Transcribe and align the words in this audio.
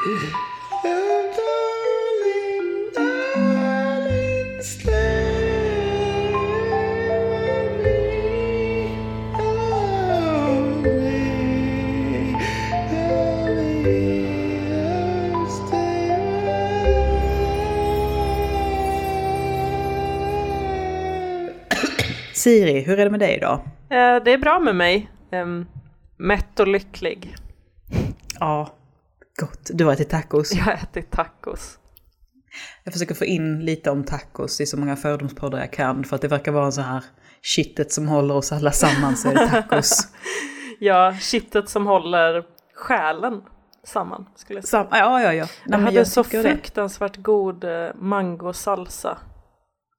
Siri, 0.00 0.12
hur 22.80 22.98
är 22.98 23.04
det 23.04 23.10
med 23.10 23.20
dig 23.20 23.36
idag? 23.36 23.60
Eh, 23.90 24.24
det 24.24 24.32
är 24.32 24.38
bra 24.38 24.58
med 24.60 24.74
mig. 24.74 25.10
Um, 25.32 25.66
mätt 26.16 26.60
och 26.60 26.68
lycklig. 26.68 27.34
Ja, 28.38 28.68
gott. 29.40 29.70
Du 29.74 29.84
har 29.84 29.92
ätit 29.92 30.10
tacos. 30.10 30.54
Jag 30.54 30.64
har 30.64 30.72
ätit 30.72 31.10
tacos. 31.10 31.78
Jag 32.84 32.92
försöker 32.92 33.14
få 33.14 33.24
in 33.24 33.64
lite 33.64 33.90
om 33.90 34.04
tacos 34.04 34.60
i 34.60 34.66
så 34.66 34.76
många 34.76 34.96
fördomspoddar 34.96 35.58
jag 35.58 35.72
kan. 35.72 36.04
För 36.04 36.16
att 36.16 36.22
det 36.22 36.28
verkar 36.28 36.52
vara 36.52 36.70
så 36.70 36.80
här 36.80 37.04
kittet 37.42 37.92
som 37.92 38.08
håller 38.08 38.34
oss 38.34 38.52
alla 38.52 38.72
samman 38.72 39.16
så 39.16 39.28
är 39.28 39.34
det 39.34 39.48
tacos. 39.48 40.08
ja, 40.78 41.16
kittet 41.20 41.68
som 41.68 41.86
håller 41.86 42.44
själen 42.74 43.42
samman 43.84 44.26
skulle 44.36 44.58
jag 44.58 44.68
säga. 44.68 44.84
Sam 44.84 44.98
ja, 44.98 45.22
ja, 45.22 45.34
ja. 45.34 45.44
Nej, 45.44 45.50
jag 45.64 45.78
hade 45.78 45.96
jag 45.96 46.06
så 46.06 46.24
fruktansvärt 46.24 47.14
det. 47.14 47.20
god 47.20 47.64
uh, 47.64 47.94
mangosalsa. 47.94 49.10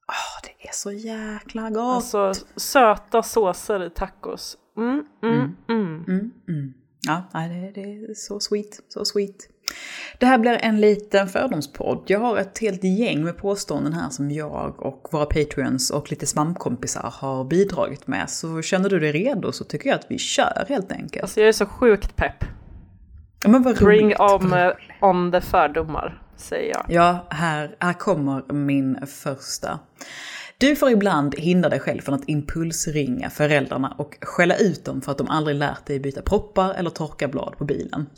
Oh, 0.07 0.41
det 0.43 0.67
är 0.67 0.73
så 0.73 0.91
jäkla 0.91 1.69
gott! 1.69 1.95
Alltså 1.95 2.33
söta 2.55 3.23
såser 3.23 3.85
i 3.85 3.89
tacos. 3.89 4.57
Mm, 4.77 5.05
mm, 5.23 5.33
mm. 5.33 5.55
mm. 5.69 6.03
mm, 6.07 6.31
mm. 6.47 6.73
Ja, 7.07 7.23
det, 7.73 7.81
är 7.81 8.13
så 8.13 8.39
sweet, 8.39 8.79
så 8.87 9.05
sweet. 9.05 9.35
Det 10.19 10.25
här 10.25 10.37
blir 10.37 10.57
en 10.61 10.81
liten 10.81 11.27
fördomspodd. 11.27 12.03
Jag 12.07 12.19
har 12.19 12.37
ett 12.37 12.59
helt 12.59 12.83
gäng 12.83 13.23
med 13.23 13.37
påståenden 13.37 13.93
här 13.93 14.09
som 14.09 14.31
jag 14.31 14.81
och 14.81 15.07
våra 15.11 15.25
patreons 15.25 15.89
och 15.89 16.11
lite 16.11 16.25
svamkompisar 16.25 17.13
har 17.13 17.43
bidragit 17.43 18.07
med. 18.07 18.29
Så 18.29 18.61
känner 18.61 18.89
du 18.89 18.99
dig 18.99 19.11
redo 19.11 19.51
så 19.51 19.63
tycker 19.63 19.89
jag 19.89 19.99
att 19.99 20.05
vi 20.09 20.17
kör 20.17 20.65
helt 20.69 20.91
enkelt. 20.91 21.23
Alltså 21.23 21.39
jag 21.39 21.49
är 21.49 21.53
så 21.53 21.65
sjukt 21.65 22.15
pepp. 22.15 22.45
Ja, 23.43 23.49
men 23.49 23.63
vad 23.63 23.77
Bring 23.77 24.15
on, 24.19 24.53
on 25.01 25.31
the 25.31 25.41
fördomar, 25.41 26.23
säger 26.37 26.69
jag. 26.69 26.85
Ja, 26.89 27.27
här, 27.29 27.75
här 27.79 27.93
kommer 27.93 28.53
min 28.53 29.07
första. 29.07 29.79
Du 30.61 30.75
får 30.75 30.89
ibland 30.89 31.35
hindra 31.35 31.69
dig 31.69 31.79
själv 31.79 32.01
från 32.01 32.15
att 32.15 32.29
impulsringa 32.29 33.29
föräldrarna 33.29 33.95
och 33.97 34.17
skälla 34.21 34.55
ut 34.55 34.85
dem 34.85 35.01
för 35.01 35.11
att 35.11 35.17
de 35.17 35.27
aldrig 35.27 35.55
lärt 35.55 35.85
dig 35.85 35.99
byta 35.99 36.21
proppar 36.21 36.73
eller 36.73 36.89
torka 36.89 37.27
blad 37.27 37.57
på 37.57 37.63
bilen. 37.63 38.09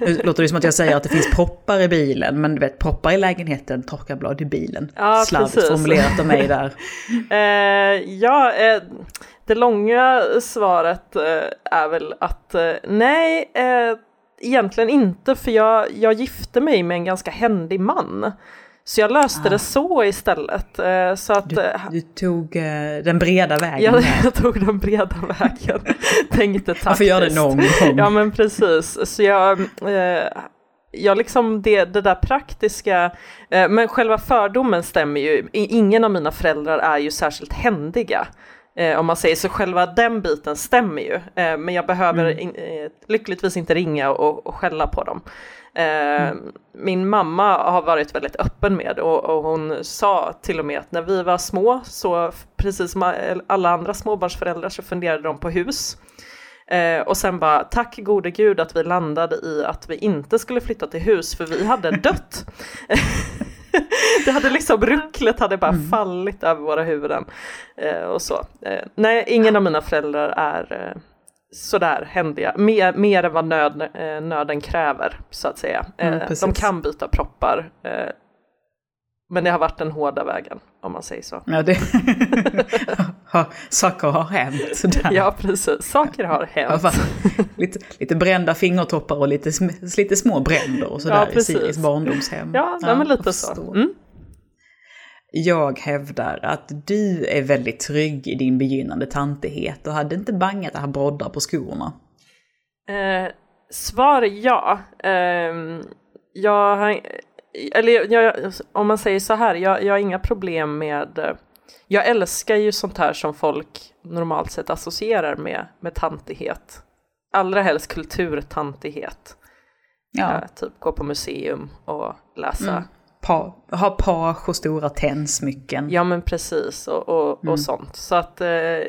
Nu 0.00 0.20
låter 0.24 0.42
det 0.42 0.48
som 0.48 0.58
att 0.58 0.64
jag 0.64 0.74
säger 0.74 0.96
att 0.96 1.02
det 1.02 1.08
finns 1.08 1.30
proppar 1.30 1.80
i 1.80 1.88
bilen, 1.88 2.40
men 2.40 2.54
du 2.54 2.60
vet 2.60 2.78
proppar 2.78 3.12
i 3.12 3.16
lägenheten, 3.16 3.82
torka 3.82 4.16
blad 4.16 4.40
i 4.40 4.44
bilen. 4.44 4.92
Ja, 4.96 5.24
Slarvigt 5.26 5.54
precis. 5.54 5.70
formulerat 5.70 6.20
av 6.20 6.26
mig 6.26 6.48
där. 6.48 6.72
eh, 7.30 8.12
ja, 8.12 8.52
eh, 8.52 8.82
det 9.46 9.54
långa 9.54 10.22
svaret 10.40 11.16
eh, 11.16 11.22
är 11.70 11.88
väl 11.88 12.14
att 12.20 12.54
eh, 12.54 12.72
nej, 12.88 13.50
eh, 13.54 13.98
egentligen 14.40 14.90
inte, 14.90 15.34
för 15.34 15.50
jag, 15.50 15.86
jag 15.94 16.12
gifte 16.12 16.60
mig 16.60 16.82
med 16.82 16.94
en 16.94 17.04
ganska 17.04 17.30
händig 17.30 17.80
man. 17.80 18.32
Så 18.84 19.00
jag 19.00 19.12
löste 19.12 19.42
ah. 19.44 19.50
det 19.50 19.58
så 19.58 20.04
istället. 20.04 20.78
Eh, 20.78 21.14
så 21.14 21.32
att, 21.32 21.48
du, 21.48 21.60
eh, 21.60 21.80
du 21.90 22.00
tog 22.00 22.56
uh, 22.56 22.62
den 23.04 23.18
breda 23.18 23.58
vägen? 23.58 23.94
Ja, 23.94 24.00
jag 24.24 24.34
tog 24.34 24.66
den 24.66 24.78
breda 24.78 25.16
vägen. 25.38 25.80
Tänkte 26.30 26.66
taktiskt. 26.66 26.86
Varför 26.86 27.04
gör 27.04 27.20
det 27.20 27.34
någon 27.34 27.56
gång? 27.56 27.98
Ja, 27.98 28.10
men 28.10 28.32
precis. 28.32 28.98
Så 29.04 29.22
jag, 29.22 29.60
eh, 29.60 30.28
jag 30.90 31.18
liksom 31.18 31.62
det, 31.62 31.84
det 31.84 32.00
där 32.00 32.14
praktiska, 32.14 33.12
eh, 33.50 33.68
men 33.68 33.88
själva 33.88 34.18
fördomen 34.18 34.82
stämmer 34.82 35.20
ju. 35.20 35.48
Ingen 35.52 36.04
av 36.04 36.10
mina 36.10 36.32
föräldrar 36.32 36.78
är 36.78 36.98
ju 36.98 37.10
särskilt 37.10 37.52
händiga. 37.52 38.26
Eh, 38.76 38.98
om 38.98 39.06
man 39.06 39.16
säger 39.16 39.36
så, 39.36 39.48
själva 39.48 39.86
den 39.86 40.20
biten 40.20 40.56
stämmer 40.56 41.02
ju. 41.02 41.14
Eh, 41.14 41.58
men 41.58 41.74
jag 41.74 41.86
behöver 41.86 42.24
mm. 42.24 42.38
in, 42.38 42.54
eh, 42.54 42.90
lyckligtvis 43.08 43.56
inte 43.56 43.74
ringa 43.74 44.10
och, 44.10 44.46
och 44.46 44.54
skälla 44.54 44.86
på 44.86 45.04
dem. 45.04 45.22
Eh, 45.74 46.28
mm. 46.28 46.52
Min 46.72 47.08
mamma 47.08 47.70
har 47.70 47.82
varit 47.82 48.14
väldigt 48.14 48.36
öppen 48.36 48.76
med 48.76 48.98
och, 48.98 49.24
och, 49.24 49.42
hon 49.42 49.84
sa 49.84 50.32
till 50.42 50.58
och 50.58 50.64
med 50.64 50.78
att 50.78 50.92
när 50.92 51.02
vi 51.02 51.22
var 51.22 51.38
små 51.38 51.80
så 51.84 52.32
precis 52.56 52.92
som 52.92 53.14
alla 53.46 53.70
andra 53.70 53.94
småbarnsföräldrar 53.94 54.68
så 54.68 54.82
funderade 54.82 55.22
de 55.22 55.38
på 55.38 55.50
hus. 55.50 55.96
Eh, 56.66 57.00
och 57.00 57.16
sen 57.16 57.38
bara 57.38 57.64
tack 57.64 57.96
gode 57.96 58.30
gud 58.30 58.60
att 58.60 58.76
vi 58.76 58.82
landade 58.82 59.36
i 59.36 59.64
att 59.64 59.90
vi 59.90 59.96
inte 59.96 60.38
skulle 60.38 60.60
flytta 60.60 60.86
till 60.86 61.00
hus 61.00 61.36
för 61.36 61.46
vi 61.46 61.64
hade 61.66 61.90
dött. 62.02 62.46
det 64.24 64.30
hade 64.30 64.50
liksom 64.50 64.86
rucklet 64.86 65.40
hade 65.40 65.56
bara 65.56 65.70
mm. 65.70 65.88
fallit 65.88 66.42
över 66.42 66.60
våra 66.60 66.82
huvuden. 66.82 67.24
Eh, 67.76 68.02
och 68.02 68.22
så. 68.22 68.46
Eh, 68.60 68.84
nej, 68.94 69.24
ingen 69.26 69.56
av 69.56 69.62
mina 69.62 69.82
föräldrar 69.82 70.28
är 70.36 70.66
eh, 70.70 71.00
sådär 71.52 72.08
händiga, 72.10 72.54
mer, 72.56 72.92
mer 72.92 73.22
än 73.22 73.32
vad 73.32 73.44
nöd, 73.44 73.82
eh, 73.94 74.20
nöden 74.20 74.60
kräver 74.60 75.20
så 75.30 75.48
att 75.48 75.58
säga. 75.58 75.86
Mm, 75.98 76.14
eh, 76.14 76.30
de 76.40 76.52
kan 76.52 76.82
byta 76.82 77.08
proppar, 77.08 77.70
eh, 77.84 78.12
men 79.30 79.44
det 79.44 79.50
har 79.50 79.58
varit 79.58 79.78
den 79.78 79.90
hårda 79.90 80.24
vägen 80.24 80.60
om 80.82 80.92
man 80.92 81.02
säger 81.02 81.22
så. 81.22 81.42
Ja, 81.46 81.62
det... 81.62 81.78
saker 83.68 84.08
har 84.08 84.24
hänt. 84.24 84.76
Sådär. 84.76 85.10
Ja, 85.12 85.34
precis. 85.38 85.90
Saker 85.90 86.24
har 86.24 86.48
hänt. 86.52 86.94
lite, 87.56 87.78
lite 87.98 88.16
brända 88.16 88.54
fingertoppar 88.54 89.16
och 89.16 89.28
lite, 89.28 89.50
lite 89.96 90.16
små 90.16 90.40
bränder 90.40 90.92
och 90.92 91.02
sådär 91.02 91.28
ja, 91.32 91.40
i 91.40 91.44
Siris 91.44 91.78
barndomshem. 91.78 92.50
Ja, 92.54 92.78
ja 92.82 92.94
men 92.94 93.08
lite 93.08 93.32
så. 93.32 93.72
Mm. 93.74 93.94
Jag 95.34 95.78
hävdar 95.78 96.38
att 96.42 96.86
du 96.86 97.26
är 97.26 97.42
väldigt 97.42 97.80
trygg 97.80 98.28
i 98.28 98.34
din 98.34 98.58
begynnande 98.58 99.06
tantighet 99.06 99.86
och 99.86 99.92
hade 99.92 100.14
inte 100.14 100.32
bangat 100.32 100.74
att 100.74 100.80
ha 100.80 100.88
broddar 100.88 101.28
på 101.28 101.40
skorna. 101.40 101.92
Eh, 102.88 103.32
svar 103.70 104.22
ja. 104.22 104.78
Eh, 104.98 105.80
jag 106.32 106.76
har, 106.76 107.00
eller 107.74 108.12
jag, 108.12 108.52
om 108.72 108.86
man 108.86 108.98
säger 108.98 109.20
så 109.20 109.34
här, 109.34 109.54
jag, 109.54 109.82
jag 109.82 109.94
har 109.94 109.98
inga 109.98 110.18
problem 110.18 110.78
med 110.78 111.36
jag 111.88 112.06
älskar 112.06 112.56
ju 112.56 112.72
sånt 112.72 112.98
här 112.98 113.12
som 113.12 113.34
folk 113.34 113.80
normalt 114.04 114.50
sett 114.50 114.70
associerar 114.70 115.36
med, 115.36 115.66
med 115.80 115.94
tantighet. 115.94 116.82
Allra 117.32 117.62
helst 117.62 117.94
kulturtantighet. 117.94 119.36
Ja. 120.12 120.34
Eh, 120.34 120.48
typ 120.54 120.72
gå 120.78 120.92
på 120.92 121.04
museum 121.04 121.70
och 121.84 122.14
läsa 122.36 122.70
mm 122.70 122.82
pa, 123.22 123.56
ha 123.70 123.90
page 123.90 124.48
och 124.48 124.56
stora 124.56 124.88
tändsmycken. 124.88 125.90
Ja 125.90 126.04
men 126.04 126.22
precis 126.22 126.88
och, 126.88 127.08
och, 127.08 127.42
mm. 127.42 127.52
och 127.52 127.60
sånt. 127.60 127.96
Så 127.96 128.14
att, 128.14 128.40
eh, 128.40 128.46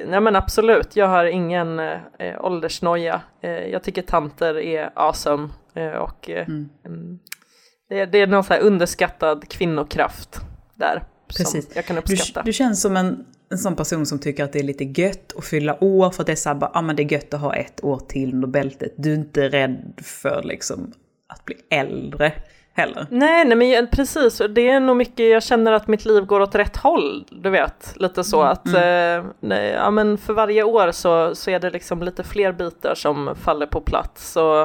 nej 0.07 0.21
men 0.21 0.35
absolut, 0.35 0.95
jag 0.95 1.07
har 1.07 1.25
ingen 1.25 1.79
eh, 1.79 1.93
åldersnoja. 2.39 3.21
Eh, 3.41 3.51
jag 3.51 3.83
tycker 3.83 4.01
tanter 4.01 4.57
är 4.57 4.91
awesome. 4.95 5.49
Eh, 5.75 5.87
och 5.87 6.29
eh, 6.29 6.47
mm. 6.47 6.69
mm. 6.85 7.19
det, 7.89 8.05
det, 8.05 8.17
är 8.17 8.27
någon 8.27 8.43
så 8.43 8.53
här 8.53 8.61
underskattad 8.61 9.49
kvinnokraft 9.49 10.41
där. 10.75 11.03
Precis. 11.27 11.65
Som 11.65 11.73
jag 11.75 11.85
kan 11.85 11.97
uppskatta. 11.97 12.41
Du, 12.41 12.45
du 12.45 12.53
känns 12.53 12.81
som 12.81 12.97
en, 12.97 13.25
en 13.51 13.57
sån 13.57 13.75
person 13.75 14.05
som 14.05 14.19
tycker 14.19 14.43
att 14.43 14.53
det 14.53 14.59
är 14.59 14.63
lite 14.63 15.01
gött 15.01 15.33
att 15.37 15.45
fylla 15.45 15.83
år 15.83 16.09
för 16.09 16.23
att 16.23 16.27
det 16.27 16.33
är 16.33 16.35
så 16.35 16.49
här, 16.49 16.55
bara, 16.55 16.71
ah, 16.73 16.81
men 16.81 16.95
det 16.95 17.03
är 17.03 17.11
gött 17.11 17.33
att 17.33 17.41
ha 17.41 17.55
ett 17.55 17.83
år 17.83 17.99
till 17.99 18.33
under 18.33 18.47
bältet. 18.47 18.93
Du 18.97 19.11
är 19.11 19.17
inte 19.17 19.49
rädd 19.49 19.93
för 20.03 20.43
liksom 20.43 20.91
att 21.27 21.45
bli 21.45 21.55
äldre 21.69 22.33
heller. 22.73 23.07
Nej, 23.09 23.45
nej 23.45 23.57
men 23.57 23.87
precis. 23.87 24.41
Det 24.49 24.69
är 24.69 24.79
nog 24.79 24.97
mycket, 24.97 25.29
jag 25.29 25.43
känner 25.43 25.71
att 25.71 25.87
mitt 25.87 26.05
liv 26.05 26.25
går 26.25 26.39
åt 26.39 26.55
rätt 26.55 26.77
håll, 26.77 27.25
du 27.29 27.49
vet. 27.49 27.93
Lite 27.95 28.23
så 28.23 28.41
mm. 28.41 28.51
att, 28.51 28.67
mm. 28.67 29.19
eh, 29.19 29.31
nej, 29.39 29.69
ja 29.69 29.91
men 29.91 30.17
för 30.17 30.33
varje 30.33 30.63
år 30.63 30.91
så, 30.91 31.35
så 31.35 31.51
är 31.51 31.59
det 31.59 31.69
liksom 31.69 32.03
lite 32.03 32.23
fler 32.23 32.51
bitar 32.51 32.95
som 32.95 33.35
faller 33.35 33.65
på 33.65 33.81
plats. 33.81 34.31
Så, 34.31 34.61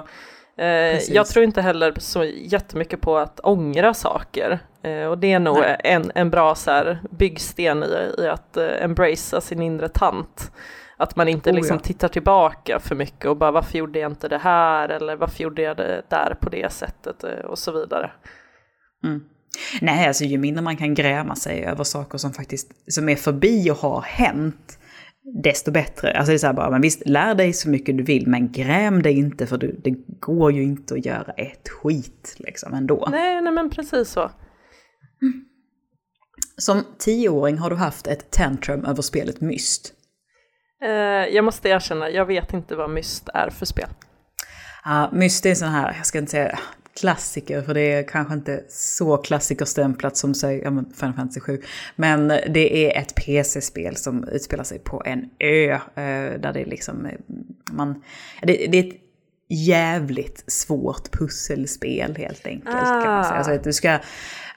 eh, 0.56 1.12
jag 1.12 1.26
tror 1.26 1.44
inte 1.44 1.60
heller 1.60 1.94
så 1.98 2.24
jättemycket 2.24 3.00
på 3.00 3.18
att 3.18 3.40
ångra 3.40 3.94
saker. 3.94 4.58
Eh, 4.82 5.06
och 5.06 5.18
det 5.18 5.32
är 5.32 5.38
nog 5.38 5.58
en, 5.84 6.12
en 6.14 6.30
bra 6.30 6.54
så 6.54 6.70
här, 6.70 6.98
byggsten 7.10 7.84
i, 7.84 8.22
i 8.22 8.28
att 8.28 8.56
eh, 8.56 8.84
embracea 8.84 9.40
sin 9.40 9.62
inre 9.62 9.88
tant. 9.88 10.52
Att 11.00 11.16
man 11.16 11.28
inte 11.28 11.50
oh, 11.50 11.54
liksom 11.54 11.76
ja. 11.76 11.80
tittar 11.80 12.08
tillbaka 12.08 12.80
för 12.80 12.94
mycket 12.94 13.26
och 13.26 13.36
bara 13.36 13.50
varför 13.50 13.78
gjorde 13.78 13.98
jag 13.98 14.12
inte 14.12 14.28
det 14.28 14.38
här 14.38 14.88
eller 14.88 15.16
varför 15.16 15.42
gjorde 15.42 15.62
jag 15.62 15.76
det 15.76 16.02
där 16.08 16.36
på 16.40 16.48
det 16.50 16.72
sättet 16.72 17.24
eh, 17.24 17.30
och 17.30 17.58
så 17.58 17.72
vidare. 17.72 18.10
Mm. 19.04 19.20
Nej, 19.80 20.06
alltså 20.06 20.24
ju 20.24 20.38
mindre 20.38 20.62
man 20.62 20.76
kan 20.76 20.94
gräma 20.94 21.36
sig 21.36 21.64
över 21.64 21.84
saker 21.84 22.18
som 22.18 22.32
faktiskt 22.32 22.92
som 22.92 23.08
är 23.08 23.16
förbi 23.16 23.70
och 23.70 23.76
har 23.76 24.00
hänt, 24.00 24.78
desto 25.42 25.70
bättre. 25.70 26.12
Alltså 26.12 26.30
det 26.30 26.36
är 26.36 26.38
så 26.38 26.46
här 26.46 26.54
bara, 26.54 26.70
men 26.70 26.80
visst, 26.80 27.08
lär 27.08 27.34
dig 27.34 27.52
så 27.52 27.68
mycket 27.68 27.96
du 27.96 28.02
vill, 28.02 28.26
men 28.26 28.52
gräm 28.52 29.02
dig 29.02 29.18
inte 29.18 29.46
för 29.46 29.58
du, 29.58 29.80
det 29.84 29.94
går 30.20 30.52
ju 30.52 30.62
inte 30.62 30.94
att 30.94 31.04
göra 31.04 31.32
ett 31.32 31.68
skit 31.68 32.34
liksom 32.38 32.74
ändå. 32.74 33.08
Nej, 33.10 33.42
nej 33.42 33.52
men 33.52 33.70
precis 33.70 34.08
så. 34.08 34.30
Mm. 35.22 35.44
Som 36.56 36.84
tioåring 36.98 37.58
har 37.58 37.70
du 37.70 37.76
haft 37.76 38.06
ett 38.06 38.30
tantrum 38.30 38.84
över 38.84 39.02
spelet 39.02 39.40
Myst. 39.40 39.94
Eh, 40.82 41.34
jag 41.34 41.44
måste 41.44 41.68
erkänna, 41.68 42.10
jag 42.10 42.26
vet 42.26 42.52
inte 42.52 42.76
vad 42.76 42.90
Myst 42.90 43.28
är 43.34 43.50
för 43.50 43.66
spel. 43.66 43.88
Ja, 44.84 45.10
Myst 45.12 45.46
är 45.46 45.54
sån 45.54 45.68
här, 45.68 45.94
jag 45.96 46.06
ska 46.06 46.18
inte 46.18 46.30
säga 46.30 46.58
klassiker, 47.00 47.62
för 47.62 47.74
det 47.74 47.92
är 47.92 48.08
kanske 48.08 48.34
inte 48.34 48.64
så 48.68 49.16
klassikerstämplat 49.16 50.16
som 50.16 50.34
säg, 50.34 50.60
ja, 50.64 50.70
men 50.70 50.92
Final 50.94 51.14
Fantasy 51.14 51.40
7. 51.40 51.62
Men 51.96 52.28
det 52.28 52.86
är 52.86 53.00
ett 53.00 53.14
PC-spel 53.14 53.96
som 53.96 54.28
utspelar 54.28 54.64
sig 54.64 54.78
på 54.78 55.02
en 55.06 55.30
ö, 55.38 55.72
eh, 55.72 56.40
där 56.40 56.52
det 56.52 56.60
är 56.60 56.66
liksom, 56.66 57.06
eh, 57.06 57.12
man, 57.72 58.02
det, 58.42 58.66
det 58.66 58.78
är 58.78 58.88
ett 58.88 59.00
jävligt 59.48 60.44
svårt 60.46 61.10
pusselspel 61.10 62.16
helt 62.16 62.46
enkelt. 62.46 62.76
Ah. 62.76 63.02
Kan 63.02 63.14
man 63.14 63.24
säga. 63.24 63.36
Alltså 63.36 63.52
att 63.52 63.64
du 63.64 63.72
ska 63.72 63.98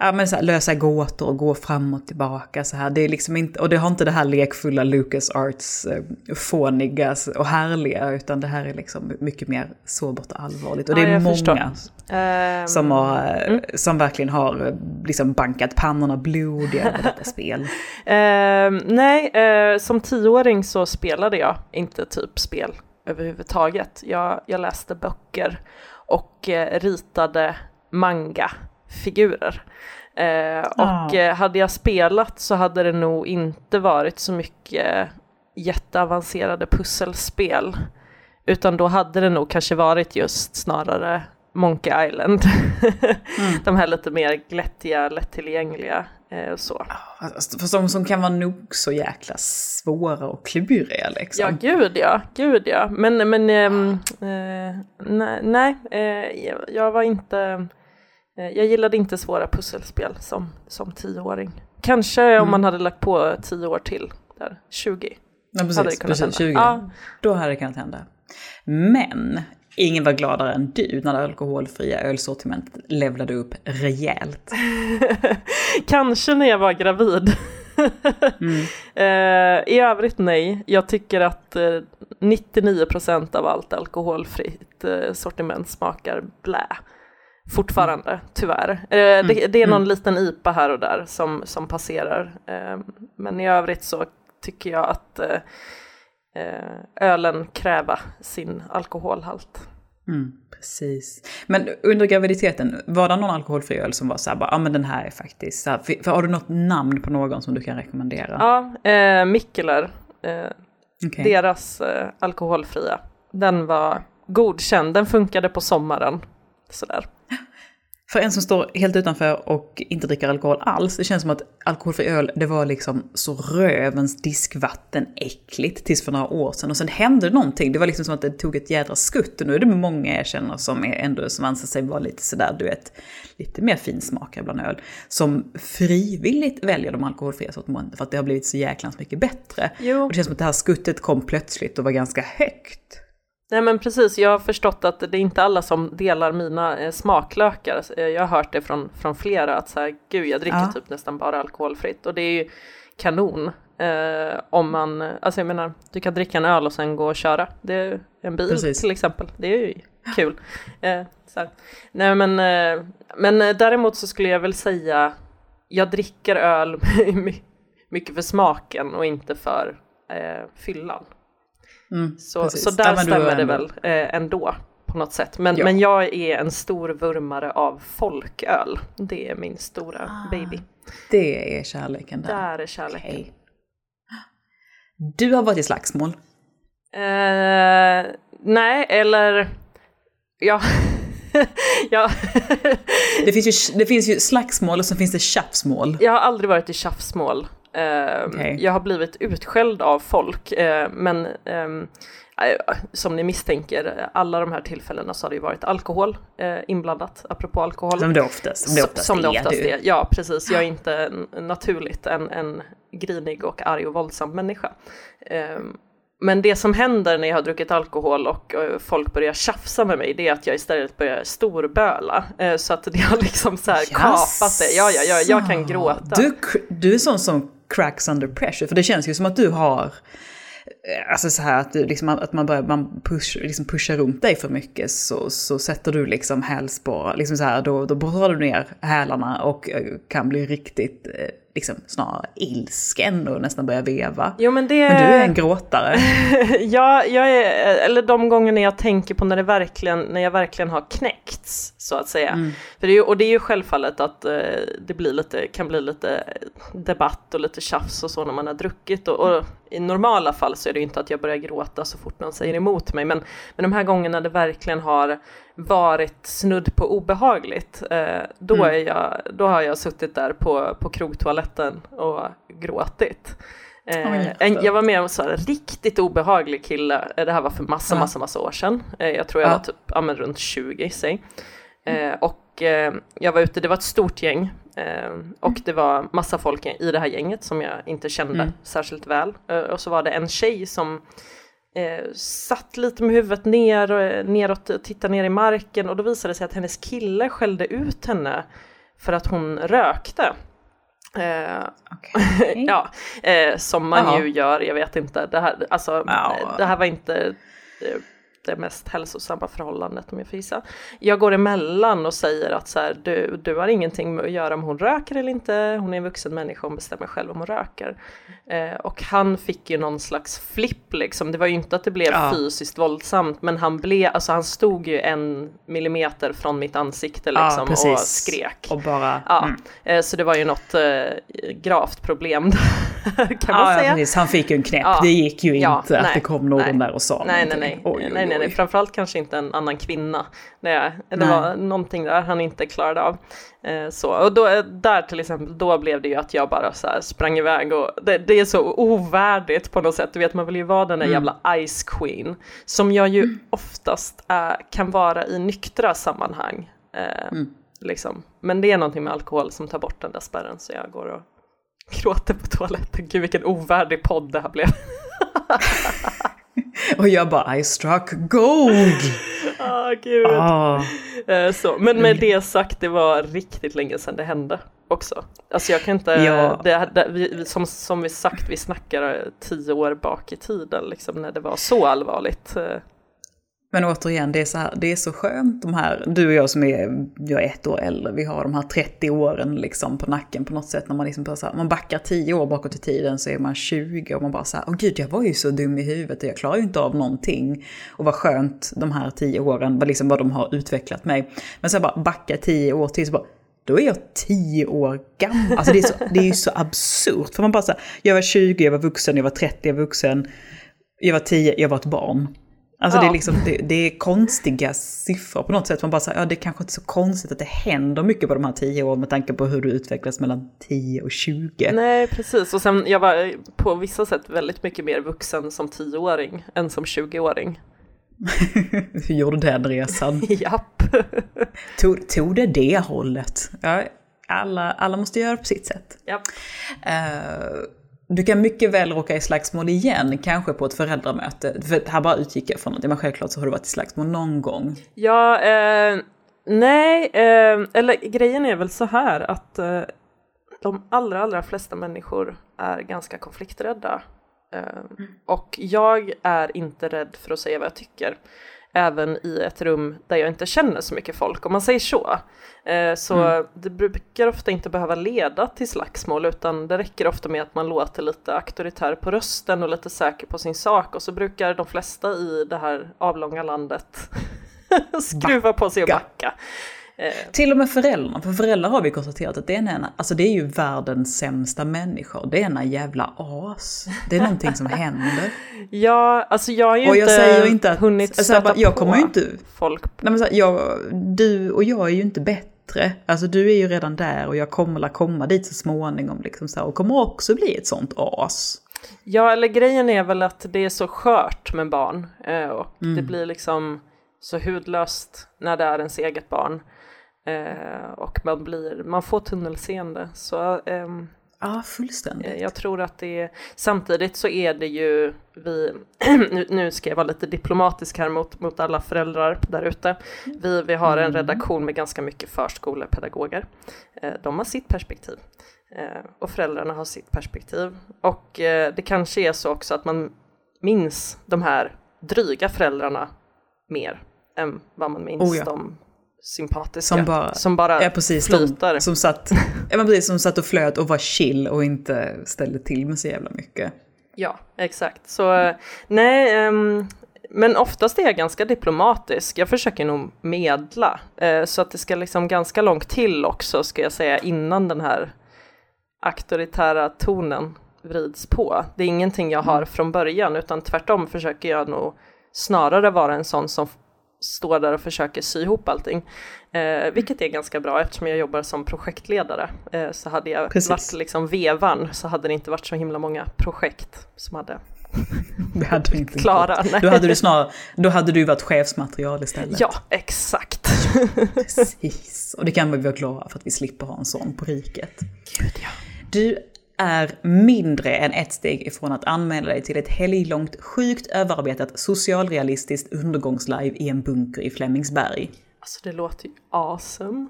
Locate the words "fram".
1.55-1.93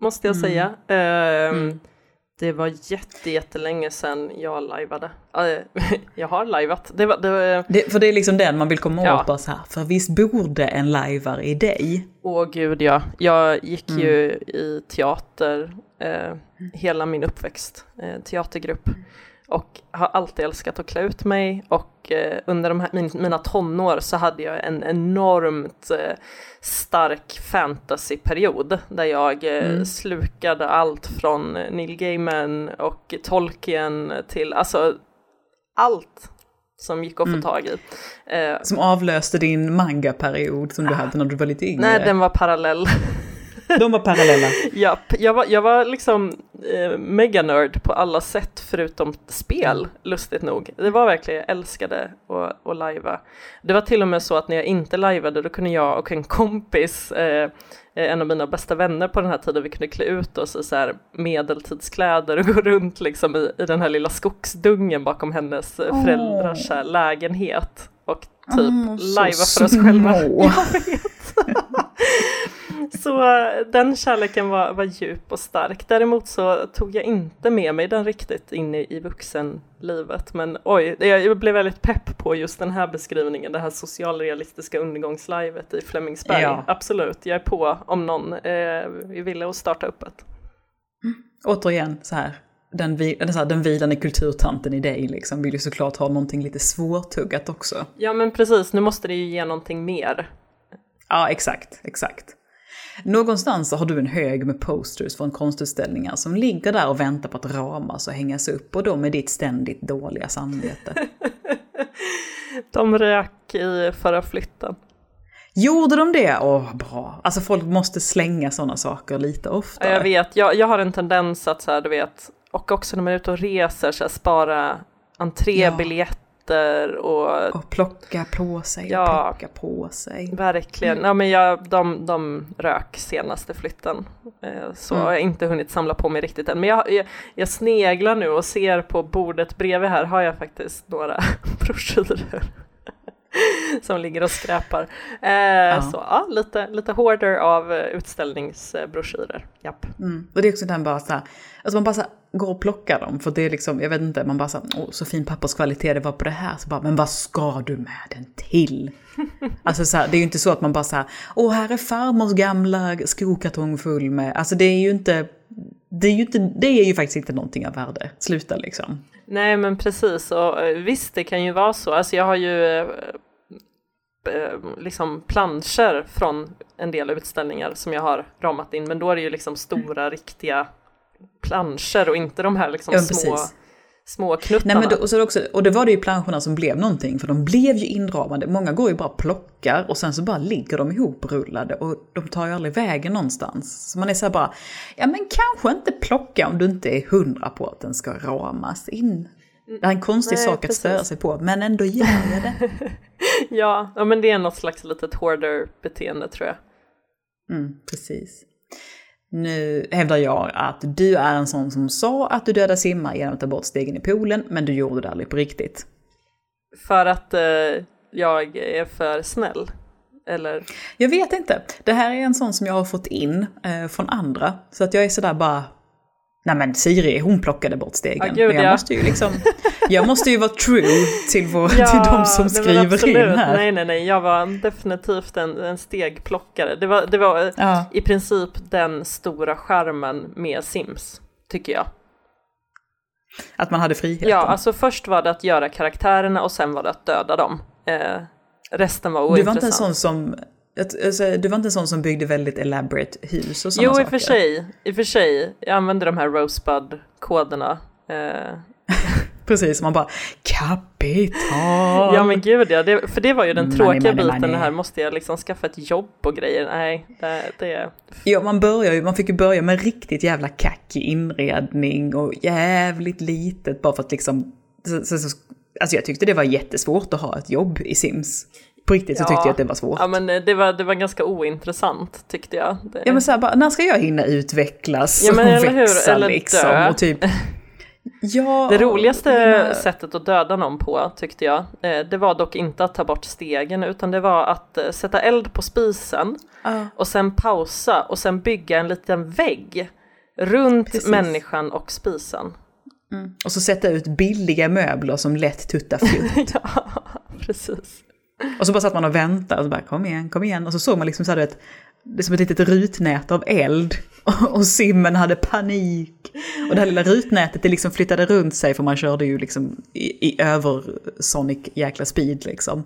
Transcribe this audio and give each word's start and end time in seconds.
måste 0.00 0.28
Mm. 0.28 0.40
jag 0.40 0.50
säga. 0.50 0.74
Ehm, 0.98 1.80
Det 2.38 2.52
var 2.52 2.72
jätte, 2.82 3.30
jättelänge 3.30 3.90
sedan 3.90 4.30
jag 4.36 4.62
lajvade. 4.62 5.10
Eh, 5.36 5.82
jag 6.14 6.28
har 6.28 6.44
lajvat. 6.44 6.90
Det 6.94 7.06
var, 7.06 7.18
det 7.20 7.30
var, 7.30 7.64
Det, 7.68 7.92
för 7.92 7.98
det 7.98 8.06
är 8.06 8.12
liksom 8.12 8.36
den 8.36 8.58
man 8.58 8.68
vill 8.68 8.78
komma 8.78 9.04
Ja. 9.04 9.20
åt 9.20 9.26
bara 9.26 9.38
så 9.38 9.50
här. 9.50 9.60
För 9.68 9.84
visst 9.84 10.10
borde 10.10 10.64
en 10.64 10.92
lajvare 10.92 11.44
i 11.44 11.54
dig? 11.54 12.08
åh 12.22 12.50
gud 12.50 12.82
ja. 12.82 13.02
Jag 13.18 13.64
gick 13.64 13.90
Mm. 13.90 14.02
ju 14.02 14.30
i 14.32 14.82
teater 14.88 15.76
eh, 15.98 16.34
hela 16.72 17.06
min 17.06 17.24
uppväxt, 17.24 17.84
eh, 18.02 18.20
teatergrupp. 18.24 18.88
Och 19.48 19.80
har 19.90 20.06
alltid 20.06 20.44
älskat 20.44 20.78
att 20.78 20.86
klä 20.86 21.00
ut 21.00 21.24
mig 21.24 21.64
och 21.68 22.12
eh, 22.12 22.38
under 22.46 22.68
de 22.68 22.80
här, 22.80 22.88
min, 22.92 23.10
mina 23.14 23.38
tonår 23.38 23.98
så 24.00 24.16
hade 24.16 24.42
jag 24.42 24.64
en 24.66 24.84
enormt 24.84 25.90
eh, 25.90 26.16
stark 26.60 27.40
fantasyperiod 27.52 28.78
där 28.88 29.04
jag 29.04 29.44
eh, 29.44 29.64
Mm. 29.70 29.84
slukade 29.84 30.68
allt 30.68 31.06
från 31.06 31.52
Neil 31.52 31.96
Gaiman 31.96 32.68
och 32.68 33.14
Tolkien 33.22 34.12
till 34.28 34.52
alltså 34.52 34.94
allt 35.76 36.30
som 36.76 37.04
gick 37.04 37.20
att 37.20 37.26
Mm. 37.26 37.42
få 37.42 37.48
tag 37.48 37.66
i. 37.66 37.76
Som 38.62 38.78
avlöste 38.78 39.38
din 39.38 39.74
manga-period 39.76 40.72
som 40.72 40.84
du 40.86 40.94
hade 40.94 41.18
när 41.18 41.24
du 41.24 41.36
var 41.36 41.46
lite 41.46 41.66
yngre. 41.66 41.80
nej, 41.86 42.00
den 42.04 42.18
var 42.18 42.28
parallell. 42.28 42.86
De 43.78 43.92
var 43.92 43.98
parallella. 43.98 44.46
Japp, 44.72 45.12
jag 45.18 45.34
var, 45.34 45.44
jag 45.48 45.62
var 45.62 45.84
liksom 45.84 46.32
eh, 46.74 46.98
meganörd 46.98 47.82
på 47.82 47.92
alla 47.92 48.20
sätt 48.20 48.60
förutom 48.60 49.14
spel, 49.26 49.88
lustigt 50.02 50.42
nog. 50.42 50.70
Det 50.76 50.90
var 50.90 51.06
verkligen, 51.06 51.40
jag 51.40 51.50
älskade 51.50 52.10
att, 52.28 52.66
att 52.66 52.76
lajva. 52.76 53.20
Det 53.62 53.72
var 53.72 53.80
till 53.80 54.02
och 54.02 54.08
med 54.08 54.22
så 54.22 54.36
att 54.36 54.48
när 54.48 54.56
jag 54.56 54.64
inte 54.64 54.96
lajvade 54.96 55.42
då 55.42 55.48
kunde 55.48 55.70
jag 55.70 55.98
och 55.98 56.12
en 56.12 56.24
kompis, 56.24 57.12
eh, 57.12 57.50
eh, 57.94 58.10
en 58.12 58.20
av 58.20 58.26
mina 58.26 58.46
bästa 58.46 58.74
vänner 58.74 59.08
på 59.08 59.20
den 59.20 59.30
här 59.30 59.38
tiden, 59.38 59.62
vi 59.62 59.70
kunde 59.70 59.88
klä 59.88 60.04
ut 60.04 60.38
oss 60.38 60.56
i 60.56 60.62
så 60.62 60.76
här 60.76 60.94
medeltidskläder 61.12 62.38
och 62.38 62.46
gå 62.46 62.60
runt 62.60 63.00
liksom 63.00 63.36
i, 63.36 63.50
i 63.58 63.66
den 63.66 63.80
här 63.80 63.88
lilla 63.88 64.08
skogsdungen 64.08 65.04
bakom 65.04 65.32
hennes 65.32 65.80
Åh. 65.80 66.04
föräldrars 66.04 66.70
lägenhet 66.84 67.90
och 68.04 68.20
typ 68.20 69.00
så 69.00 69.20
lajva 69.20 69.44
för 69.58 69.64
oss 69.64 69.82
själva. 69.84 70.16
Jag 70.22 70.82
vet. 70.92 71.13
Så 73.02 73.18
den 73.72 73.96
kärleken 73.96 74.48
var, 74.48 74.72
var 74.72 74.84
djup 74.84 75.32
och 75.32 75.40
stark. 75.40 75.88
Däremot 75.88 76.28
så 76.28 76.66
tog 76.66 76.94
jag 76.94 77.04
inte 77.04 77.50
med 77.50 77.74
mig 77.74 77.88
den 77.88 78.04
riktigt 78.04 78.52
in 78.52 78.74
i, 78.74 78.86
i 78.90 79.00
vuxenlivet. 79.00 80.34
Men 80.34 80.58
oj, 80.64 80.96
jag 80.98 81.38
blev 81.38 81.54
väldigt 81.54 81.82
pepp 81.82 82.18
på 82.18 82.34
just 82.34 82.58
den 82.58 82.70
här 82.70 82.86
beskrivningen, 82.86 83.52
det 83.52 83.58
här 83.58 83.70
socialrealistiska 83.70 84.78
undergångslivet 84.78 85.74
i 85.74 85.80
Flemingsberg. 85.80 86.42
Ja. 86.42 86.64
Absolut, 86.66 87.26
jag 87.26 87.34
är 87.34 87.44
på 87.44 87.78
om 87.86 88.06
någon 88.06 88.32
eh, 88.32 88.88
villig 89.24 89.46
att 89.46 89.56
starta 89.56 89.86
upp 89.86 90.02
ett. 90.02 90.24
Återigen, 91.44 91.96
så 92.02 92.14
här. 92.14 92.32
Den, 92.72 92.96
vi, 92.96 93.14
eller 93.14 93.32
så 93.32 93.38
här, 93.38 93.46
den 93.46 93.62
vilande 93.62 93.96
kulturtanten 93.96 94.74
i 94.74 94.80
dig 94.80 95.08
liksom 95.08 95.42
vill 95.42 95.52
ju 95.52 95.58
såklart 95.58 95.96
ha 95.96 96.08
någonting 96.08 96.42
lite 96.42 96.58
svårtuggat 96.58 97.48
också. 97.48 97.86
Ja 97.96 98.12
men 98.12 98.30
precis, 98.30 98.72
nu 98.72 98.80
måste 98.80 99.08
det 99.08 99.14
ju 99.14 99.24
ge 99.24 99.44
någonting 99.44 99.84
mer. 99.84 100.30
Ja, 101.08 101.28
exakt, 101.28 101.80
exakt. 101.82 102.36
Någonstans 103.02 103.68
så 103.68 103.76
har 103.76 103.86
du 103.86 103.98
en 103.98 104.06
hög 104.06 104.46
med 104.46 104.60
posters 104.60 105.16
från 105.16 105.30
konstutställningar 105.30 106.16
som 106.16 106.36
ligger 106.36 106.72
där 106.72 106.88
och 106.88 107.00
väntar 107.00 107.28
på 107.28 107.36
att 107.36 107.54
ramas 107.54 108.08
och 108.08 108.14
hängas 108.14 108.48
upp 108.48 108.76
och 108.76 108.82
då 108.82 108.96
med 108.96 109.12
ditt 109.12 109.30
ständigt 109.30 109.80
dåliga 109.80 110.28
samvete. 110.28 110.94
De 112.72 112.98
rök 112.98 113.54
i 113.54 113.92
förra 113.92 114.22
flytten. 114.22 114.74
Gjorde 115.54 115.96
de 115.96 116.12
det? 116.12 116.38
Åh, 116.40 116.76
bra. 116.76 117.20
Alltså 117.24 117.40
folk 117.40 117.64
måste 117.64 118.00
slänga 118.00 118.50
sådana 118.50 118.76
saker 118.76 119.18
lite 119.18 119.48
oftare. 119.48 119.92
jag 119.92 120.02
vet, 120.02 120.36
jag, 120.36 120.54
jag 120.54 120.66
har 120.66 120.78
en 120.78 120.92
tendens 120.92 121.48
att 121.48 121.62
så 121.62 121.70
här, 121.70 121.80
du 121.80 121.88
vet, 121.88 122.30
och 122.50 122.72
också 122.72 122.96
när 122.96 123.02
man 123.02 123.12
är 123.12 123.16
ute 123.16 123.30
och 123.30 123.38
reser, 123.38 123.92
så 123.92 124.04
här, 124.04 124.08
spara 124.08 124.80
entrébiljetter 126.50 126.96
och 126.96 127.54
Och 127.54 127.70
plocka 127.70 128.24
på 128.36 128.62
sig, 128.62 128.88
Ja. 128.90 129.28
och 129.30 129.38
plocka 129.38 129.60
på 129.60 129.88
sig. 129.90 130.30
verkligen, 130.34 130.98
ja 131.04 131.14
men 131.14 131.30
jag, 131.30 131.68
de, 131.68 132.06
de 132.06 132.46
rök 132.58 132.96
senaste 132.96 133.54
flytten. 133.54 134.06
Eh, 134.42 134.72
Så 134.74 134.94
Mm. 134.94 135.04
har 135.06 135.12
jag 135.12 135.20
inte 135.20 135.46
hunnit 135.46 135.70
samla 135.70 135.94
på 135.94 136.08
mig 136.08 136.20
riktigt 136.22 136.48
än. 136.48 136.60
Men 136.60 136.68
jag, 136.68 136.92
jag, 136.92 137.06
jag 137.34 137.48
sneglar 137.48 138.16
nu 138.16 138.28
och 138.28 138.44
ser 138.44 138.82
på 138.82 139.02
bordet 139.02 139.56
bredvid 139.56 139.90
här 139.90 140.04
har 140.04 140.20
jag 140.20 140.38
faktiskt 140.38 140.88
några 140.88 141.18
broschyrer. 141.60 142.42
Som 143.82 144.00
ligger 144.00 144.22
och 144.22 144.30
skräpar. 144.30 144.82
Eh, 145.22 145.90
Så 145.90 145.96
ja, 145.96 146.26
lite, 146.30 146.66
lite 146.66 146.92
hoarder 146.92 147.36
av 147.36 147.72
eh, 147.72 147.84
utställningsbroschyrer. 147.84 149.46
Japp. 149.62 149.86
Mm. 149.98 150.26
Och 150.34 150.42
det 150.42 150.48
är 150.48 150.52
också 150.52 150.66
den 150.66 150.84
bara 150.84 151.00
så 151.00 151.12
här, 151.12 151.22
alltså 151.62 151.76
man 151.76 151.84
bara 151.84 151.94
så 151.94 152.00
här, 152.00 152.10
går 152.32 152.50
och 152.50 152.60
plockar 152.60 153.00
dem 153.00 153.20
för 153.20 153.30
det 153.30 153.42
är 153.42 153.50
liksom, 153.50 153.80
jag 153.80 153.90
vet 153.90 154.00
inte, 154.00 154.24
man 154.24 154.38
bara 154.38 154.48
så 154.48 154.58
här, 154.58 154.66
åh 154.76 154.90
så 154.90 155.04
fin 155.04 155.24
papperskvalitet 155.24 155.94
det 155.94 156.00
var 156.00 156.12
på 156.12 156.24
det 156.24 156.30
här, 156.30 156.56
så 156.58 156.68
bara, 156.68 156.82
men 156.82 156.96
vad 156.96 157.10
ska 157.10 157.62
du 157.66 157.76
med 157.76 158.02
den 158.10 158.26
till? 158.36 158.90
Alltså 159.62 159.84
så 159.84 159.96
här, 159.96 160.08
det 160.08 160.16
är 160.16 160.18
ju 160.18 160.24
inte 160.24 160.38
så 160.38 160.50
att 160.50 160.60
man 160.60 160.72
bara 160.72 160.84
så 160.84 160.96
här, 160.96 161.04
åh 161.36 161.52
här 161.52 161.72
är 161.72 161.76
farmors 161.76 162.32
gamla 162.32 162.96
skokartong 163.04 163.78
full 163.78 164.10
med, 164.10 164.36
alltså 164.36 164.54
det 164.54 164.64
är 164.64 164.78
ju 164.78 164.90
inte, 164.90 165.28
det 165.88 166.06
är 166.06 166.12
ju 166.12 166.20
inte, 166.20 166.38
det 166.56 166.66
är 166.66 166.84
ju 166.84 166.94
faktiskt 166.94 167.16
inte 167.16 167.32
någonting 167.32 167.66
av 167.66 167.74
värde, 167.74 168.10
sluta 168.18 168.56
liksom. 168.56 169.04
Nej 169.26 169.56
men 169.56 169.76
precis, 169.78 170.30
och 170.32 170.62
eh, 170.62 170.76
visst 170.78 171.14
det 171.14 171.24
kan 171.24 171.44
ju 171.44 171.52
vara 171.52 171.72
så. 171.72 171.92
Alltså 171.92 172.16
jag 172.16 172.24
har 172.24 172.34
ju 172.34 172.64
eh, 172.64 172.86
eh, 174.28 174.58
liksom 174.78 175.20
planscher 175.26 176.06
från 176.18 176.54
en 176.76 176.90
del 176.90 177.10
utställningar 177.10 177.74
som 177.74 177.92
jag 177.92 178.02
har 178.02 178.26
ramat 178.40 178.74
in, 178.74 178.84
men 178.84 178.98
då 178.98 179.10
är 179.10 179.16
det 179.16 179.22
ju 179.22 179.30
liksom 179.30 179.56
stora 179.56 180.10
riktiga 180.10 180.66
planscher 181.42 182.08
och 182.08 182.16
inte 182.16 182.42
de 182.42 182.56
här 182.56 182.70
liksom 182.70 182.94
Ja, 182.94 183.00
små, 183.00 183.30
precis. 183.32 183.54
Små 184.06 184.36
knuttarna. 184.36 184.74
Nej, 184.74 184.88
men 184.88 184.88
då, 184.88 185.02
och, 185.02 185.10
så 185.10 185.22
också, 185.22 185.40
och 185.52 185.62
det 185.62 185.70
var 185.70 185.84
det 185.84 185.90
ju 185.90 186.00
planscherna 186.00 186.40
som 186.40 186.54
blev 186.54 186.76
någonting, 186.76 187.18
för 187.18 187.26
de 187.26 187.44
blev 187.44 187.76
ju 187.76 187.86
inramade. 187.86 188.46
Många 188.46 188.72
går 188.72 188.90
ju 188.90 188.96
bara 188.96 189.08
och 189.08 189.16
plockar 189.16 189.86
och 189.88 189.98
sen 189.98 190.14
så 190.14 190.22
bara 190.22 190.38
ligger 190.38 190.78
de 190.78 190.92
ihoprullade 190.92 191.74
och 191.74 191.96
de 192.12 192.28
tar 192.28 192.46
ju 192.46 192.52
aldrig 192.52 192.74
vägen 192.74 193.12
någonstans. 193.12 193.90
Så 193.92 193.98
man 193.98 194.08
är 194.08 194.14
så 194.14 194.26
här 194.26 194.32
bara, 194.32 194.54
ja 194.96 195.06
men 195.06 195.28
kanske 195.30 195.78
inte 195.78 195.92
plocka 195.92 196.48
om 196.48 196.58
du 196.58 196.64
inte 196.64 196.88
är 196.88 197.06
hundra 197.10 197.50
på 197.50 197.66
att 197.66 197.80
den 197.80 197.94
ska 197.94 198.12
ramas 198.18 198.88
in. 198.88 199.28
Det 199.80 199.86
är 199.86 199.90
en 199.90 200.00
konstig 200.00 200.36
Nej, 200.36 200.44
sak 200.44 200.54
att 200.54 200.60
precis. 200.60 200.78
störa 200.78 201.04
sig 201.04 201.16
på, 201.16 201.38
men 201.38 201.62
ändå 201.62 201.84
gör 201.84 202.06
jag 202.32 202.42
det. 202.42 202.70
ja, 203.50 203.92
ja, 203.96 204.04
men 204.04 204.20
det 204.20 204.30
är 204.30 204.38
något 204.38 204.56
slags 204.56 204.84
litet 204.84 205.14
hoarder-beteende 205.14 206.28
tror 206.28 206.46
jag. 206.46 206.56
Mm, 207.56 207.74
precis. 207.90 208.44
Nu 209.34 209.86
hävdar 209.90 210.16
jag 210.16 210.50
att 210.54 210.80
du 210.80 211.16
är 211.16 211.34
en 211.34 211.46
sån 211.46 211.70
som 211.70 211.88
sa 211.88 212.26
att 212.26 212.46
du 212.46 212.52
dödar 212.52 212.76
simmar 212.76 213.14
genom 213.14 213.34
att 213.34 213.40
ta 213.40 213.46
bort 213.46 213.64
stegen 213.64 213.96
i 213.96 214.00
poolen, 214.00 214.44
men 214.48 214.64
du 214.64 214.72
gjorde 214.72 215.00
det 215.00 215.10
aldrig 215.10 215.28
på 215.28 215.36
riktigt. 215.36 215.86
För 216.86 217.06
att 217.06 217.34
eh, 217.34 217.40
jag 218.10 218.56
är 218.56 218.84
för 218.84 219.22
snäll. 219.22 219.70
Eller? 220.26 220.64
Jag 220.96 221.08
vet 221.08 221.32
inte. 221.32 221.62
Det 221.84 221.92
här 221.92 222.10
är 222.10 222.16
en 222.16 222.34
sån 222.34 222.52
som 222.52 222.66
jag 222.66 222.74
har 222.74 222.84
fått 222.84 223.06
in 223.06 223.46
eh, 223.64 223.88
från 223.88 224.08
andra. 224.08 224.52
Så 224.70 224.84
att 224.84 224.94
jag 224.94 225.04
är 225.04 225.08
sådär 225.08 225.34
bara... 225.34 225.64
Nej 226.44 226.56
men 226.56 226.74
Siri, 226.74 227.18
hon 227.18 227.40
plockade 227.40 227.76
bort 227.76 227.94
stegen. 227.94 228.26
Ja, 228.26 228.34
gud, 228.34 228.46
men 228.46 228.56
jag 228.56 228.64
ja. 228.64 228.70
måste 228.70 228.94
ju 228.94 229.02
liksom... 229.02 229.32
Jag 229.88 230.06
måste 230.06 230.30
ju 230.30 230.36
vara 230.36 230.48
true 230.48 230.88
till, 231.32 231.46
vår, 231.46 231.68
till 231.68 232.12
de 232.12 232.24
som 232.26 232.48
skriver 232.48 233.08
in 233.08 233.16
här. 233.38 233.56
Nej, 233.56 233.72
nej, 233.72 233.84
nej, 233.84 234.06
jag 234.06 234.20
var 234.20 234.62
definitivt 234.62 235.36
en, 235.36 235.58
en 235.60 235.78
stegplockare. 235.78 236.74
Det 236.76 236.86
var, 236.86 237.06
det 237.06 237.18
var 237.18 237.52
Ja. 237.56 237.84
i 237.92 238.00
princip 238.00 238.50
den 238.70 239.04
stora 239.04 239.56
skärmen 239.56 240.32
med 240.36 240.64
Sims, 240.64 241.20
tycker 241.50 241.72
jag. 241.72 241.86
Att 243.56 243.70
man 243.70 243.80
hade 243.80 243.94
friheten. 243.94 244.28
Ja, 244.28 244.36
alltså 244.46 244.72
först 244.72 245.08
var 245.08 245.22
det 245.22 245.30
att 245.30 245.44
göra 245.44 245.68
karaktärerna 245.68 246.42
och 246.42 246.52
sen 246.52 246.72
var 246.72 246.82
det 246.82 246.90
att 246.90 247.06
döda 247.06 247.36
dem. 247.36 247.62
Eh, 247.86 248.22
resten 248.70 249.12
var 249.12 249.20
du 249.20 249.26
ointressant. 249.26 249.46
var 249.46 249.52
inte 249.52 249.66
en 249.66 249.72
sån 249.72 249.94
som... 249.94 250.34
Alltså, 251.04 251.30
du 251.36 251.48
var 251.48 251.56
inte 251.56 251.66
en 251.66 251.72
sån 251.72 251.88
som 251.88 252.02
byggde 252.02 252.26
väldigt 252.26 252.58
elaborate 252.58 253.18
hus 253.22 253.64
och 253.64 253.72
sådana 253.72 253.86
Jo, 253.86 253.90
i 253.90 253.94
saker? 253.94 254.04
och 254.04 254.10
för 254.10 254.18
sig. 254.18 254.66
I 254.84 254.90
och 254.90 254.94
för 254.96 255.04
sig. 255.04 255.56
Jag 255.60 255.76
använde 255.76 256.06
de 256.06 256.18
här 256.18 256.28
Rosebud-koderna. 256.28 257.78
Eh, 258.10 258.58
Precis, 259.46 259.82
man 259.82 259.92
bara 259.92 260.06
kapital. 260.42 262.14
ja 262.14 262.24
men 262.24 262.40
gud 262.40 262.70
ja, 262.70 262.82
det, 262.82 263.08
för 263.08 263.20
det 263.20 263.32
var 263.32 263.44
ju 263.44 263.52
den 263.52 263.64
Money, 263.64 263.76
tråkiga 263.78 264.12
money, 264.12 264.24
biten, 264.24 264.40
money. 264.40 264.56
här 264.56 264.70
måste 264.70 265.00
jag 265.00 265.14
liksom 265.14 265.36
skaffa 265.36 265.66
ett 265.66 265.90
jobb 265.90 266.08
och 266.24 266.36
grejer. 266.36 266.66
Nej, 266.66 267.06
det, 267.20 267.42
det 267.58 267.90
Ja, 268.24 268.40
man 268.42 268.60
börjar 268.60 268.92
ju, 268.92 269.02
man 269.02 269.14
fick 269.14 269.28
ju 269.28 269.34
börja 269.34 269.62
med 269.62 269.82
riktigt 269.82 270.22
jävla 270.22 270.48
kackig 270.48 271.02
inredning 271.02 272.14
och 272.14 272.32
jävligt 272.42 273.20
litet 273.20 273.82
bara 273.82 273.92
för 273.96 274.02
att 274.02 274.10
liksom, 274.12 274.52
så, 274.88 275.04
så, 275.04 275.18
så 275.18 275.36
alltså 275.80 275.96
jag 275.96 276.04
tyckte 276.04 276.26
det 276.26 276.34
var 276.34 276.42
jättesvårt 276.42 277.14
att 277.14 277.20
ha 277.20 277.38
ett 277.38 277.50
jobb 277.50 277.80
i 277.84 277.94
Sims. 277.94 278.46
På 278.86 278.94
riktigt 278.94 279.16
så 279.18 279.22
Ja. 279.22 279.28
tyckte 279.28 279.42
jag 279.48 279.50
att 279.50 279.56
det 279.56 279.64
var 279.64 279.74
svårt. 279.74 279.98
Ja 280.00 280.06
men 280.06 280.30
eh, 280.30 280.42
det 280.46 280.54
var, 280.54 280.72
det 280.72 280.84
var 280.84 280.94
ganska 280.94 281.24
ointressant 281.24 282.24
tyckte 282.28 282.56
jag. 282.56 282.76
Det, 282.92 283.02
Ja 283.06 283.12
men 283.12 283.22
så 283.22 283.30
här, 283.30 283.38
bara, 283.38 283.54
när 283.54 283.70
ska 283.70 283.82
jag 283.82 283.98
hinna 283.98 284.24
utvecklas 284.24 285.22
Ja, 285.26 285.32
men 285.34 285.46
och 285.46 285.52
eller 285.54 285.70
hur? 285.70 285.80
växa 285.80 286.14
Eller 286.14 286.28
liksom? 286.28 286.60
dö. 286.70 286.88
Och 286.90 286.98
typ, 286.98 287.18
ja, 288.20 288.66
Det 288.70 288.78
roligaste 288.78 289.30
hinna- 289.30 289.74
sättet 289.74 290.14
att 290.14 290.26
döda 290.26 290.56
någon 290.56 290.78
på 290.78 291.12
tyckte 291.16 291.44
jag, 291.44 291.58
eh, 291.82 292.06
det 292.10 292.16
var 292.16 292.34
dock 292.34 292.56
inte 292.56 292.84
att 292.84 292.94
ta 292.94 293.04
bort 293.04 293.24
stegen 293.24 293.82
utan 293.82 294.10
det 294.10 294.20
var 294.20 294.44
att 294.46 294.78
eh, 294.78 294.90
sätta 294.90 295.20
eld 295.20 295.52
på 295.52 295.62
spisen 295.62 296.36
Ja, 296.64 296.86
och 296.96 297.08
sen 297.08 297.30
pausa 297.36 298.02
och 298.02 298.18
sen 298.18 298.40
bygga 298.40 298.78
en 298.80 298.88
liten 298.88 299.30
vägg 299.30 299.90
runt 300.38 300.92
Precis. 300.92 301.08
människan 301.08 301.72
och 301.72 301.90
spisen. 301.90 302.52
och 303.44 303.52
så 303.52 303.60
sätta 303.60 303.88
ut 303.88 304.04
billiga 304.06 304.68
möbler 304.68 305.16
som 305.16 305.36
lätt 305.36 305.68
tuttar 305.68 305.98
fjutt. 305.98 306.50
ja, 306.54 306.84
precis. 307.40 308.00
Och 308.60 308.66
så 308.66 308.72
bara 308.72 308.80
satt 308.80 308.94
man 308.94 309.04
och 309.04 309.14
väntade 309.14 309.60
och 309.60 309.64
så 309.64 309.70
bara 309.70 309.80
kom 309.80 310.06
igen, 310.06 310.28
kom 310.28 310.44
igen. 310.44 310.66
Och 310.66 310.72
så 310.72 310.78
såg 310.78 310.98
man 310.98 311.06
liksom 311.06 311.24
så 311.24 311.30
här, 311.30 311.36
du 311.36 311.42
vet, 311.42 311.58
det 312.04 312.20
är 312.20 312.22
som 312.22 312.34
ett 312.34 312.40
litet 312.40 312.60
rutnät 312.60 313.30
av 313.30 313.44
eld. 313.46 313.94
Och 314.50 314.66
simmen 314.66 315.16
hade 315.16 315.36
panik. 315.36 316.32
Och 316.68 316.74
det 316.74 316.80
här 316.80 316.86
lilla 316.86 317.02
rutnätet 317.02 317.62
det 317.62 317.68
liksom 317.68 317.90
flyttade 317.90 318.26
runt 318.26 318.54
sig 318.54 318.74
för 318.74 318.82
man 318.82 318.96
körde 318.96 319.26
ju 319.26 319.38
liksom 319.38 319.76
i, 319.92 320.28
i 320.28 320.42
översonic 320.42 321.58
jäkla 321.74 322.04
speed 322.04 322.46
liksom. 322.46 322.84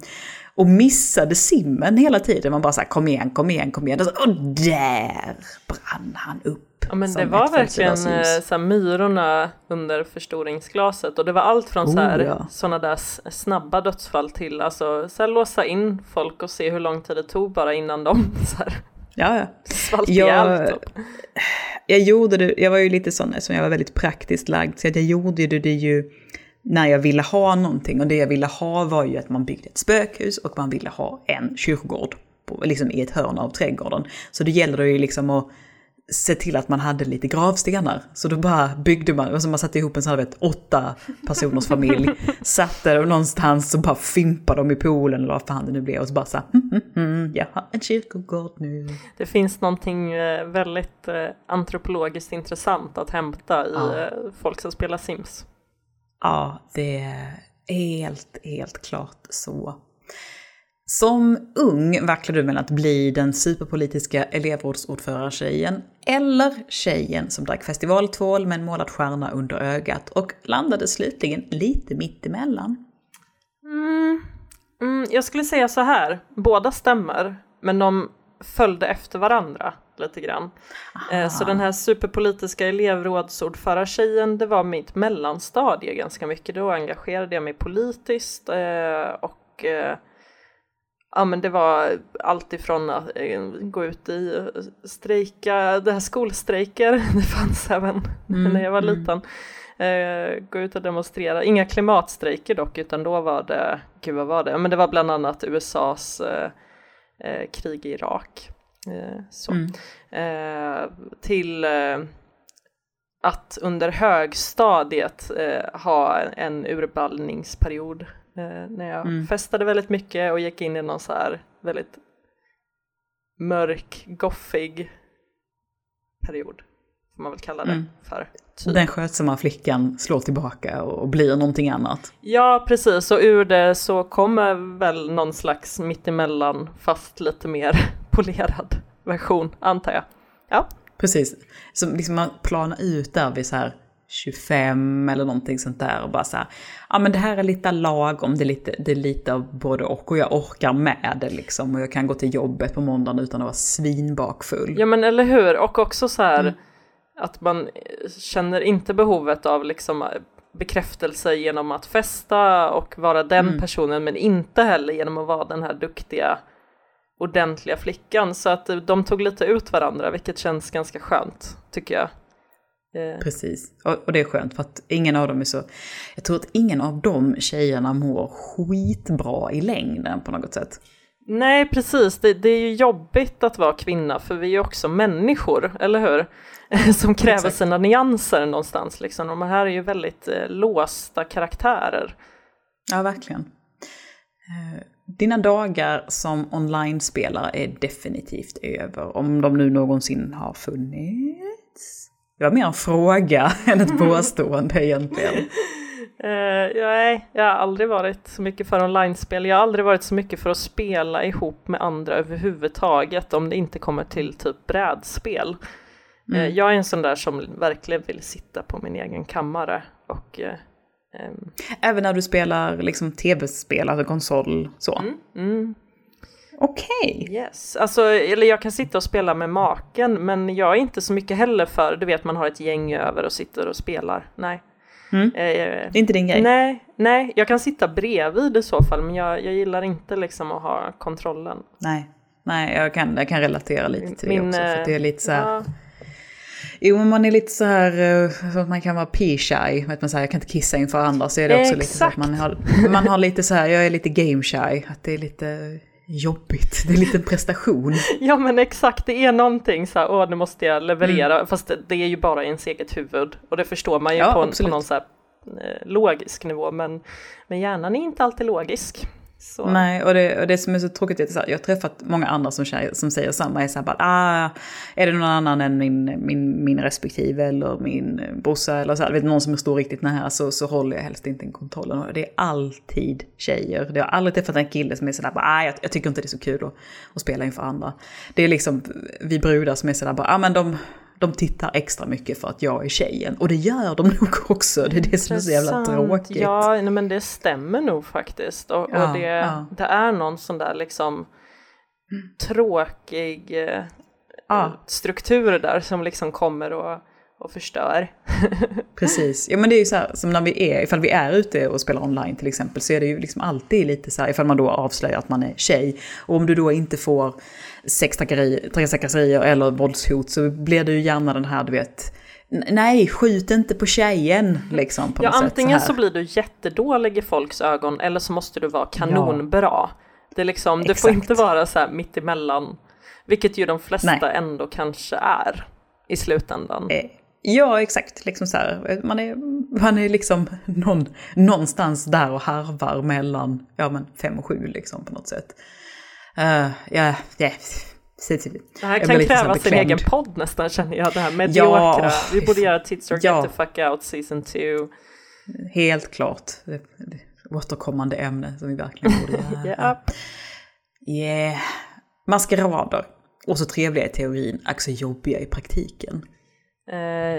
Och 0.54 0.66
missade 0.66 1.34
simmen 1.34 1.96
hela 1.96 2.20
tiden. 2.20 2.52
Man 2.52 2.62
bara 2.62 2.72
så 2.72 2.80
här, 2.80 2.88
kom 2.88 3.08
igen, 3.08 3.30
kom 3.30 3.50
igen, 3.50 3.70
kom 3.70 3.88
igen. 3.88 4.00
Och, 4.00 4.06
så, 4.06 4.12
och 4.12 4.34
där 4.54 5.36
brann 5.66 6.12
han 6.14 6.40
upp. 6.44 6.84
Ja 6.88 6.94
men 6.94 7.12
det 7.12 7.24
var 7.24 7.48
verkligen 7.48 7.90
eh, 7.90 8.40
så 8.42 8.54
här, 8.54 8.58
myrorna 8.58 9.50
under 9.68 10.04
förstoringsglaset 10.04 11.18
och 11.18 11.24
det 11.24 11.32
var 11.32 11.42
allt 11.42 11.68
från 11.68 11.88
så 11.88 11.98
här, 11.98 12.18
Oh, 12.18 12.24
ja. 12.24 12.46
sådana 12.50 12.78
där 12.78 12.98
snabba 13.30 13.80
dödsfall 13.80 14.30
till 14.30 14.60
alltså 14.60 15.08
så 15.08 15.22
här, 15.22 15.28
låsa 15.28 15.64
in 15.64 16.02
folk 16.12 16.42
och 16.42 16.50
se 16.50 16.70
hur 16.70 16.80
lång 16.80 17.02
tid 17.02 17.16
det 17.16 17.22
tog 17.22 17.52
bara 17.52 17.74
innan 17.74 18.04
de 18.04 18.24
så 18.46 18.56
här, 18.56 18.82
Ja, 19.18 19.38
ja. 19.38 19.46
svalt 19.64 20.08
Ja, 20.08 20.24
ihjäl 20.24 20.68
typ. 20.68 21.04
jag 21.86 22.00
gjorde 22.00 22.36
det, 22.36 22.54
jag 22.56 22.70
var 22.70 22.78
ju 22.78 22.88
lite 22.88 23.12
sån 23.12 23.34
som 23.38 23.54
jag 23.54 23.62
var 23.62 23.70
väldigt 23.70 23.94
praktiskt 23.94 24.48
lagd, 24.48 24.78
så 24.78 24.86
jag 24.86 24.96
gjorde 24.96 25.46
det, 25.46 25.58
det 25.58 25.72
ju 25.72 26.10
när 26.62 26.86
jag 26.86 26.98
ville 26.98 27.22
ha 27.22 27.54
någonting. 27.54 28.00
Och 28.00 28.06
det 28.06 28.16
jag 28.16 28.26
ville 28.26 28.46
ha 28.46 28.84
var 28.84 29.04
ju 29.04 29.16
att 29.18 29.28
man 29.28 29.44
byggde 29.44 29.68
ett 29.68 29.78
spökhus 29.78 30.38
och 30.38 30.52
man 30.56 30.70
ville 30.70 30.90
ha 30.90 31.24
en 31.26 31.56
kyrkogård 31.56 32.16
på, 32.46 32.62
liksom 32.64 32.90
i 32.90 33.00
ett 33.00 33.10
hörn 33.10 33.38
av 33.38 33.50
trädgården. 33.50 34.04
Så 34.30 34.44
det 34.44 34.50
gällde 34.50 34.88
ju 34.88 34.98
liksom 34.98 35.30
att 35.30 35.48
se 36.12 36.34
till 36.34 36.56
att 36.56 36.68
man 36.68 36.80
hade 36.80 37.04
lite 37.04 37.26
gravstenar. 37.26 38.02
Så 38.14 38.28
då 38.28 38.36
bara 38.36 38.68
byggde 38.76 39.14
man, 39.14 39.34
och 39.34 39.42
så 39.42 39.48
man 39.48 39.58
satte 39.58 39.78
ihop 39.78 39.96
en 39.96 40.02
sån 40.02 40.10
här 40.10 40.16
vet, 40.16 40.34
åtta 40.40 40.94
personers 41.26 41.66
familj, 41.66 42.10
satte 42.42 42.94
dem 42.94 43.08
någonstans 43.08 43.74
och 43.74 43.80
bara 43.80 43.94
fimpade 43.94 44.60
dem 44.60 44.70
i 44.70 44.76
poolen 44.76 45.20
eller 45.20 45.32
vad 45.32 45.42
fan 45.48 45.66
det 45.66 45.72
nu 45.72 45.80
blev. 45.80 46.00
Och 46.00 46.08
så 46.08 46.14
bara 46.14 46.24
så 46.24 46.36
här, 46.36 46.46
mm, 46.54 46.70
mm, 46.96 47.14
mm, 47.14 47.32
jag 47.34 47.46
har 47.52 47.64
en 47.72 47.80
kyrkogård 47.80 48.52
nu. 48.56 48.88
Det 49.16 49.26
finns 49.26 49.60
någonting 49.60 50.12
eh, 50.12 50.46
väldigt 50.46 51.08
eh, 51.08 51.14
antropologiskt 51.48 52.32
intressant 52.32 52.98
att 52.98 53.10
hämta 53.10 53.66
i 53.66 53.70
Ja. 53.74 53.98
eh, 53.98 54.12
folk 54.42 54.60
som 54.60 54.72
spelar 54.72 54.98
Sims. 54.98 55.46
Ja, 56.20 56.62
det 56.74 56.96
är 57.68 57.74
helt, 57.74 58.38
helt 58.44 58.82
klart 58.86 59.18
så. 59.30 59.74
Som 60.90 61.38
ung 61.54 62.06
vacklade 62.06 62.40
du 62.40 62.46
mellan 62.46 62.64
att 62.64 62.70
bli 62.70 63.10
den 63.10 63.32
superpolitiska 63.32 64.24
elevrådsordförartjejen 64.24 65.82
eller 66.06 66.54
tjejen 66.68 67.30
som 67.30 67.44
drack 67.44 67.64
festivaltvål 67.64 68.46
med 68.46 68.58
en 68.58 68.64
målad 68.64 68.90
stjärna 68.90 69.30
under 69.30 69.56
ögat 69.56 70.10
och 70.10 70.32
landade 70.42 70.88
slutligen 70.88 71.44
lite 71.50 71.94
mittemellan. 71.94 72.84
Mm, 73.64 74.22
mm, 74.80 75.06
jag 75.10 75.24
skulle 75.24 75.44
säga 75.44 75.68
så 75.68 75.80
här, 75.80 76.20
båda 76.36 76.70
stämmer, 76.70 77.36
men 77.60 77.78
de 77.78 78.10
följde 78.40 78.86
efter 78.86 79.18
varandra 79.18 79.74
lite 79.96 80.20
grann. 80.20 80.50
Eh, 81.12 81.28
Så 81.28 81.44
den 81.44 81.60
här 81.60 81.72
superpolitiska 81.72 82.68
elevrådsordförartjejen, 82.68 84.38
det 84.38 84.46
var 84.46 84.64
mitt 84.64 84.94
mellanstadie 84.94 85.94
ganska 85.94 86.26
mycket. 86.26 86.54
Då 86.54 86.70
engagerade 86.70 87.34
jag 87.34 87.42
mig 87.42 87.54
politiskt 87.54 88.48
eh, 88.48 89.14
och 89.20 89.64
eh, 89.64 89.98
ja 91.16 91.24
men 91.24 91.40
det 91.40 91.48
var 91.48 91.98
allt 92.20 92.52
ifrån 92.52 92.90
att 92.90 93.10
eh, 93.14 93.40
gå 93.60 93.84
ut 93.84 94.08
i 94.08 94.36
eh, 94.36 94.62
strejka, 94.84 95.80
det 95.80 95.92
här 95.92 96.00
skolstrejker, 96.00 96.92
det 97.14 97.22
fanns 97.22 97.70
även 97.70 98.02
Mm, 98.28 98.52
när 98.52 98.64
jag 98.64 98.70
var 98.70 98.82
mm. 98.82 98.94
liten. 98.94 99.20
Eh, 99.78 100.42
gå 100.50 100.58
ut 100.58 100.76
och 100.76 100.82
demonstrera, 100.82 101.44
inga 101.44 101.64
klimatstrejker 101.64 102.54
dock 102.54 102.78
utan 102.78 103.02
då 103.02 103.20
var 103.20 103.42
det, 103.42 103.80
gud 104.00 104.14
vad 104.14 104.26
var 104.26 104.44
det, 104.44 104.58
men 104.58 104.70
det 104.70 104.76
var 104.76 104.88
bland 104.88 105.10
annat 105.10 105.44
USAs 105.44 106.20
eh, 106.20 106.50
eh, 107.24 107.50
krig 107.50 107.86
i 107.86 107.92
Irak. 107.92 108.50
Eh, 108.86 109.22
så. 109.30 109.52
Mm. 109.52 109.70
Till 111.20 111.64
att 113.22 113.58
under 113.62 113.88
högstadiet 113.88 115.30
ha 115.72 116.20
en 116.20 116.66
urballningsperiod 116.66 118.06
när 118.70 118.88
jag 118.90 119.06
Mm. 119.06 119.26
festade 119.26 119.64
väldigt 119.64 119.88
mycket 119.88 120.32
och 120.32 120.40
gick 120.40 120.60
in 120.60 120.76
i 120.76 120.82
någon 120.82 121.00
så 121.00 121.12
här 121.12 121.42
väldigt 121.60 121.98
mörk, 123.40 124.04
goffig 124.06 124.90
period, 126.26 126.62
får 127.16 127.22
man 127.22 127.32
väl 127.32 127.40
kalla 127.40 127.64
det 127.64 127.72
Mm. 127.72 127.84
för. 128.02 128.30
Typ. 128.56 128.74
Den 128.74 128.86
skötsamma 128.86 129.36
flickan 129.36 129.98
slår 129.98 130.20
tillbaka 130.20 130.82
och 130.82 131.08
blir 131.08 131.36
någonting 131.36 131.70
annat. 131.70 132.12
Ja, 132.20 132.64
precis, 132.68 133.10
och 133.10 133.18
ur 133.22 133.44
det 133.44 133.74
så 133.74 134.04
kommer 134.04 134.78
väl 134.78 135.10
någon 135.12 135.32
slags 135.32 135.80
mittemellan, 135.80 136.70
fast 136.78 137.20
lite 137.20 137.48
mer 137.48 137.72
polerad 138.10 138.76
version, 139.04 139.54
antar 139.60 139.92
jag. 139.92 140.04
Ja, 140.48 140.68
Precis. 140.96 141.34
Så 141.72 141.90
liksom 141.96 142.14
man 142.14 142.28
planar 142.42 142.76
ut 142.80 143.14
där 143.14 143.30
vid 143.34 143.46
så 143.46 143.56
här 143.56 143.76
25 144.08 145.08
eller 145.08 145.24
någonting 145.24 145.58
sånt 145.58 145.78
där 145.78 146.02
och 146.02 146.10
bara 146.10 146.24
så 146.24 146.36
här, 146.36 146.46
ja 146.88 146.98
men 146.98 147.12
det 147.12 147.18
här 147.18 147.36
är 147.36 147.42
lite 147.42 147.70
lagom, 147.72 148.34
det 148.34 148.44
är 148.44 148.46
lite, 148.46 148.74
det 148.78 148.90
är 148.92 148.96
lite 148.96 149.32
av 149.34 149.58
både 149.58 149.84
och 149.84 150.10
och 150.10 150.18
jag 150.18 150.32
orkar 150.32 150.72
med 150.72 151.18
det 151.20 151.30
liksom 151.30 151.74
och 151.74 151.80
jag 151.80 151.92
kan 151.92 152.06
gå 152.06 152.14
till 152.14 152.34
jobbet 152.34 152.74
på 152.74 152.80
måndagen 152.80 153.18
utan 153.18 153.40
att 153.40 153.44
vara 153.44 153.52
svinbakfull. 153.54 154.74
Ja 154.78 154.86
men 154.86 155.04
eller 155.04 155.24
hur, 155.24 155.58
och 155.58 155.78
också 155.78 156.08
så 156.08 156.22
här 156.22 156.40
Mm. 156.40 156.54
att 157.20 157.40
man 157.40 157.68
känner 158.18 158.60
inte 158.60 158.94
behovet 158.94 159.46
av 159.46 159.64
liksom 159.64 160.04
bekräftelse 160.58 161.34
genom 161.34 161.72
att 161.72 161.86
festa 161.86 162.70
och 162.70 162.98
vara 162.98 163.22
den 163.22 163.48
Mm. 163.48 163.60
personen 163.60 164.04
men 164.04 164.16
inte 164.16 164.62
heller 164.62 164.92
genom 164.92 165.18
att 165.18 165.26
vara 165.26 165.44
den 165.44 165.62
här 165.62 165.74
duktiga 165.74 166.38
ordentliga 167.20 167.76
flickan 167.76 168.34
så 168.34 168.48
att 168.48 168.70
de 168.86 169.04
tog 169.04 169.20
lite 169.20 169.44
ut 169.44 169.72
varandra 169.72 170.10
vilket 170.10 170.38
känns 170.38 170.70
ganska 170.70 170.98
skönt 171.00 171.56
tycker 171.70 171.94
jag. 171.94 172.08
Eh, 172.98 173.18
Precis, 173.20 173.72
och, 173.84 173.96
och 174.06 174.12
det 174.12 174.20
är 174.20 174.24
skönt 174.24 174.54
för 174.54 174.60
att 174.60 174.82
ingen 174.88 175.16
av 175.16 175.28
dem 175.28 175.40
är 175.40 175.44
så... 175.44 175.62
Jag 176.14 176.24
tror 176.24 176.36
att 176.36 176.48
ingen 176.52 176.80
av 176.80 177.00
de 177.00 177.36
tjejerna 177.40 177.92
mår 177.92 178.28
skitbra 178.28 179.52
i 179.52 179.60
längden 179.60 180.20
på 180.20 180.30
något 180.30 180.54
sätt. 180.54 180.80
Nej 181.26 181.68
precis, 181.68 182.18
det, 182.18 182.34
det 182.34 182.48
är 182.48 182.60
ju 182.60 182.74
jobbigt 182.74 183.42
att 183.44 183.58
vara 183.58 183.72
kvinna 183.72 184.18
för 184.18 184.34
vi 184.34 184.46
är 184.46 184.50
ju 184.50 184.60
också 184.60 184.88
människor, 184.88 185.76
eller 185.80 186.00
hur? 186.00 186.26
Som 186.92 187.14
kräver 187.14 187.34
Exakt. 187.34 187.56
sina 187.56 187.78
nyanser 187.78 188.46
någonstans 188.46 189.00
liksom. 189.00 189.26
De 189.26 189.42
här 189.42 189.66
är 189.66 189.70
ju 189.70 189.82
väldigt 189.82 190.28
eh, 190.28 190.48
låsta 190.48 191.24
karaktärer. 191.24 192.16
Ja, 192.90 193.02
verkligen. 193.02 193.40
Eh, 193.40 194.82
Dina 195.18 195.38
dagar 195.38 196.04
som 196.08 196.54
online-spelare 196.54 197.50
är 197.54 197.76
definitivt 197.80 198.58
över, 198.62 199.16
om 199.16 199.40
de 199.40 199.56
nu 199.56 199.70
någonsin 199.70 200.32
har 200.32 200.54
funnits. 200.54 202.07
Det 202.38 202.44
var 202.44 202.50
mer 202.50 202.66
en 202.66 202.72
fråga 202.72 203.52
än 203.66 203.80
ett 203.80 203.98
påstående 203.98 204.84
egentligen. 204.84 205.34
Eh, 206.22 206.70
nej, 206.74 207.28
jag 207.32 207.44
har 207.44 207.50
aldrig 207.50 207.88
varit 207.88 208.28
så 208.28 208.42
mycket 208.42 208.66
för 208.68 208.84
online-spel. 208.84 209.46
Jag 209.46 209.56
har 209.56 209.62
aldrig 209.62 209.84
varit 209.84 210.02
så 210.02 210.14
mycket 210.14 210.40
för 210.40 210.50
att 210.50 210.56
spela 210.56 211.24
ihop 211.24 211.68
med 211.68 211.80
andra 211.82 212.14
överhuvudtaget 212.14 213.34
om 213.34 213.50
det 213.50 213.56
inte 213.56 213.78
kommer 213.78 214.04
till 214.04 214.34
typ 214.34 214.66
brädspel. 214.66 215.48
Eh, 216.34 216.38
Mm. 216.40 216.54
jag 216.54 216.72
är 216.72 216.76
en 216.76 216.84
sån 216.84 217.02
där 217.02 217.14
som 217.14 217.44
verkligen 217.58 218.02
vill 218.06 218.22
sitta 218.22 218.62
på 218.62 218.78
min 218.82 218.96
egen 218.96 219.24
kammare 219.24 219.82
och 220.08 220.40
ehm, 220.40 221.50
Även 221.80 222.02
när 222.02 222.12
du 222.12 222.22
spelar 222.22 222.76
liksom 222.76 223.12
tv-spel, 223.12 223.88
alltså 223.88 224.04
konsol, 224.04 224.68
så. 224.78 224.98
mm, 224.98 225.14
mm, 225.36 225.74
Okej. 226.60 227.26
Yes, 227.30 227.76
alltså, 227.76 228.02
eller 228.04 228.46
jag 228.46 228.62
kan 228.62 228.72
sitta 228.72 228.98
och 228.98 229.04
spela 229.04 229.34
med 229.34 229.50
maken 229.50 230.14
men 230.14 230.56
jag 230.56 230.72
är 230.76 230.80
inte 230.80 231.00
så 231.00 231.12
mycket 231.12 231.36
heller 231.36 231.66
för, 231.66 231.96
du 231.96 232.06
vet 232.06 232.24
man 232.24 232.36
har 232.36 232.46
ett 232.46 232.60
gäng 232.60 232.94
över 232.94 233.24
och 233.24 233.32
sitter 233.32 233.66
och 233.68 233.76
spelar. 233.76 234.30
Nej. 234.36 234.62
Mm. 235.12 235.26
Eh, 235.26 235.32
Det 235.32 235.42
är 235.94 235.96
inte 235.96 236.12
din 236.12 236.26
grej? 236.26 236.42
nej, 236.42 236.84
nej, 236.96 237.32
jag 237.36 237.48
kan 237.48 237.58
sitta 237.60 237.88
bredvid 237.88 238.56
i 238.56 238.62
så 238.62 238.82
fall 238.82 239.02
men 239.02 239.14
jag, 239.14 239.44
jag 239.44 239.54
gillar 239.54 239.82
inte 239.82 240.16
liksom 240.16 240.52
att 240.52 240.62
ha 240.62 240.92
kontrollen. 240.98 241.58
Nej. 241.78 242.10
Nej, 242.44 242.74
jag 242.76 242.94
kan, 242.94 243.16
jag 243.16 243.28
kan 243.28 243.40
relatera 243.40 243.88
lite 243.88 244.14
till 244.14 244.28
Min, 244.28 244.42
det 244.42 244.48
också. 244.48 244.60
För 244.60 244.78
att 244.78 244.84
det 244.84 244.94
är 244.94 244.98
lite 244.98 245.22
så 245.22 245.32
här, 245.32 245.54
Ja, 245.54 245.62
Jo, 246.80 246.98
men 246.98 247.08
man 247.08 247.24
är 247.24 247.30
lite 247.30 247.52
så 247.52 247.64
här, 247.64 247.92
uh, 248.56 248.68
man 248.68 248.80
kan 248.80 248.94
vara 248.94 249.06
p-shy, 249.06 249.84
vet 249.88 250.00
man 250.00 250.10
säger, 250.10 250.22
jag 250.22 250.30
kan 250.30 250.38
inte 250.40 250.52
kissa 250.52 250.76
inför 250.76 250.98
andra, 250.98 251.28
så 251.28 251.40
är 251.40 251.48
det 251.48 251.54
också 251.54 251.74
Exakt. 251.74 251.78
lite 251.80 251.92
så 251.98 252.04
att 252.04 252.16
man 252.16 252.34
har, 252.34 252.58
man 252.88 253.08
har 253.08 253.18
lite 253.18 253.42
så 253.42 253.54
här, 253.54 253.66
jag 253.68 253.86
är 253.86 253.90
lite 253.90 254.08
game 254.08 254.42
shy, 254.42 254.82
att 254.88 255.02
det 255.02 255.14
är 255.14 255.18
lite 255.18 255.78
jobbigt, 256.08 256.84
det 256.86 256.92
är 256.92 256.96
lite 256.96 257.18
prestation. 257.18 257.94
ja 258.20 258.36
men 258.36 258.58
exakt, 258.58 259.06
det 259.06 259.24
är 259.24 259.32
någonting 259.32 259.86
så 259.86 259.98
här, 259.98 260.10
åh 260.10 260.30
nu 260.30 260.36
måste 260.36 260.66
jag 260.66 260.82
leverera, 260.82 261.34
mm. 261.34 261.46
fast 261.46 261.66
det, 261.66 261.78
det, 261.86 261.94
är 261.94 262.06
ju 262.06 262.16
bara 262.16 262.44
ens 262.44 262.66
eget 262.66 262.96
huvud 262.96 263.36
och 263.48 263.56
det 263.56 263.64
förstår 263.64 264.00
man 264.00 264.12
ju 264.12 264.18
ja, 264.18 264.32
på, 264.32 264.62
på 264.62 264.68
någon 264.68 264.82
så 264.82 264.94
här, 264.94 265.02
eh, 265.46 265.86
logisk 265.86 266.44
nivå, 266.44 266.72
men, 266.72 267.00
men 267.48 267.60
hjärnan 267.60 267.96
är 267.96 268.00
inte 268.00 268.24
alltid 268.24 268.46
logisk. 268.46 269.08
Så. 269.40 269.70
Nej, 269.70 270.04
och 270.04 270.14
det, 270.14 270.40
och 270.40 270.46
det 270.46 270.58
som 270.58 270.74
är 270.74 270.78
så 270.78 270.88
tråkigt 270.88 271.20
är 271.20 271.24
att 271.24 271.48
jag 271.48 271.58
har 271.58 271.62
träffat 271.62 272.02
många 272.04 272.26
andra 272.26 272.50
som, 272.50 272.64
som 272.92 273.10
säger 273.10 273.32
samma. 273.32 273.64
Är 273.64 273.68
så 273.68 273.78
här 273.78 273.86
bara, 273.86 273.96
ah, 273.98 274.50
är 274.94 275.06
det 275.06 275.12
någon 275.12 275.22
annan 275.22 275.60
än 275.60 275.78
min, 275.78 276.26
min, 276.26 276.64
min 276.64 276.80
respektive 276.80 277.44
eller 277.44 277.78
min 277.78 278.20
brorsa 278.42 278.76
eller 278.76 278.94
så 278.94 279.02
här, 279.02 279.12
vet, 279.12 279.24
någon 279.24 279.40
som 279.40 279.56
står 279.56 279.74
riktigt 279.74 280.02
nära 280.02 280.30
så, 280.30 280.50
så 280.50 280.66
håller 280.66 280.96
jag 280.96 281.02
helst 281.02 281.26
inte 281.26 281.46
kontrollen. 281.46 281.98
Och 281.98 282.12
det 282.12 282.24
är 282.24 282.32
alltid 282.36 283.24
tjejer. 283.36 283.90
Jag 283.94 284.04
har 284.04 284.10
aldrig 284.10 284.34
träffat 284.34 284.56
en 284.56 284.68
kille 284.68 284.96
som 284.96 285.08
är 285.08 285.12
sådär, 285.12 285.32
ah, 285.34 285.64
jag, 285.64 285.74
jag 285.82 285.92
tycker 285.92 286.08
inte 286.08 286.20
det 286.20 286.26
är 286.26 286.28
så 286.28 286.38
kul 286.38 286.64
att, 286.64 286.74
att 287.14 287.20
spela 287.20 287.44
inför 287.44 287.62
andra. 287.62 287.92
Det 288.34 288.42
är 288.42 288.48
liksom 288.48 288.82
vi 289.20 289.38
brudar 289.38 289.74
som 289.74 289.88
är 289.88 289.92
sådär, 289.92 290.12
bara, 290.12 290.34
ah, 290.34 290.38
men 290.38 290.52
de, 290.52 290.76
de 291.18 291.32
tittar 291.32 291.70
extra 291.74 292.06
mycket 292.06 292.40
för 292.40 292.48
att 292.48 292.62
jag 292.62 292.84
är 292.84 292.88
tjejen. 292.88 293.36
Och 293.36 293.48
det 293.48 293.54
gör 293.54 293.94
de 293.96 294.08
nog 294.20 294.50
också, 294.50 294.86
det 294.90 294.96
är 294.96 295.10
det 295.10 295.18
som 295.18 295.36
är 295.36 295.40
så 295.40 295.50
jävla 295.50 295.84
tråkigt. 295.84 296.36
Ja, 296.36 296.82
men 296.82 297.08
det 297.08 297.20
stämmer 297.20 297.80
nog 297.80 298.04
faktiskt. 298.04 298.70
Och, 298.70 298.88
ja, 298.92 299.08
och 299.08 299.18
det, 299.18 299.26
ja. 299.26 299.66
det, 299.70 299.84
är 299.84 300.12
någon 300.12 300.38
sån 300.38 300.58
där 300.58 300.74
liksom 300.74 301.26
tråkig 302.48 303.50
eh, 303.50 303.84
ja. 304.48 304.84
struktur 304.86 305.58
där 305.58 305.80
som 305.80 306.02
liksom 306.02 306.32
kommer 306.32 306.72
och 306.72 306.98
och 307.40 307.52
förstör. 307.52 308.12
Precis, 308.98 309.48
ja 309.48 309.58
men 309.58 309.70
det 309.70 309.76
är 309.76 309.78
ju 309.78 309.84
så 309.84 309.96
här 309.96 310.10
som 310.14 310.30
när 310.30 310.40
vi 310.40 310.70
är, 310.70 310.82
ifall 310.82 311.00
vi 311.00 311.10
är 311.10 311.32
ute 311.32 311.68
och 311.68 311.80
spelar 311.80 312.02
online 312.02 312.36
till 312.36 312.46
exempel 312.46 312.82
så 312.82 312.92
är 312.92 313.00
det 313.00 313.06
ju 313.06 313.18
liksom 313.18 313.42
alltid 313.42 313.86
lite 313.86 314.10
så 314.10 314.22
här 314.22 314.30
ifall 314.30 314.46
man 314.46 314.56
då 314.56 314.70
avslöjar 314.70 315.18
att 315.18 315.28
man 315.28 315.42
är 315.42 315.54
tjej. 315.56 315.96
Och 316.26 316.36
om 316.36 316.46
du 316.46 316.54
då 316.54 316.72
inte 316.72 316.96
får 316.96 317.34
sextrakasserier 317.88 319.40
eller 319.40 319.70
våldshot 319.70 320.30
så 320.30 320.50
blir 320.50 320.84
det 320.84 320.92
ju 320.92 321.00
gärna 321.00 321.34
den 321.34 321.44
här 321.44 321.64
du 321.64 321.72
vet 321.72 322.14
Nej, 322.50 323.08
skjut 323.08 323.50
inte 323.50 323.74
på 323.74 323.86
tjejen 323.86 324.58
liksom. 324.72 325.12
På 325.12 325.24
ja, 325.24 325.30
antingen 325.30 325.80
så, 325.80 325.86
så, 325.86 325.92
blir 325.92 326.10
du 326.10 326.22
jättedålig 326.22 327.18
i 327.18 327.22
folks 327.22 327.60
ögon 327.60 328.00
eller 328.00 328.20
så 328.20 328.32
måste 328.32 328.60
du 328.60 328.68
vara 328.68 328.86
kanonbra. 328.86 329.60
Ja. 329.60 329.90
Det, 330.34 330.40
är 330.40 330.44
liksom, 330.44 330.84
det 330.84 330.94
får 330.94 331.10
inte 331.10 331.34
vara 331.34 331.66
så 331.66 331.78
här 331.78 331.90
mittemellan. 331.90 332.76
Vilket 333.26 333.58
ju 333.58 333.66
de 333.66 333.80
flesta 333.80 334.18
Nej. 334.22 334.32
ändå 334.34 334.66
kanske 334.66 335.16
är 335.16 335.66
i 336.08 336.16
slutändan. 336.16 336.90
Eh, 336.90 337.04
Ja, 337.42 337.82
exakt. 337.82 338.24
Liksom 338.24 338.46
så 338.46 338.56
här, 338.56 339.00
man, 339.04 339.18
är, 339.18 339.34
man 339.80 339.98
är 339.98 340.08
liksom 340.08 340.46
någon, 340.64 341.06
någonstans 341.36 342.04
där 342.04 342.30
och 342.30 342.40
harvar 342.40 343.02
mellan 343.02 343.66
ja, 343.76 343.90
men 343.90 344.06
fem 344.22 344.38
och 344.38 344.46
sju 344.46 344.66
liksom, 344.66 345.04
på 345.04 345.12
något 345.12 345.28
sätt. 345.28 345.54
Uh, 346.38 346.70
ja, 346.90 347.14
ja. 347.36 347.50
Det 348.80 348.86
här 348.86 348.98
kan 348.98 349.20
kräva 349.20 349.54
sin 349.54 349.74
egen 349.74 349.98
podd 350.06 350.36
nästan 350.36 350.68
känner 350.68 350.96
jag, 350.96 351.12
det 351.14 351.20
här 351.20 351.32
mediokra. 351.32 352.04
Ja, 352.04 352.12
Vi 352.32 352.40
borde 352.40 352.60
göra 352.60 352.78
Tits 352.78 353.10
or 353.10 353.18
ja. 353.22 353.42
Get 353.42 353.50
the 353.50 353.56
fuck 353.56 353.78
out 353.78 354.02
season 354.02 354.42
2. 354.42 354.58
Helt 355.74 356.10
klart. 356.10 356.52
Det, 356.64 356.72
det, 356.72 357.20
återkommande 357.50 358.16
ämne 358.16 358.58
som 358.58 358.68
vi 358.68 358.74
verkligen 358.74 359.20
borde 359.20 359.32
göra. 359.32 359.64
yeah. 359.66 359.98
yeah. 361.08 361.60
Maskerader. 362.26 363.06
Och 363.46 363.58
så 363.58 363.64
trevliga 363.64 364.06
i 364.06 364.08
teorin, 364.08 364.60
också 364.70 364.90
jobbiga 364.90 365.38
i 365.38 365.46
praktiken. 365.46 366.22
Eh, 366.92 366.98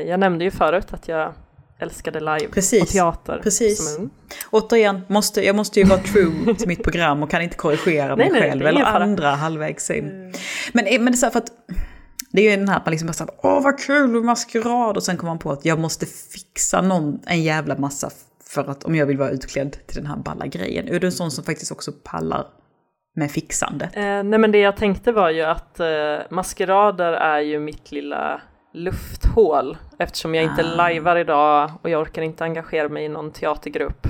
jag 0.10 0.20
nämnde 0.20 0.44
ju 0.46 0.52
förut 0.52 0.94
att 0.94 1.08
jag 1.08 1.34
älskade 1.80 2.20
live 2.20 2.48
precis, 2.52 2.82
och 2.82 2.88
teater 2.88 3.40
precis. 3.44 3.94
som 3.94 4.04
ung. 4.04 4.10
Återigen, 4.52 5.02
måste, 5.08 5.46
jag 5.46 5.56
måste 5.56 5.80
ju 5.80 5.86
vara 5.86 6.00
true 6.00 6.56
till 6.56 6.68
mitt 6.68 6.84
program 6.84 7.24
och 7.24 7.32
kan 7.32 7.42
inte 7.42 7.56
korrigera 7.56 8.16
mig 8.16 8.30
nej, 8.32 8.42
själv 8.42 8.68
eller 8.68 8.84
andra 8.84 9.30
halvvägs 9.30 9.90
in. 9.90 10.10
Mm. 10.10 10.32
Men, 10.74 10.86
men 11.04 11.06
det 11.06 11.12
är 11.12 11.14
så 11.14 11.30
för 11.30 11.40
att 11.40 11.52
det 12.32 12.42
är 12.42 12.52
ju 12.52 12.58
den 12.58 12.70
här 12.70 12.78
att 12.78 12.86
man 12.86 12.92
liksom 12.92 13.08
bara 13.08 13.14
såhär, 13.14 13.34
åh 13.38 13.64
vad 13.64 13.80
kul 13.80 14.24
maskerad 14.24 14.98
och 14.98 15.04
sen 15.04 15.18
kommer 15.18 15.32
man 15.32 15.40
på 15.40 15.52
att 15.52 15.66
jag 15.66 15.80
måste 15.80 16.06
fixa 16.06 16.82
någon, 16.82 17.20
en 17.26 17.44
jävla 17.44 17.78
massa 17.78 18.10
för 18.50 18.70
att 18.70 18.84
om 18.84 18.96
jag 18.96 19.06
vill 19.06 19.18
vara 19.18 19.30
utklädd 19.30 19.72
till 19.88 19.96
den 19.96 20.06
här 20.06 20.18
balla 20.18 20.46
grejen. 20.46 20.88
Är 20.88 21.00
du 21.00 21.08
en 21.08 21.12
sån 21.12 21.32
som 21.32 21.44
faktiskt 21.44 21.72
också 21.72 21.92
pallar 22.04 22.46
med 23.16 23.32
fixandet? 23.32 23.96
Eh, 23.96 24.02
nej 24.04 24.40
men 24.40 24.52
det 24.52 24.60
jag 24.60 24.78
tänkte 24.78 25.12
var 25.12 25.30
ju 25.30 25.42
att 25.42 25.80
eh, 25.80 26.18
maskerader 26.30 27.14
är 27.14 27.40
ju 27.40 27.60
mitt 27.60 27.92
lilla 27.92 28.42
lufthål 28.74 29.78
eftersom 30.00 30.36
jag 30.36 30.44
inte 30.44 30.64
ah. 30.64 30.76
lajvar 30.76 31.16
idag 31.16 31.72
och 31.82 31.90
jag 31.90 32.02
orkar 32.02 32.22
inte 32.22 32.44
engagera 32.44 32.90
mig 32.90 33.06
i 33.06 33.10
någon 33.10 33.32
teatergrupp. 33.32 34.08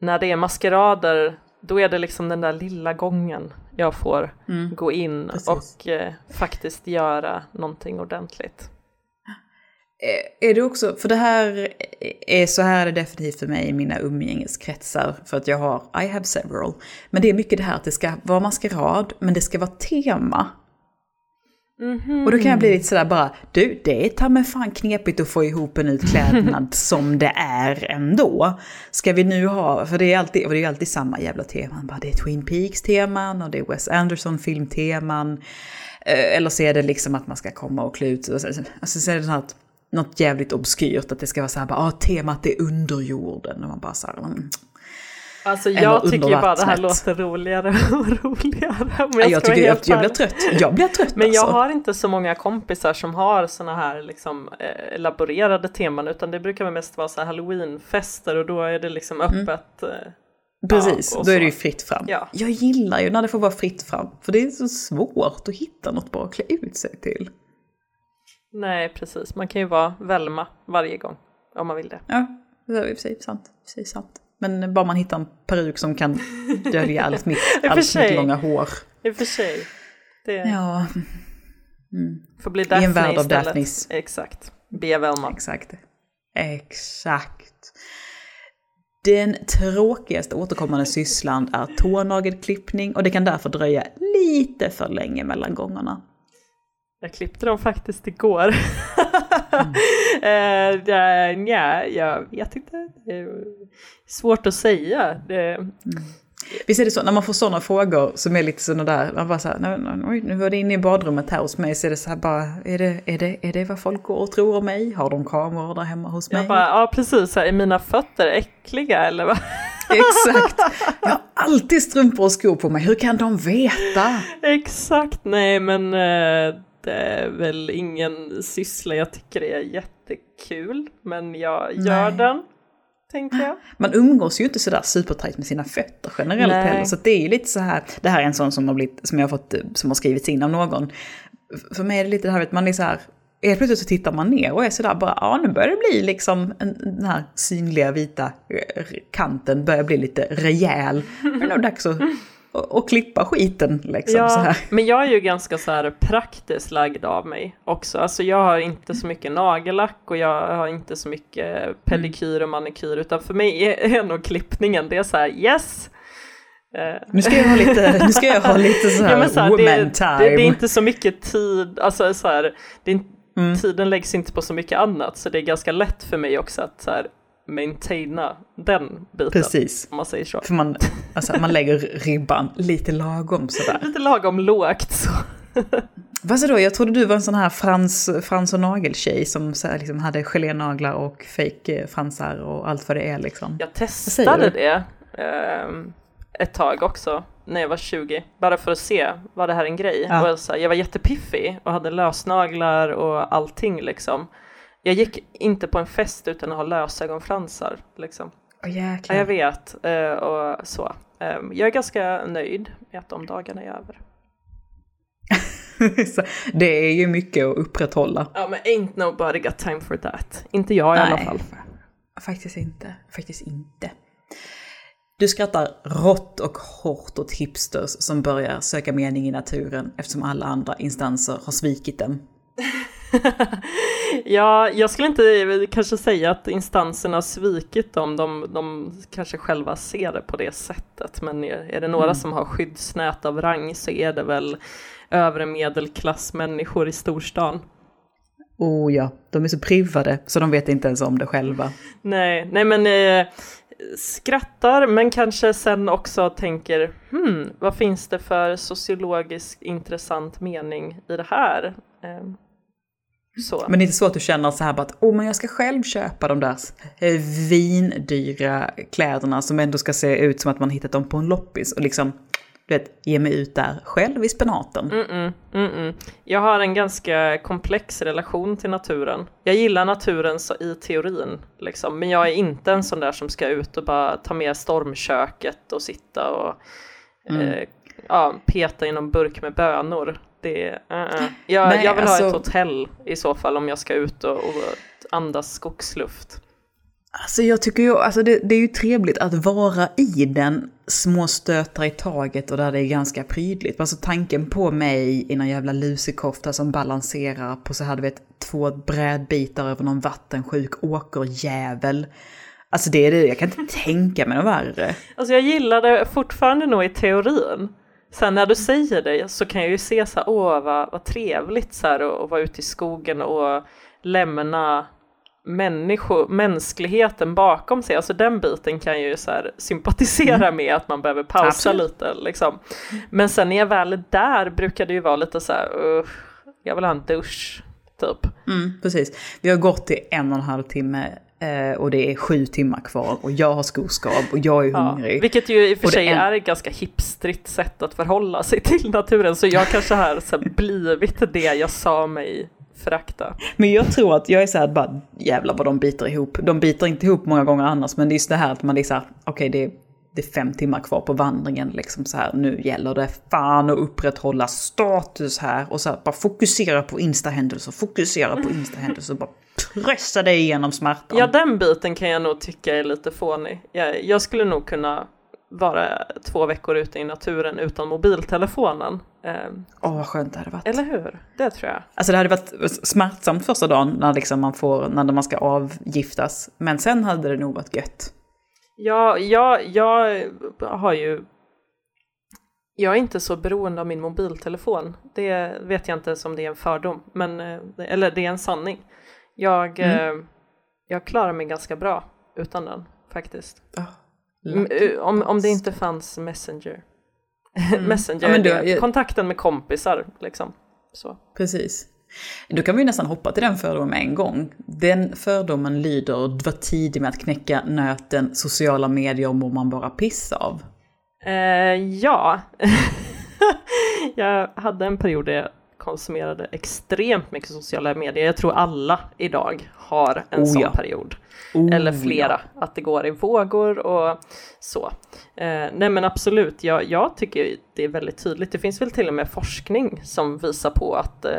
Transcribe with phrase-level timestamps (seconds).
[0.00, 4.74] När det är maskerader då är det liksom den där lilla gången jag får mm.
[4.74, 5.48] gå in Precis.
[5.48, 8.70] och eh, faktiskt göra någonting ordentligt.
[10.02, 11.68] Eh, är du också, för det här
[12.26, 15.82] är så här är det definitivt för mig i mina umgängeskretsar, för att jag har,
[16.02, 16.72] I have several.
[17.10, 19.70] Men det är mycket det här att det ska vara maskerad, men det ska vara
[19.70, 20.50] tema.
[21.80, 22.24] Mm -hmm.
[22.24, 25.20] Och då kan jag bli lite sådär bara, du det är ta mig fan knepigt
[25.20, 28.58] att få ihop en utklädnad som det är ändå.
[28.90, 31.86] Ska vi nu ha, för det är alltid, och det är alltid samma jävla teman,
[31.86, 35.32] bara det är Twin Peaks-teman och det är Wes Anderson-filmteman.
[36.06, 39.10] Eh, eller så är det liksom att man ska komma och klä ut alltså, så
[39.10, 39.56] är det något,
[39.92, 43.62] något jävligt obskyrt, att det ska vara så här, bara, ah, temat är underjorden.
[43.62, 44.50] Och man bara så här, mm,
[45.48, 49.08] Alltså jag tycker ju bara det här låter roligare och roligare.
[49.08, 50.34] Men jag, jag, tycker, jag, jag blir trött.
[50.60, 51.42] Jag blir trött Men alltså.
[51.42, 56.30] jag har inte så många kompisar som har såna här liksom eh, elaborerade teman utan
[56.30, 59.40] det brukar mest vara så här halloweenfester och då är det liksom mm.
[59.40, 59.82] öppet.
[59.82, 60.12] Mm.
[60.68, 62.04] Precis, ja, då är det ju fritt fram.
[62.08, 62.28] Ja.
[62.32, 65.54] Jag gillar ju när det får vara fritt fram, för det är så svårt att
[65.54, 67.30] hitta något bra att klä ut sig till.
[68.52, 69.34] Nej, precis.
[69.34, 71.16] Man kan ju vara Velma varje gång
[71.54, 72.00] om man vill det.
[72.06, 72.26] Ja,
[72.66, 73.50] det är i sig sant.
[73.76, 74.20] I sant.
[74.40, 76.20] Men bara man hittar en peruk som kan
[76.72, 78.68] dölja allt mitt, allt mitt långa hår.
[79.02, 79.66] I och för sig.
[80.24, 80.86] Det ja.
[81.92, 82.20] Mm.
[82.40, 83.44] Får bli Daphne I en värld av istället.
[83.44, 83.86] Daphnes.
[83.90, 84.52] Exakt.
[84.80, 85.30] Be Velma.
[85.30, 85.74] Exakt.
[86.34, 87.72] Exakt.
[89.04, 95.54] Den tråkigaste återkommande sysslan är tånagelklippning och det kan därför dröja lite för länge mellan
[95.54, 96.02] gångerna.
[97.00, 98.54] Jag klippte dem faktiskt igår.
[99.58, 101.40] mm.
[101.40, 102.88] uh, ja, jag vet inte.
[103.04, 103.28] Det är
[104.06, 105.20] svårt att säga.
[105.28, 105.54] Det...
[105.54, 105.72] Mm.
[106.66, 109.28] Visst är det så, när man får sådana frågor som är lite sådana där, man
[109.28, 111.90] bara så här, oj, nu var det inne i badrummet här hos mig, så är
[111.90, 114.56] det så här bara, är det, är det, är det vad folk går och tror
[114.56, 114.92] om mig?
[114.92, 116.40] Har de kameror där hemma hos mig?
[116.40, 119.38] Jag bara, ja precis, här, är mina fötter äckliga eller vad?
[119.90, 120.60] Exakt,
[121.00, 124.20] jag har alltid strumpor och skor på mig, hur kan de veta?
[124.42, 126.54] Exakt, nej men eh,
[126.86, 132.18] är väl ingen syssla jag tycker är jättekul, men jag gör Nej.
[132.18, 132.42] den.
[133.12, 133.56] Tänker jag.
[133.76, 136.66] Man umgås ju inte sådär supertajt med sina fötter generellt Nej.
[136.66, 136.84] heller.
[136.84, 139.08] Så det är ju lite så här, det här är en sån som har, blivit,
[139.08, 140.92] som jag har fått, som har skrivits in av någon.
[141.76, 143.00] För mig är det lite det här att man är så här,
[143.42, 146.02] helt plötsligt så tittar man ner och är sådär bara, ja nu börjar det bli
[146.02, 151.02] liksom en, den här synliga vita eh, kanten börjar bli lite rejäl.
[151.22, 151.98] Det är nog dags att
[152.52, 154.20] och, och, klippa skiten liksom.
[154.20, 154.56] Ja, så här.
[154.70, 157.98] men jag är ju ganska så här praktiskt lagd av mig också.
[157.98, 162.48] Alltså jag har inte så mycket nagellack och jag har inte så mycket pedikyr och
[162.48, 165.90] manikyr utan för mig är, är nog klippningen det är så här yes.
[166.76, 167.02] Eh.
[167.12, 169.50] Nu ska jag ha lite, nu ska jag ha lite så här, ja, så här
[169.50, 170.18] woman det, time.
[170.18, 173.00] Det, det, är inte så mycket tid, alltså så här, det är,
[173.38, 173.56] mm.
[173.56, 176.62] tiden läggs inte på så mycket annat så det är ganska lätt för mig också
[176.62, 177.06] att så här,
[177.48, 179.30] maintaina den biten.
[179.30, 179.88] Precis.
[179.90, 180.40] Om man säger så.
[180.44, 180.76] För man,
[181.14, 183.78] alltså, man lägger ribban lite lagom sådär.
[183.82, 185.10] lite lagom lågt så.
[186.22, 186.60] Vad då?
[186.60, 189.98] Jag trodde du var en sån här frans, frans och nageltjej som så här, liksom,
[189.98, 193.56] hade gelénaglar och fake fransar och allt vad det är liksom.
[193.60, 195.68] Jag testade det eh,
[196.38, 199.76] ett tag också när jag var 20, bara för att se, var det här en
[199.76, 200.06] grej?
[200.08, 200.32] Ja.
[200.32, 204.26] Och så här, jag var jättepiffig och hade lösnaglar och allting liksom.
[204.88, 207.76] Jag gick inte på en fest utan att ha lösögonfransar.
[207.96, 208.30] Liksom.
[208.62, 209.84] Oh, ja, jag vet.
[209.84, 210.92] Eh, och så.
[211.20, 214.00] Ehm, jag är ganska nöjd med att de dagarna är över.
[216.52, 218.30] det är ju mycket att upprätthålla.
[218.34, 220.44] Ja men ain't nobody got time for that.
[220.50, 221.38] Inte jag i Nej, alla fall.
[222.20, 222.94] Faktiskt inte.
[223.10, 223.90] Faktiskt inte.
[225.18, 230.46] Du skrattar rått och hårt åt hipsters som börjar söka mening i naturen eftersom alla
[230.46, 232.28] andra instanser har svikit dem.
[234.24, 239.76] ja, jag skulle inte kanske säga att instanserna har svikit dem, de, de kanske själva
[239.76, 242.14] ser det på det sättet, men är det några mm.
[242.14, 244.56] som har skyddsnät av rang så är det väl
[245.10, 247.60] övre medelklassmänniskor i storstan.
[248.58, 251.70] Oh ja, de är så privade så de vet inte ens om det själva.
[252.02, 253.26] Nej, nej men eh,
[253.96, 261.16] skrattar men kanske sen också tänker hmm, vad finns det för sociologiskt intressant mening i
[261.16, 261.74] det här?
[262.02, 262.28] Eh,
[263.42, 263.64] så.
[263.68, 265.36] Men det är inte så att du känner så här bara att oh, men jag
[265.36, 266.56] ska själv köpa de där
[266.98, 267.20] eh,
[267.50, 271.72] vindyra kläderna som ändå ska se ut som att man hittat dem på en loppis
[271.72, 272.12] och liksom
[272.68, 274.90] du vet, ge mig ut där själv i spenaten.
[274.92, 275.94] Mm -mm, mm -mm.
[276.24, 279.26] jag har en ganska komplex relation till naturen.
[279.44, 281.98] Jag gillar naturen så i teorin, liksom.
[281.98, 285.72] men jag är inte en sån där som ska ut och bara ta med stormköket
[285.72, 286.54] och sitta och
[287.30, 287.42] mm.
[287.42, 287.68] eh,
[288.08, 290.20] ja, peta i någon burk med bönor.
[290.40, 291.26] Det, uh -uh.
[291.46, 294.24] Jag, Nej, jag vill alltså, ha ett hotell i så fall om jag ska ut
[294.24, 294.74] och, och
[295.10, 296.40] andas skogsluft.
[297.10, 301.26] Alltså jag tycker ju, alltså det, det, är ju trevligt att vara i den små
[301.28, 303.80] stötar i taget och där det är ganska prydligt.
[303.80, 308.22] Alltså tanken på mig i någon jävla lusekofta som balanserar på så här du vet
[308.50, 312.06] två brädbitar över någon vattensjuk åkerjävel.
[312.70, 314.94] Alltså det är det, jag kan inte tänka mig något värre.
[315.14, 317.68] Alltså jag gillar det fortfarande nog i teorin.
[318.10, 321.04] Sen när du säger det så kan jag ju se så här, åh vad, vad
[321.04, 323.62] trevligt så här att vara ute i skogen och
[324.02, 324.86] lämna
[325.44, 330.56] människo, mänskligheten bakom sig, alltså den biten kan jag ju så sympatisera mm.
[330.56, 331.90] med att man behöver pausa Absolut.
[331.90, 332.58] lite liksom.
[333.10, 335.68] Men sen när jag väl är där brukar det ju vara lite så här,
[336.62, 337.62] jag vill ha en dusch,
[338.00, 338.32] typ.
[338.46, 339.38] Mm, precis.
[339.40, 341.18] Vi har gått i en och en halv timme
[341.78, 345.16] och det är sju timmar kvar och jag har skoskav och jag är hungrig.
[345.16, 346.16] Ja, vilket ju i och för sig är...
[346.16, 350.38] är ett ganska hipstrigt sätt att förhålla sig till naturen, så jag kanske har så
[350.38, 352.48] blivit det jag sa mig
[352.84, 353.36] förakta.
[353.56, 356.38] Men jag tror att jag är så här bara, jävlar vad de biter ihop.
[356.42, 358.78] De biter inte ihop många gånger annars, men det är just det här att man
[358.78, 359.72] är så här, okej okay, det,
[360.18, 363.78] det är fem timmar kvar på vandringen liksom så här, nu gäller det fan att
[363.78, 369.30] upprätthålla status här och så här, bara fokusera på instahändelser, fokusera på instahändelser, bara
[369.84, 371.18] pressa dig igenom smärtan.
[371.18, 373.60] Ja, den biten kan jag nog tycka är lite fånig.
[373.72, 375.06] Jag, jag skulle nog kunna
[375.48, 379.00] vara två veckor ute i naturen utan mobiltelefonen.
[379.24, 380.68] Ehm, Åh, oh, vad skönt det hade varit.
[380.68, 381.22] Eller hur?
[381.36, 381.82] Det tror jag.
[381.94, 382.52] Alltså det hade varit
[382.86, 386.50] smärtsamt första dagen när, liksom man, får, när man ska avgiftas.
[386.58, 388.14] Men sen hade det nog varit gött.
[388.80, 390.24] Ja, jag, jag
[390.60, 391.24] har ju...
[392.74, 394.96] Jag är inte så beroende av min mobiltelefon.
[395.14, 398.38] Det vet jag inte som det är en fördom, men, eh, eller det är en
[398.38, 398.82] sanning.
[399.34, 400.26] Jag, mm.
[400.88, 402.04] jag klarar mig ganska bra
[402.36, 403.62] utan den faktiskt.
[403.76, 404.62] Oh.
[404.70, 406.84] Eh, om, om det inte fanns Messenger.
[407.72, 407.84] Mm.
[407.88, 408.80] Messenger, ja, jag...
[408.80, 410.52] kontakten med kompisar liksom.
[410.92, 411.16] Så.
[411.36, 411.88] Precis.
[412.48, 414.52] Då kan vi nästan hoppa till den fördomen med en gång.
[414.56, 420.32] Den fördomen lyder, var tidig med att knäcka nöten, sociala medier mår man bara piss
[420.32, 420.62] av.
[421.26, 421.32] Uh,
[421.94, 422.40] ja,
[424.14, 425.48] jag hade en period där jag
[425.78, 428.26] konsumerade extremt mycket sociala medier.
[428.26, 430.70] Jag tror alla idag har en Oh, sån ja.
[430.70, 431.14] period.
[431.54, 434.18] Oh, Eller flera, att det går i vågor och
[434.60, 434.86] så.
[435.36, 438.52] Eh, nej men absolut, jag, jag tycker det är väldigt tydligt.
[438.52, 441.32] Det finns väl till och med forskning som visar på att eh,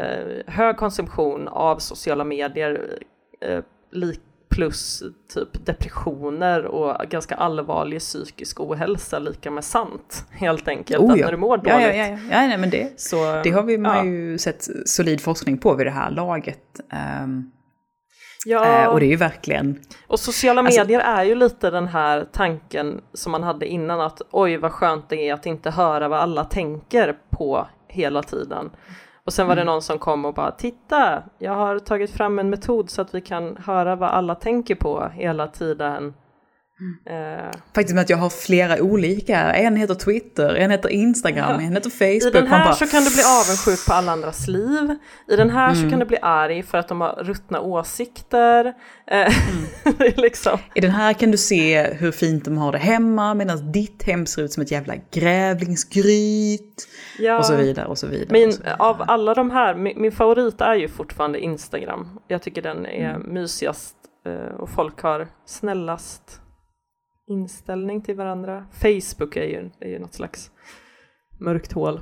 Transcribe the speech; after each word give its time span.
hög 0.48 0.78
konsumtion 0.78 1.48
av 1.48 1.78
sociala 1.78 2.24
medier 2.24 3.00
eh, 3.42 3.60
lik 3.92 4.22
plus 4.50 5.04
typ 5.34 5.66
depressioner 5.66 6.66
och 6.66 7.10
ganska 7.10 7.36
allvarlig 7.36 8.00
psykisk 8.00 8.60
ohälsa 8.60 9.20
lika 9.20 9.52
med 9.52 9.64
sant. 9.64 10.26
Helt 10.32 10.68
enkelt, 10.68 11.00
Oh, 11.02 11.12
att 11.12 11.18
ja. 11.20 11.26
när 11.26 11.32
du 11.32 11.38
mår 11.38 11.58
dåligt. 11.58 11.70
Ja, 11.72 11.82
ja, 11.82 11.94
ja, 11.94 12.08
ja. 12.08 12.18
nej, 12.30 12.58
men 12.58 12.70
det, 12.70 13.00
Så, 13.02 13.42
det 13.44 13.50
har 13.50 13.64
vi 13.64 13.78
man 13.78 13.98
ja. 13.98 14.04
ju 14.06 14.38
sett 14.38 14.68
solid 14.86 15.22
forskning 15.22 15.58
på 15.58 15.74
vid 15.74 15.88
det 15.88 15.92
här 15.92 16.12
laget. 16.12 16.80
Ehm, 16.92 17.52
Ja, 18.46 18.84
eh, 18.84 18.88
och 18.88 19.00
det 19.00 19.06
är 19.06 19.10
ju 19.10 19.16
verkligen... 19.16 19.80
Och 20.08 20.20
sociala 20.20 20.62
Alltså- 20.62 20.82
medier 20.82 21.00
är 21.00 21.24
ju 21.24 21.36
lite 21.36 21.70
den 21.72 21.88
här 21.88 22.28
tanken 22.32 23.02
som 23.14 23.32
man 23.32 23.44
hade 23.44 23.68
innan 23.68 24.02
att 24.02 24.22
oj 24.32 24.58
vad 24.58 24.72
skönt 24.72 25.10
det 25.10 25.30
är 25.30 25.34
att 25.34 25.46
inte 25.46 25.70
höra 25.70 26.08
vad 26.08 26.20
alla 26.20 26.44
tänker 26.44 27.16
på 27.30 27.68
hela 27.88 28.24
tiden. 28.24 28.70
Och 29.30 29.34
sen 29.34 29.48
var 29.48 29.56
det 29.56 29.64
någon 29.64 29.82
som 29.82 30.00
kom 30.00 30.26
och 30.26 30.34
bara 30.34 30.52
titta, 30.52 31.24
jag 31.38 31.52
har 31.52 31.80
tagit 31.80 32.12
fram 32.12 32.40
en 32.40 32.50
metod 32.50 32.90
så 32.90 33.02
att 33.02 33.16
vi 33.16 33.22
kan 33.22 33.58
höra 33.58 33.96
vad 33.96 34.10
alla 34.10 34.36
tänker 34.36 34.76
på 34.76 35.10
hela 35.14 35.48
tiden. 35.48 36.14
Eh, 37.10 37.52
Faktiskt 37.76 37.96
med 37.96 38.02
att 38.02 38.10
jag 38.10 38.18
har 38.18 38.30
flera 38.30 38.82
olika. 38.82 39.40
En 39.54 39.76
heter 39.76 39.94
Twitter, 39.96 40.56
en 40.56 40.72
heter 40.72 40.90
Instagram, 40.90 41.62
Ja. 41.62 41.68
en 41.68 41.74
heter 41.74 41.90
I 41.90 41.92
Facebook. 42.20 42.34
den 42.34 42.44
Man 42.44 42.54
här 42.60 42.66
bara, 42.66 42.74
så 42.76 42.88
kan 42.88 43.04
du 43.04 43.10
bli 43.10 43.24
avundsjuk 43.24 43.86
på 43.88 43.94
alla 43.94 44.12
andras 44.12 44.48
liv. 44.48 44.96
I 45.28 45.36
den 45.36 45.50
här 45.50 45.70
Mm. 45.74 45.84
så 45.84 45.90
kan 45.90 46.00
du 46.00 46.06
bli 46.06 46.18
arg 46.22 46.64
för 46.64 46.78
att 46.78 46.88
de 46.88 47.02
har 47.02 47.24
ruttna 47.24 47.60
åsikter. 47.60 48.66
Eh, 49.08 49.20
Mm. 49.86 50.14
liksom, 50.16 50.58
I 50.76 50.82
den 50.82 50.92
här 50.92 51.14
kan 51.14 51.32
du 51.32 51.38
se 51.38 51.84
hur 51.94 52.12
fint 52.12 52.46
de 52.46 52.58
har 52.58 52.72
det 52.72 52.78
hemma 52.78 53.34
medan 53.34 53.72
ditt 53.72 54.04
hem 54.04 54.26
ser 54.26 54.42
ut 54.42 54.54
som 54.54 54.64
ett 54.64 54.72
jävla 54.72 54.94
grävlingsgryt. 55.12 56.88
ja. 57.20 57.38
Och 57.38 57.46
så 57.46 57.56
vidare 57.56 57.86
och 57.88 57.98
så 57.98 58.08
vidare. 58.08 58.26
och 58.26 58.32
Min, 58.32 58.54
så 58.54 58.58
vidare. 58.60 58.76
av 58.80 59.04
alla 59.08 59.34
de 59.34 59.52
här, 59.52 59.76
min, 59.76 60.02
min 60.02 60.12
favorit 60.12 60.62
är 60.62 60.76
ju 60.76 60.88
fortfarande 60.88 61.40
Instagram. 61.40 62.20
Jag 62.28 62.42
tycker 62.42 62.62
den 62.62 62.86
är 62.86 63.18
mysigast 63.18 63.96
eh, 64.26 64.56
och 64.56 64.70
folk 64.70 65.02
har 65.02 65.28
snällast 65.46 66.42
inställning 67.30 68.02
till 68.02 68.16
varandra. 68.16 68.66
Facebook 68.72 69.36
är 69.36 69.44
ju, 69.44 69.70
är 69.80 69.90
ju 69.90 70.00
något 70.00 70.14
slags 70.14 70.52
mörkt 71.40 71.72
hål. 71.72 72.02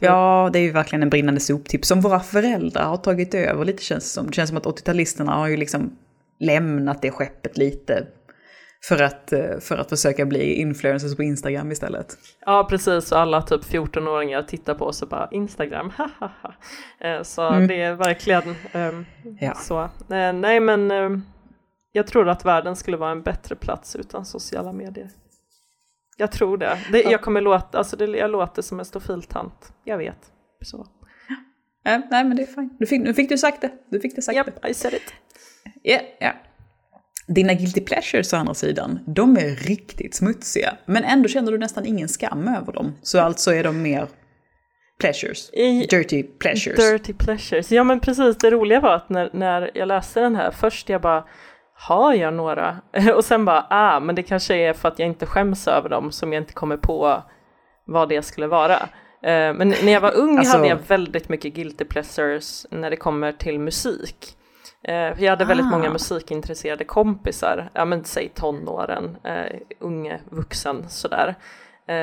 Ja, 0.00 0.50
det 0.52 0.58
är 0.58 0.62
ju 0.62 0.70
verkligen 0.70 1.02
en 1.02 1.10
brinnande 1.10 1.40
soptipp 1.40 1.84
som 1.84 2.00
våra 2.00 2.20
föräldrar 2.20 2.84
har 2.84 2.96
tagit 2.96 3.34
över 3.34 3.64
lite 3.64 3.82
känns 3.82 4.04
det 4.04 4.08
som. 4.10 4.26
Det 4.26 4.32
känns 4.32 4.48
som 4.48 4.58
att 4.58 4.66
80-talisterna 4.66 5.32
har 5.32 5.48
ju 5.48 5.56
liksom 5.56 5.96
lämnat 6.40 7.02
det 7.02 7.10
skeppet 7.10 7.56
lite. 7.56 8.06
För 8.88 9.02
att, 9.02 9.32
eh, 9.32 9.58
för 9.60 9.78
att 9.78 9.88
försöka 9.88 10.26
bli 10.26 10.54
influencers 10.54 11.16
på 11.16 11.22
Instagram 11.22 11.72
istället. 11.72 12.06
Ja, 12.46 12.66
precis. 12.70 13.12
Och 13.12 13.18
alla 13.18 13.42
typ 13.42 13.64
14-åringar 13.64 14.42
tittar 14.42 14.74
på 14.74 14.84
oss 14.84 15.02
och 15.02 15.08
bara 15.08 15.28
Instagram, 15.32 15.90
hahaha. 15.96 16.54
Eh, 17.00 17.22
Så 17.22 17.42
Mm. 17.48 17.66
det 17.68 17.82
är 17.82 17.94
verkligen 17.94 18.54
ehm, 18.72 19.04
Ja. 19.40 19.54
så. 19.54 19.80
Eh, 20.14 20.32
nej, 20.32 20.60
men 20.60 20.90
ehm, 20.90 21.22
jag 21.92 22.06
tror 22.06 22.28
att 22.28 22.44
världen 22.44 22.76
skulle 22.76 22.96
vara 22.96 23.10
en 23.10 23.22
bättre 23.22 23.56
plats 23.56 23.96
utan 23.96 24.24
sociala 24.24 24.72
medier. 24.72 25.10
Jag 26.16 26.32
tror 26.32 26.58
det. 26.58 26.78
det 26.92 27.02
jag 27.02 27.20
kommer 27.20 27.40
låta, 27.40 27.78
alltså 27.78 27.96
det, 27.96 28.04
jag 28.06 28.30
låter 28.30 28.62
som 28.62 28.78
en 28.78 28.84
stofiltant. 28.84 29.72
Jag 29.84 29.98
vet. 29.98 30.18
Så. 30.64 30.86
Eh, 31.84 32.00
nej, 32.10 32.24
men 32.24 32.36
det 32.36 32.42
är 32.42 32.46
fint. 32.46 32.76
Nu 32.80 32.86
fick, 32.86 33.02
nu 33.02 33.14
fick 33.14 33.28
du 33.28 33.38
sagt 33.38 33.60
det. 33.60 33.70
Du 33.90 34.00
fick 34.00 34.16
det 34.16 34.22
sagt 34.22 34.48
det. 34.62 34.68
I 34.68 34.74
said 34.74 34.94
it. 34.94 35.14
Ja, 35.82 35.98
ja. 36.20 36.32
Dina 37.26 37.54
guilty 37.54 37.80
pleasures 37.80 38.32
å 38.32 38.36
andra 38.36 38.54
sidan, 38.54 38.98
de 39.06 39.36
är 39.36 39.56
riktigt 39.68 40.14
smutsiga. 40.14 40.76
Men 40.86 41.04
ändå 41.04 41.28
känner 41.28 41.52
du 41.52 41.58
nästan 41.58 41.86
ingen 41.86 42.08
skam 42.08 42.48
över 42.48 42.72
dem. 42.72 42.92
Så 43.02 43.20
alltså 43.20 43.54
är 43.54 43.64
de 43.64 43.82
mer 43.82 44.08
pleasures. 45.00 45.50
I- 45.52 45.86
Dirty 45.86 46.22
pleasures. 46.22 46.76
Dirty 46.76 47.12
pleasures. 47.12 47.70
Ja 47.70 47.84
men 47.84 48.00
precis, 48.00 48.36
det 48.36 48.50
roliga 48.50 48.80
var 48.80 48.94
att 48.94 49.08
när, 49.08 49.30
när 49.32 49.70
jag 49.74 49.88
läste 49.88 50.20
den 50.20 50.36
här, 50.36 50.50
först 50.50 50.88
jag 50.88 51.00
bara 51.00 51.24
har 51.88 52.14
jag 52.14 52.34
några? 52.34 52.76
Och 53.16 53.24
sen 53.24 53.44
bara, 53.44 53.66
ah, 53.70 54.00
men 54.00 54.14
det 54.14 54.22
kanske 54.22 54.54
är 54.54 54.72
för 54.72 54.88
att 54.88 54.98
jag 54.98 55.08
inte 55.08 55.26
skäms 55.26 55.68
över 55.68 55.88
dem 55.88 56.12
som 56.12 56.32
jag 56.32 56.42
inte 56.42 56.52
kommer 56.52 56.76
på 56.76 57.22
vad 57.84 58.08
det 58.08 58.22
skulle 58.22 58.46
vara. 58.46 58.74
Eh, 59.22 59.54
Men 59.54 59.68
när 59.68 59.92
jag 59.92 60.00
var 60.00 60.16
ung 60.16 60.38
Alltså- 60.38 60.56
hade 60.56 60.68
jag 60.68 60.78
väldigt 60.86 61.28
mycket 61.28 61.54
guilty 61.54 61.84
pleasures 61.84 62.66
när 62.70 62.90
det 62.90 62.96
kommer 62.96 63.32
till 63.32 63.58
musik. 63.60 64.36
Eh, 64.84 65.14
för 65.14 65.22
Jag 65.22 65.30
hade 65.30 65.44
väldigt 65.44 65.66
Ah. 65.66 65.70
många 65.70 65.90
musikintresserade 65.90 66.84
kompisar, 66.84 67.70
ja 67.74 67.84
men 67.84 68.04
säg 68.04 68.28
tonåren, 68.28 69.16
eh, 69.24 69.58
unge, 69.80 70.20
vuxen 70.30 70.88
sådär. 70.88 71.34
Eh, 71.88 71.96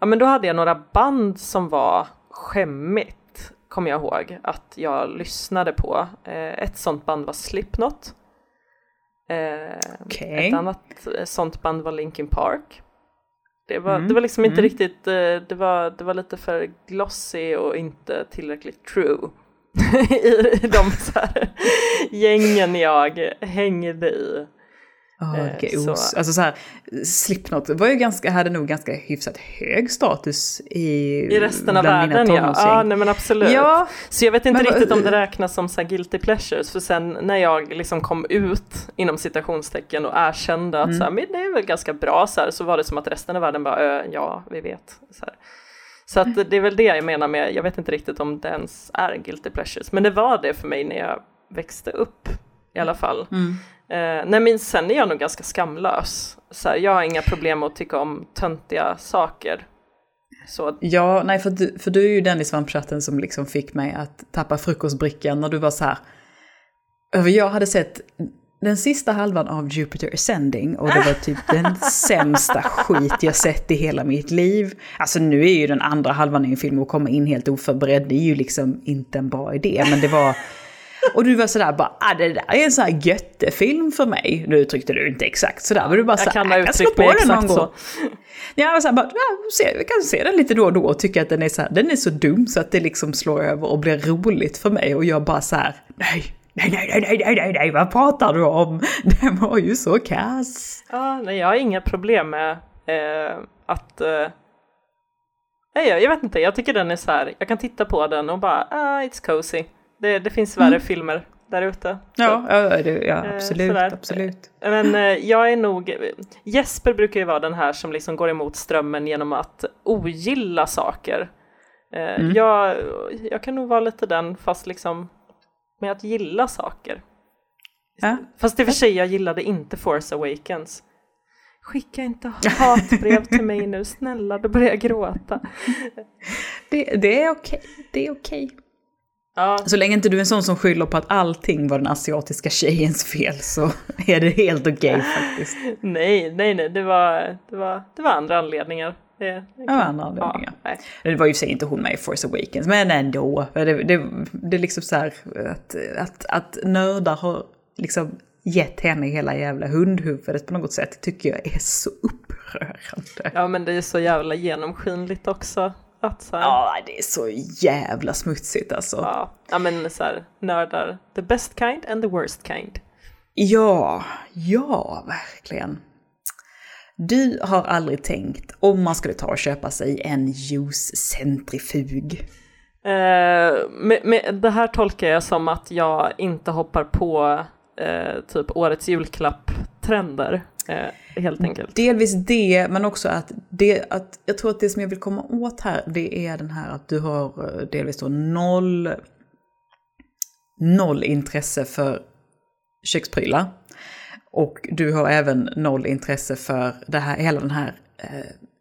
ja 0.00 0.06
men 0.06 0.18
då 0.18 0.26
hade 0.26 0.46
jag 0.46 0.56
några 0.56 0.74
band 0.92 1.40
som 1.40 1.68
var 1.68 2.06
skämmigt, 2.30 3.52
kommer 3.68 3.90
jag 3.90 4.00
ihåg, 4.00 4.38
att 4.42 4.72
jag 4.74 5.10
lyssnade 5.10 5.72
på. 5.72 6.06
Eh, 6.24 6.34
ett 6.62 6.76
sånt 6.76 7.06
band 7.06 7.26
var 7.26 7.32
Slipknot. 7.32 8.14
Okej. 10.00 10.48
Ett 10.48 10.54
annat 10.54 11.06
eh, 11.18 11.24
sånt 11.24 11.62
band 11.62 11.82
var 11.82 11.92
Linkin 11.92 12.26
Park. 12.26 12.82
Det 13.68 13.78
var, 13.78 13.94
Mm, 13.94 14.08
det 14.08 14.14
var 14.14 14.20
liksom 14.20 14.44
inte 14.44 14.60
mm. 14.60 14.62
riktigt, 14.62 15.06
eh, 15.06 15.36
det 15.48 15.54
var, 15.54 15.90
det 15.90 16.04
var 16.04 16.14
lite 16.14 16.36
för 16.36 16.70
glossy 16.86 17.56
och 17.56 17.76
inte 17.76 18.24
tillräckligt 18.30 18.84
true. 18.84 19.18
I 20.62 20.66
de 20.66 20.90
så 20.90 21.18
här 21.18 21.50
gängen 22.10 22.74
jag 22.74 23.32
hängde 23.40 24.10
i. 24.10 24.46
Oh, 25.22 25.40
Eh, 25.48 25.52
gos. 25.60 25.84
så- 26.10 26.16
Alltså 26.16 26.32
så 26.32 26.40
här, 26.40 26.54
Slipknot 27.04 27.68
var 27.68 27.88
ju 27.88 27.94
ganska, 27.94 28.30
hade 28.30 28.50
nog 28.50 28.66
ganska 28.66 28.92
hyfsat 28.92 29.36
hög 29.36 29.90
status 29.90 30.60
i, 30.70 30.80
I 31.30 31.40
resten 31.40 31.76
av 31.76 31.84
världen 31.84 32.28
ja. 32.34 32.52
ja, 32.56 32.82
nej 32.82 32.96
men 32.98 33.08
absolut. 33.08 33.50
Ja, 33.50 33.88
Så 34.10 34.24
jag 34.24 34.32
vet 34.32 34.46
inte 34.46 34.62
Men 34.62 34.72
riktigt 34.72 34.92
om 34.92 35.02
det 35.02 35.10
räknas 35.10 35.54
som 35.54 35.68
så 35.68 35.82
guilty 35.82 36.18
pleasures, 36.18 36.70
för 36.70 36.80
sen 36.80 37.18
när 37.22 37.36
jag 37.36 37.68
liksom 37.74 38.00
kom 38.00 38.26
ut 38.28 38.88
inom 38.96 39.18
citationstecken 39.18 40.04
och 40.06 40.12
erkände 40.16 40.80
att 40.80 40.86
Mm. 40.86 40.98
så 40.98 41.04
här, 41.04 41.10
men 41.10 41.24
det 41.32 41.38
är 41.38 41.52
väl 41.54 41.66
ganska 41.66 41.92
bra 41.92 42.26
så 42.26 42.40
här, 42.40 42.50
så 42.50 42.64
var 42.64 42.76
det 42.76 42.84
som 42.84 42.98
att 42.98 43.08
resten 43.08 43.36
av 43.36 43.42
världen 43.42 43.64
bara, 43.64 43.78
"Ö, 43.80 44.02
ja, 44.12 44.44
vi 44.50 44.60
vet. 44.60 44.96
Så, 45.10 45.24
här. 45.24 45.34
så 46.06 46.20
att 46.20 46.50
det 46.50 46.56
är 46.56 46.60
väl 46.60 46.76
det 46.76 46.82
jag 46.82 47.04
menar 47.04 47.28
med, 47.28 47.54
jag 47.54 47.62
vet 47.62 47.78
inte 47.78 47.92
riktigt 47.92 48.20
om 48.20 48.40
det 48.40 48.48
ens 48.48 48.90
är 48.94 49.16
guilty 49.16 49.50
pleasures, 49.50 49.92
men 49.92 50.02
det 50.02 50.10
var 50.10 50.38
det 50.42 50.54
för 50.54 50.68
mig 50.68 50.84
när 50.84 50.96
jag 50.98 51.22
växte 51.54 51.90
upp 51.90 52.28
i 52.74 52.78
alla 52.78 52.94
fall. 52.94 53.26
Mm. 53.30 53.56
Eh, 53.88 54.30
nej 54.30 54.40
men 54.40 54.58
sen 54.58 54.90
är 54.90 54.94
jag 54.94 55.08
nog 55.08 55.18
ganska 55.18 55.42
skamlös. 55.42 56.36
Så 56.50 56.68
här, 56.68 56.76
jag 56.76 56.94
har 56.94 57.02
inga 57.02 57.22
problem 57.22 57.62
att 57.62 57.76
tycka 57.76 57.98
om 57.98 58.26
töntiga 58.34 58.96
saker. 58.98 59.66
Så 60.48 60.78
Ja, 60.80 61.22
nej 61.24 61.38
för 61.38 61.50
du, 61.50 61.78
för 61.78 61.90
du 61.90 62.04
är 62.04 62.14
ju 62.14 62.20
den 62.20 62.40
i 62.40 62.44
svampchatten 62.44 63.02
som 63.02 63.18
liksom 63.18 63.46
fick 63.46 63.74
mig 63.74 63.92
att 63.92 64.24
tappa 64.32 64.58
frukostbrickan 64.58 65.40
när 65.40 65.48
du 65.48 65.58
var 65.58 65.70
så 65.70 65.84
här. 65.84 65.98
Jag 67.26 67.48
hade 67.48 67.66
sett 67.66 68.00
den 68.60 68.76
sista 68.76 69.12
halvan 69.12 69.48
av 69.48 69.68
Jupiter 69.68 70.14
Ascending 70.14 70.78
och 70.78 70.88
det 70.88 71.02
var 71.06 71.12
typ 71.12 71.38
den 71.50 71.76
sämsta 71.90 72.62
skit 72.62 73.22
jag 73.22 73.36
sett 73.36 73.70
i 73.70 73.74
hela 73.74 74.04
mitt 74.04 74.30
liv. 74.30 74.74
Alltså 74.98 75.18
nu 75.18 75.40
är 75.40 75.54
ju 75.54 75.66
den 75.66 75.82
andra 75.82 76.12
halvan 76.12 76.44
i 76.44 76.50
en 76.50 76.56
film 76.56 76.78
och 76.78 76.88
komma 76.88 77.08
in 77.08 77.26
helt 77.26 77.48
oförberedd, 77.48 78.08
det 78.08 78.14
är 78.14 78.22
ju 78.22 78.34
liksom 78.34 78.80
inte 78.84 79.18
en 79.18 79.28
bra 79.28 79.54
idé. 79.54 79.84
Men 79.90 80.00
det 80.00 80.08
var... 80.08 80.36
Och 81.14 81.24
du 81.24 81.34
var 81.34 81.46
sådär 81.46 81.72
bara, 81.72 81.92
ah, 82.00 82.14
det 82.14 82.28
där 82.28 82.44
är 82.48 82.64
en 82.64 82.72
sån 82.72 82.84
här 82.84 83.00
göttefilm 83.02 83.92
för 83.92 84.06
mig. 84.06 84.44
Nu 84.48 84.58
uttryckte 84.58 84.92
du 84.92 85.08
inte 85.08 85.24
exakt 85.24 85.62
sådär, 85.62 85.88
men 85.88 85.96
du 85.96 86.04
bara 86.04 86.16
såhär, 86.16 86.32
jag, 86.34 86.48
kan 86.48 86.58
jag 86.58 86.64
kan 86.64 86.74
slå 86.74 86.90
på 86.90 87.02
den 87.02 87.28
någon 87.28 87.46
gång. 87.46 87.68
Jag 88.54 88.72
var 88.72 88.80
såhär, 88.80 88.94
bara, 88.94 89.10
jag 89.58 89.88
kan 89.88 90.02
se 90.02 90.24
den 90.24 90.36
lite 90.36 90.54
då 90.54 90.64
och 90.64 90.72
då 90.72 90.84
och 90.84 90.98
tycka 90.98 91.22
att 91.22 91.28
den 91.28 91.42
är, 91.42 91.48
så 91.48 91.62
den 91.70 91.90
är 91.90 91.96
så 91.96 92.10
dum 92.10 92.46
så 92.46 92.60
att 92.60 92.70
det 92.70 92.80
liksom 92.80 93.12
slår 93.12 93.42
över 93.42 93.70
och 93.70 93.78
blir 93.78 93.98
roligt 93.98 94.58
för 94.58 94.70
mig. 94.70 94.94
Och 94.94 95.04
jag 95.04 95.24
bara 95.24 95.40
såhär, 95.40 95.74
nej, 95.96 96.24
Nej, 96.54 96.70
nej, 96.70 97.00
nej, 97.00 97.18
nej, 97.18 97.34
nej, 97.34 97.52
nej, 97.52 97.70
vad 97.70 97.90
pratar 97.90 98.34
du 98.34 98.44
om? 98.44 98.80
Den 99.20 99.36
var 99.36 99.58
ju 99.58 99.74
så 99.76 99.98
kass. 99.98 100.84
Ja, 100.90 101.20
nej, 101.24 101.36
jag 101.36 101.46
har 101.46 101.54
inga 101.54 101.80
problem 101.80 102.30
med 102.30 102.50
eh, 102.86 103.36
att... 103.66 104.00
Eh, 104.00 104.28
nej, 105.74 105.88
jag 105.88 106.10
vet 106.10 106.22
inte, 106.22 106.40
jag 106.40 106.54
tycker 106.54 106.72
den 106.72 106.90
är 106.90 106.96
så 106.96 107.10
här, 107.10 107.34
jag 107.38 107.48
kan 107.48 107.58
titta 107.58 107.84
på 107.84 108.06
den 108.06 108.30
och 108.30 108.38
bara, 108.38 108.66
ah, 108.70 109.00
it's 109.00 109.26
cozy. 109.26 109.64
Det, 110.02 110.18
det 110.18 110.30
finns 110.30 110.56
värre 110.58 110.80
filmer 110.80 111.26
där 111.50 111.62
ute. 111.62 111.98
Ja, 112.16 112.46
ja, 112.48 112.82
det, 112.82 112.90
ja 113.04 113.24
Eh, 113.24 113.34
absolut, 113.34 113.68
sådär. 113.68 113.90
absolut. 113.92 114.50
Men 114.60 114.94
eh, 114.94 115.00
jag 115.00 115.52
är 115.52 115.56
nog, 115.56 115.96
Jesper 116.44 116.94
brukar 116.94 117.20
ju 117.20 117.26
vara 117.26 117.40
den 117.40 117.54
här 117.54 117.72
som 117.72 117.92
liksom 117.92 118.16
går 118.16 118.28
emot 118.30 118.56
strömmen 118.56 119.06
genom 119.06 119.32
att 119.32 119.64
ogilla 119.84 120.66
saker. 120.66 121.30
Eh, 121.94 122.20
Mm. 122.20 122.32
jag, 122.34 122.76
jag 123.30 123.42
kan 123.42 123.54
nog 123.54 123.68
vara 123.68 123.80
lite 123.80 124.06
den, 124.06 124.36
fast 124.36 124.66
liksom 124.66 125.08
med 125.80 125.92
att 125.92 126.04
gilla 126.04 126.48
saker. 126.48 127.02
Ja. 127.96 128.16
Fast 128.38 128.60
i 128.60 128.62
och 128.62 128.66
för 128.66 128.72
sig, 128.72 128.92
jag 128.96 129.06
gillade 129.06 129.42
inte 129.42 129.76
Force 129.76 130.14
Awakens. 130.14 130.82
Skicka 131.62 132.02
inte 132.02 132.32
hatbrev 132.58 133.24
till 133.24 133.44
mig 133.44 133.66
nu, 133.66 133.84
snälla, 133.84 134.38
då 134.38 134.48
börjar 134.48 134.68
jag 134.68 134.78
gråta. 134.78 135.40
Det, 136.70 136.84
det 136.84 137.22
är 137.22 137.30
okej, 137.30 137.60
det 137.92 138.06
är 138.06 138.12
okej. 138.12 138.50
Ja, 139.34 139.58
Så 139.66 139.76
länge 139.76 139.94
inte 139.94 140.08
du 140.08 140.16
är 140.16 140.20
en 140.20 140.26
sån 140.26 140.42
som 140.42 140.56
skyller 140.56 140.86
på 140.86 140.96
att 140.96 141.04
allting 141.08 141.68
var 141.68 141.78
den 141.78 141.86
asiatiska 141.86 142.50
tjejens 142.50 143.04
fel 143.04 143.34
så 143.34 143.72
är 144.06 144.20
det 144.20 144.30
helt 144.30 144.66
okej 144.66 145.02
faktiskt. 145.02 145.56
nej, 145.80 146.34
nej, 146.34 146.54
nej, 146.54 146.68
det 146.68 146.82
var, 146.82 147.38
det 147.50 147.56
var, 147.56 147.82
det 147.96 148.02
var 148.02 148.10
andra 148.10 148.38
anledningar. 148.38 148.94
Det, 149.18 149.44
det 149.56 149.72
Av 149.72 149.80
andra 149.80 150.04
anledningar. 150.04 150.52
Ja. 150.62 150.76
Det 151.02 151.16
var 151.16 151.26
ju 151.26 151.34
sig 151.34 151.48
inte 151.48 151.66
hon 151.66 151.80
med 151.80 151.92
i 151.92 151.96
Force 151.96 152.26
Awakens, 152.26 152.66
men 152.66 152.90
ändå. 152.90 153.46
Det, 153.52 153.64
det, 153.64 154.02
det 154.32 154.56
är 154.56 154.60
liksom 154.60 154.82
så 154.82 154.96
här 154.96 155.14
att, 155.50 155.76
att, 155.98 156.26
att 156.28 156.58
nördar 156.64 157.16
har 157.16 157.42
liksom 157.76 158.10
gett 158.44 158.80
henne 158.80 159.06
hela 159.06 159.36
jävla 159.36 159.68
hundhuvudet 159.68 160.46
på 160.46 160.54
något 160.54 160.72
sätt 160.72 161.00
tycker 161.00 161.28
jag 161.28 161.46
är 161.46 161.58
så 161.58 161.90
upprörande. 161.90 163.30
ja, 163.34 163.48
men 163.48 163.64
det 163.64 163.72
är 163.72 163.80
så 163.80 163.98
jävla 163.98 164.34
genomskinligt 164.34 165.28
också. 165.28 165.72
Att 166.02 166.22
så 166.22 166.36
här, 166.36 166.42
Ja, 166.42 166.76
det 166.86 166.98
är 166.98 167.02
så 167.02 167.28
jävla 167.66 168.14
smutsigt 168.14 168.72
alltså. 168.72 168.96
ja, 168.96 169.34
ja, 169.50 169.58
men 169.58 169.90
så 169.90 170.04
här, 170.04 170.24
nördar, 170.40 170.98
the 171.14 171.22
best 171.22 171.58
kind 171.58 171.86
and 171.86 172.02
the 172.02 172.08
worst 172.08 172.46
kind. 172.46 172.78
Ja, 173.34 174.04
ja, 174.32 175.04
verkligen. 175.06 175.78
Du 176.96 177.40
har 177.42 177.62
aldrig 177.62 178.02
tänkt 178.02 178.54
om 178.60 178.82
man 178.82 178.94
skulle 178.94 179.14
ta 179.14 179.26
och 179.26 179.38
köpa 179.38 179.70
sig 179.70 180.00
en 180.04 180.26
juicecentrifug. 180.26 182.28
Eh, 182.84 183.68
med, 183.70 184.00
med, 184.04 184.34
det 184.42 184.50
här 184.50 184.66
tolkar 184.66 185.08
jag 185.08 185.22
som 185.22 185.48
att 185.48 185.70
jag 185.70 186.12
inte 186.18 186.50
hoppar 186.50 186.84
på 186.84 187.40
eh, 187.80 188.20
typ 188.28 188.56
årets 188.56 188.88
julklapp-trender, 188.88 190.40
eh, 190.68 191.22
helt 191.22 191.40
enkelt. 191.40 191.76
Delvis 191.76 192.14
det, 192.14 192.68
men 192.70 192.84
också 192.84 193.08
att, 193.08 193.32
det, 193.48 193.84
att 193.90 194.18
jag 194.26 194.38
tror 194.38 194.50
att 194.50 194.60
det 194.60 194.68
som 194.68 194.82
jag 194.82 194.88
vill 194.88 195.00
komma 195.00 195.22
åt 195.22 195.60
här, 195.60 195.82
det 195.86 196.26
är 196.26 196.38
den 196.38 196.50
här 196.50 196.70
att 196.70 196.88
du 196.88 196.98
har 196.98 197.24
eh, 197.24 197.68
delvis 197.72 197.96
då 197.96 198.08
noll, 198.08 198.94
noll 200.60 201.04
intresse 201.04 201.64
för 201.64 202.02
köksprylar. 202.82 203.46
Och 204.32 204.68
du 204.72 204.92
har 204.92 205.10
även 205.10 205.48
noll 205.56 205.86
intresse 205.86 206.36
för 206.36 206.72
det 206.86 206.98
här, 206.98 207.16
hela 207.16 207.40
den 207.40 207.50
här 207.50 207.74
eh, 207.98 208.08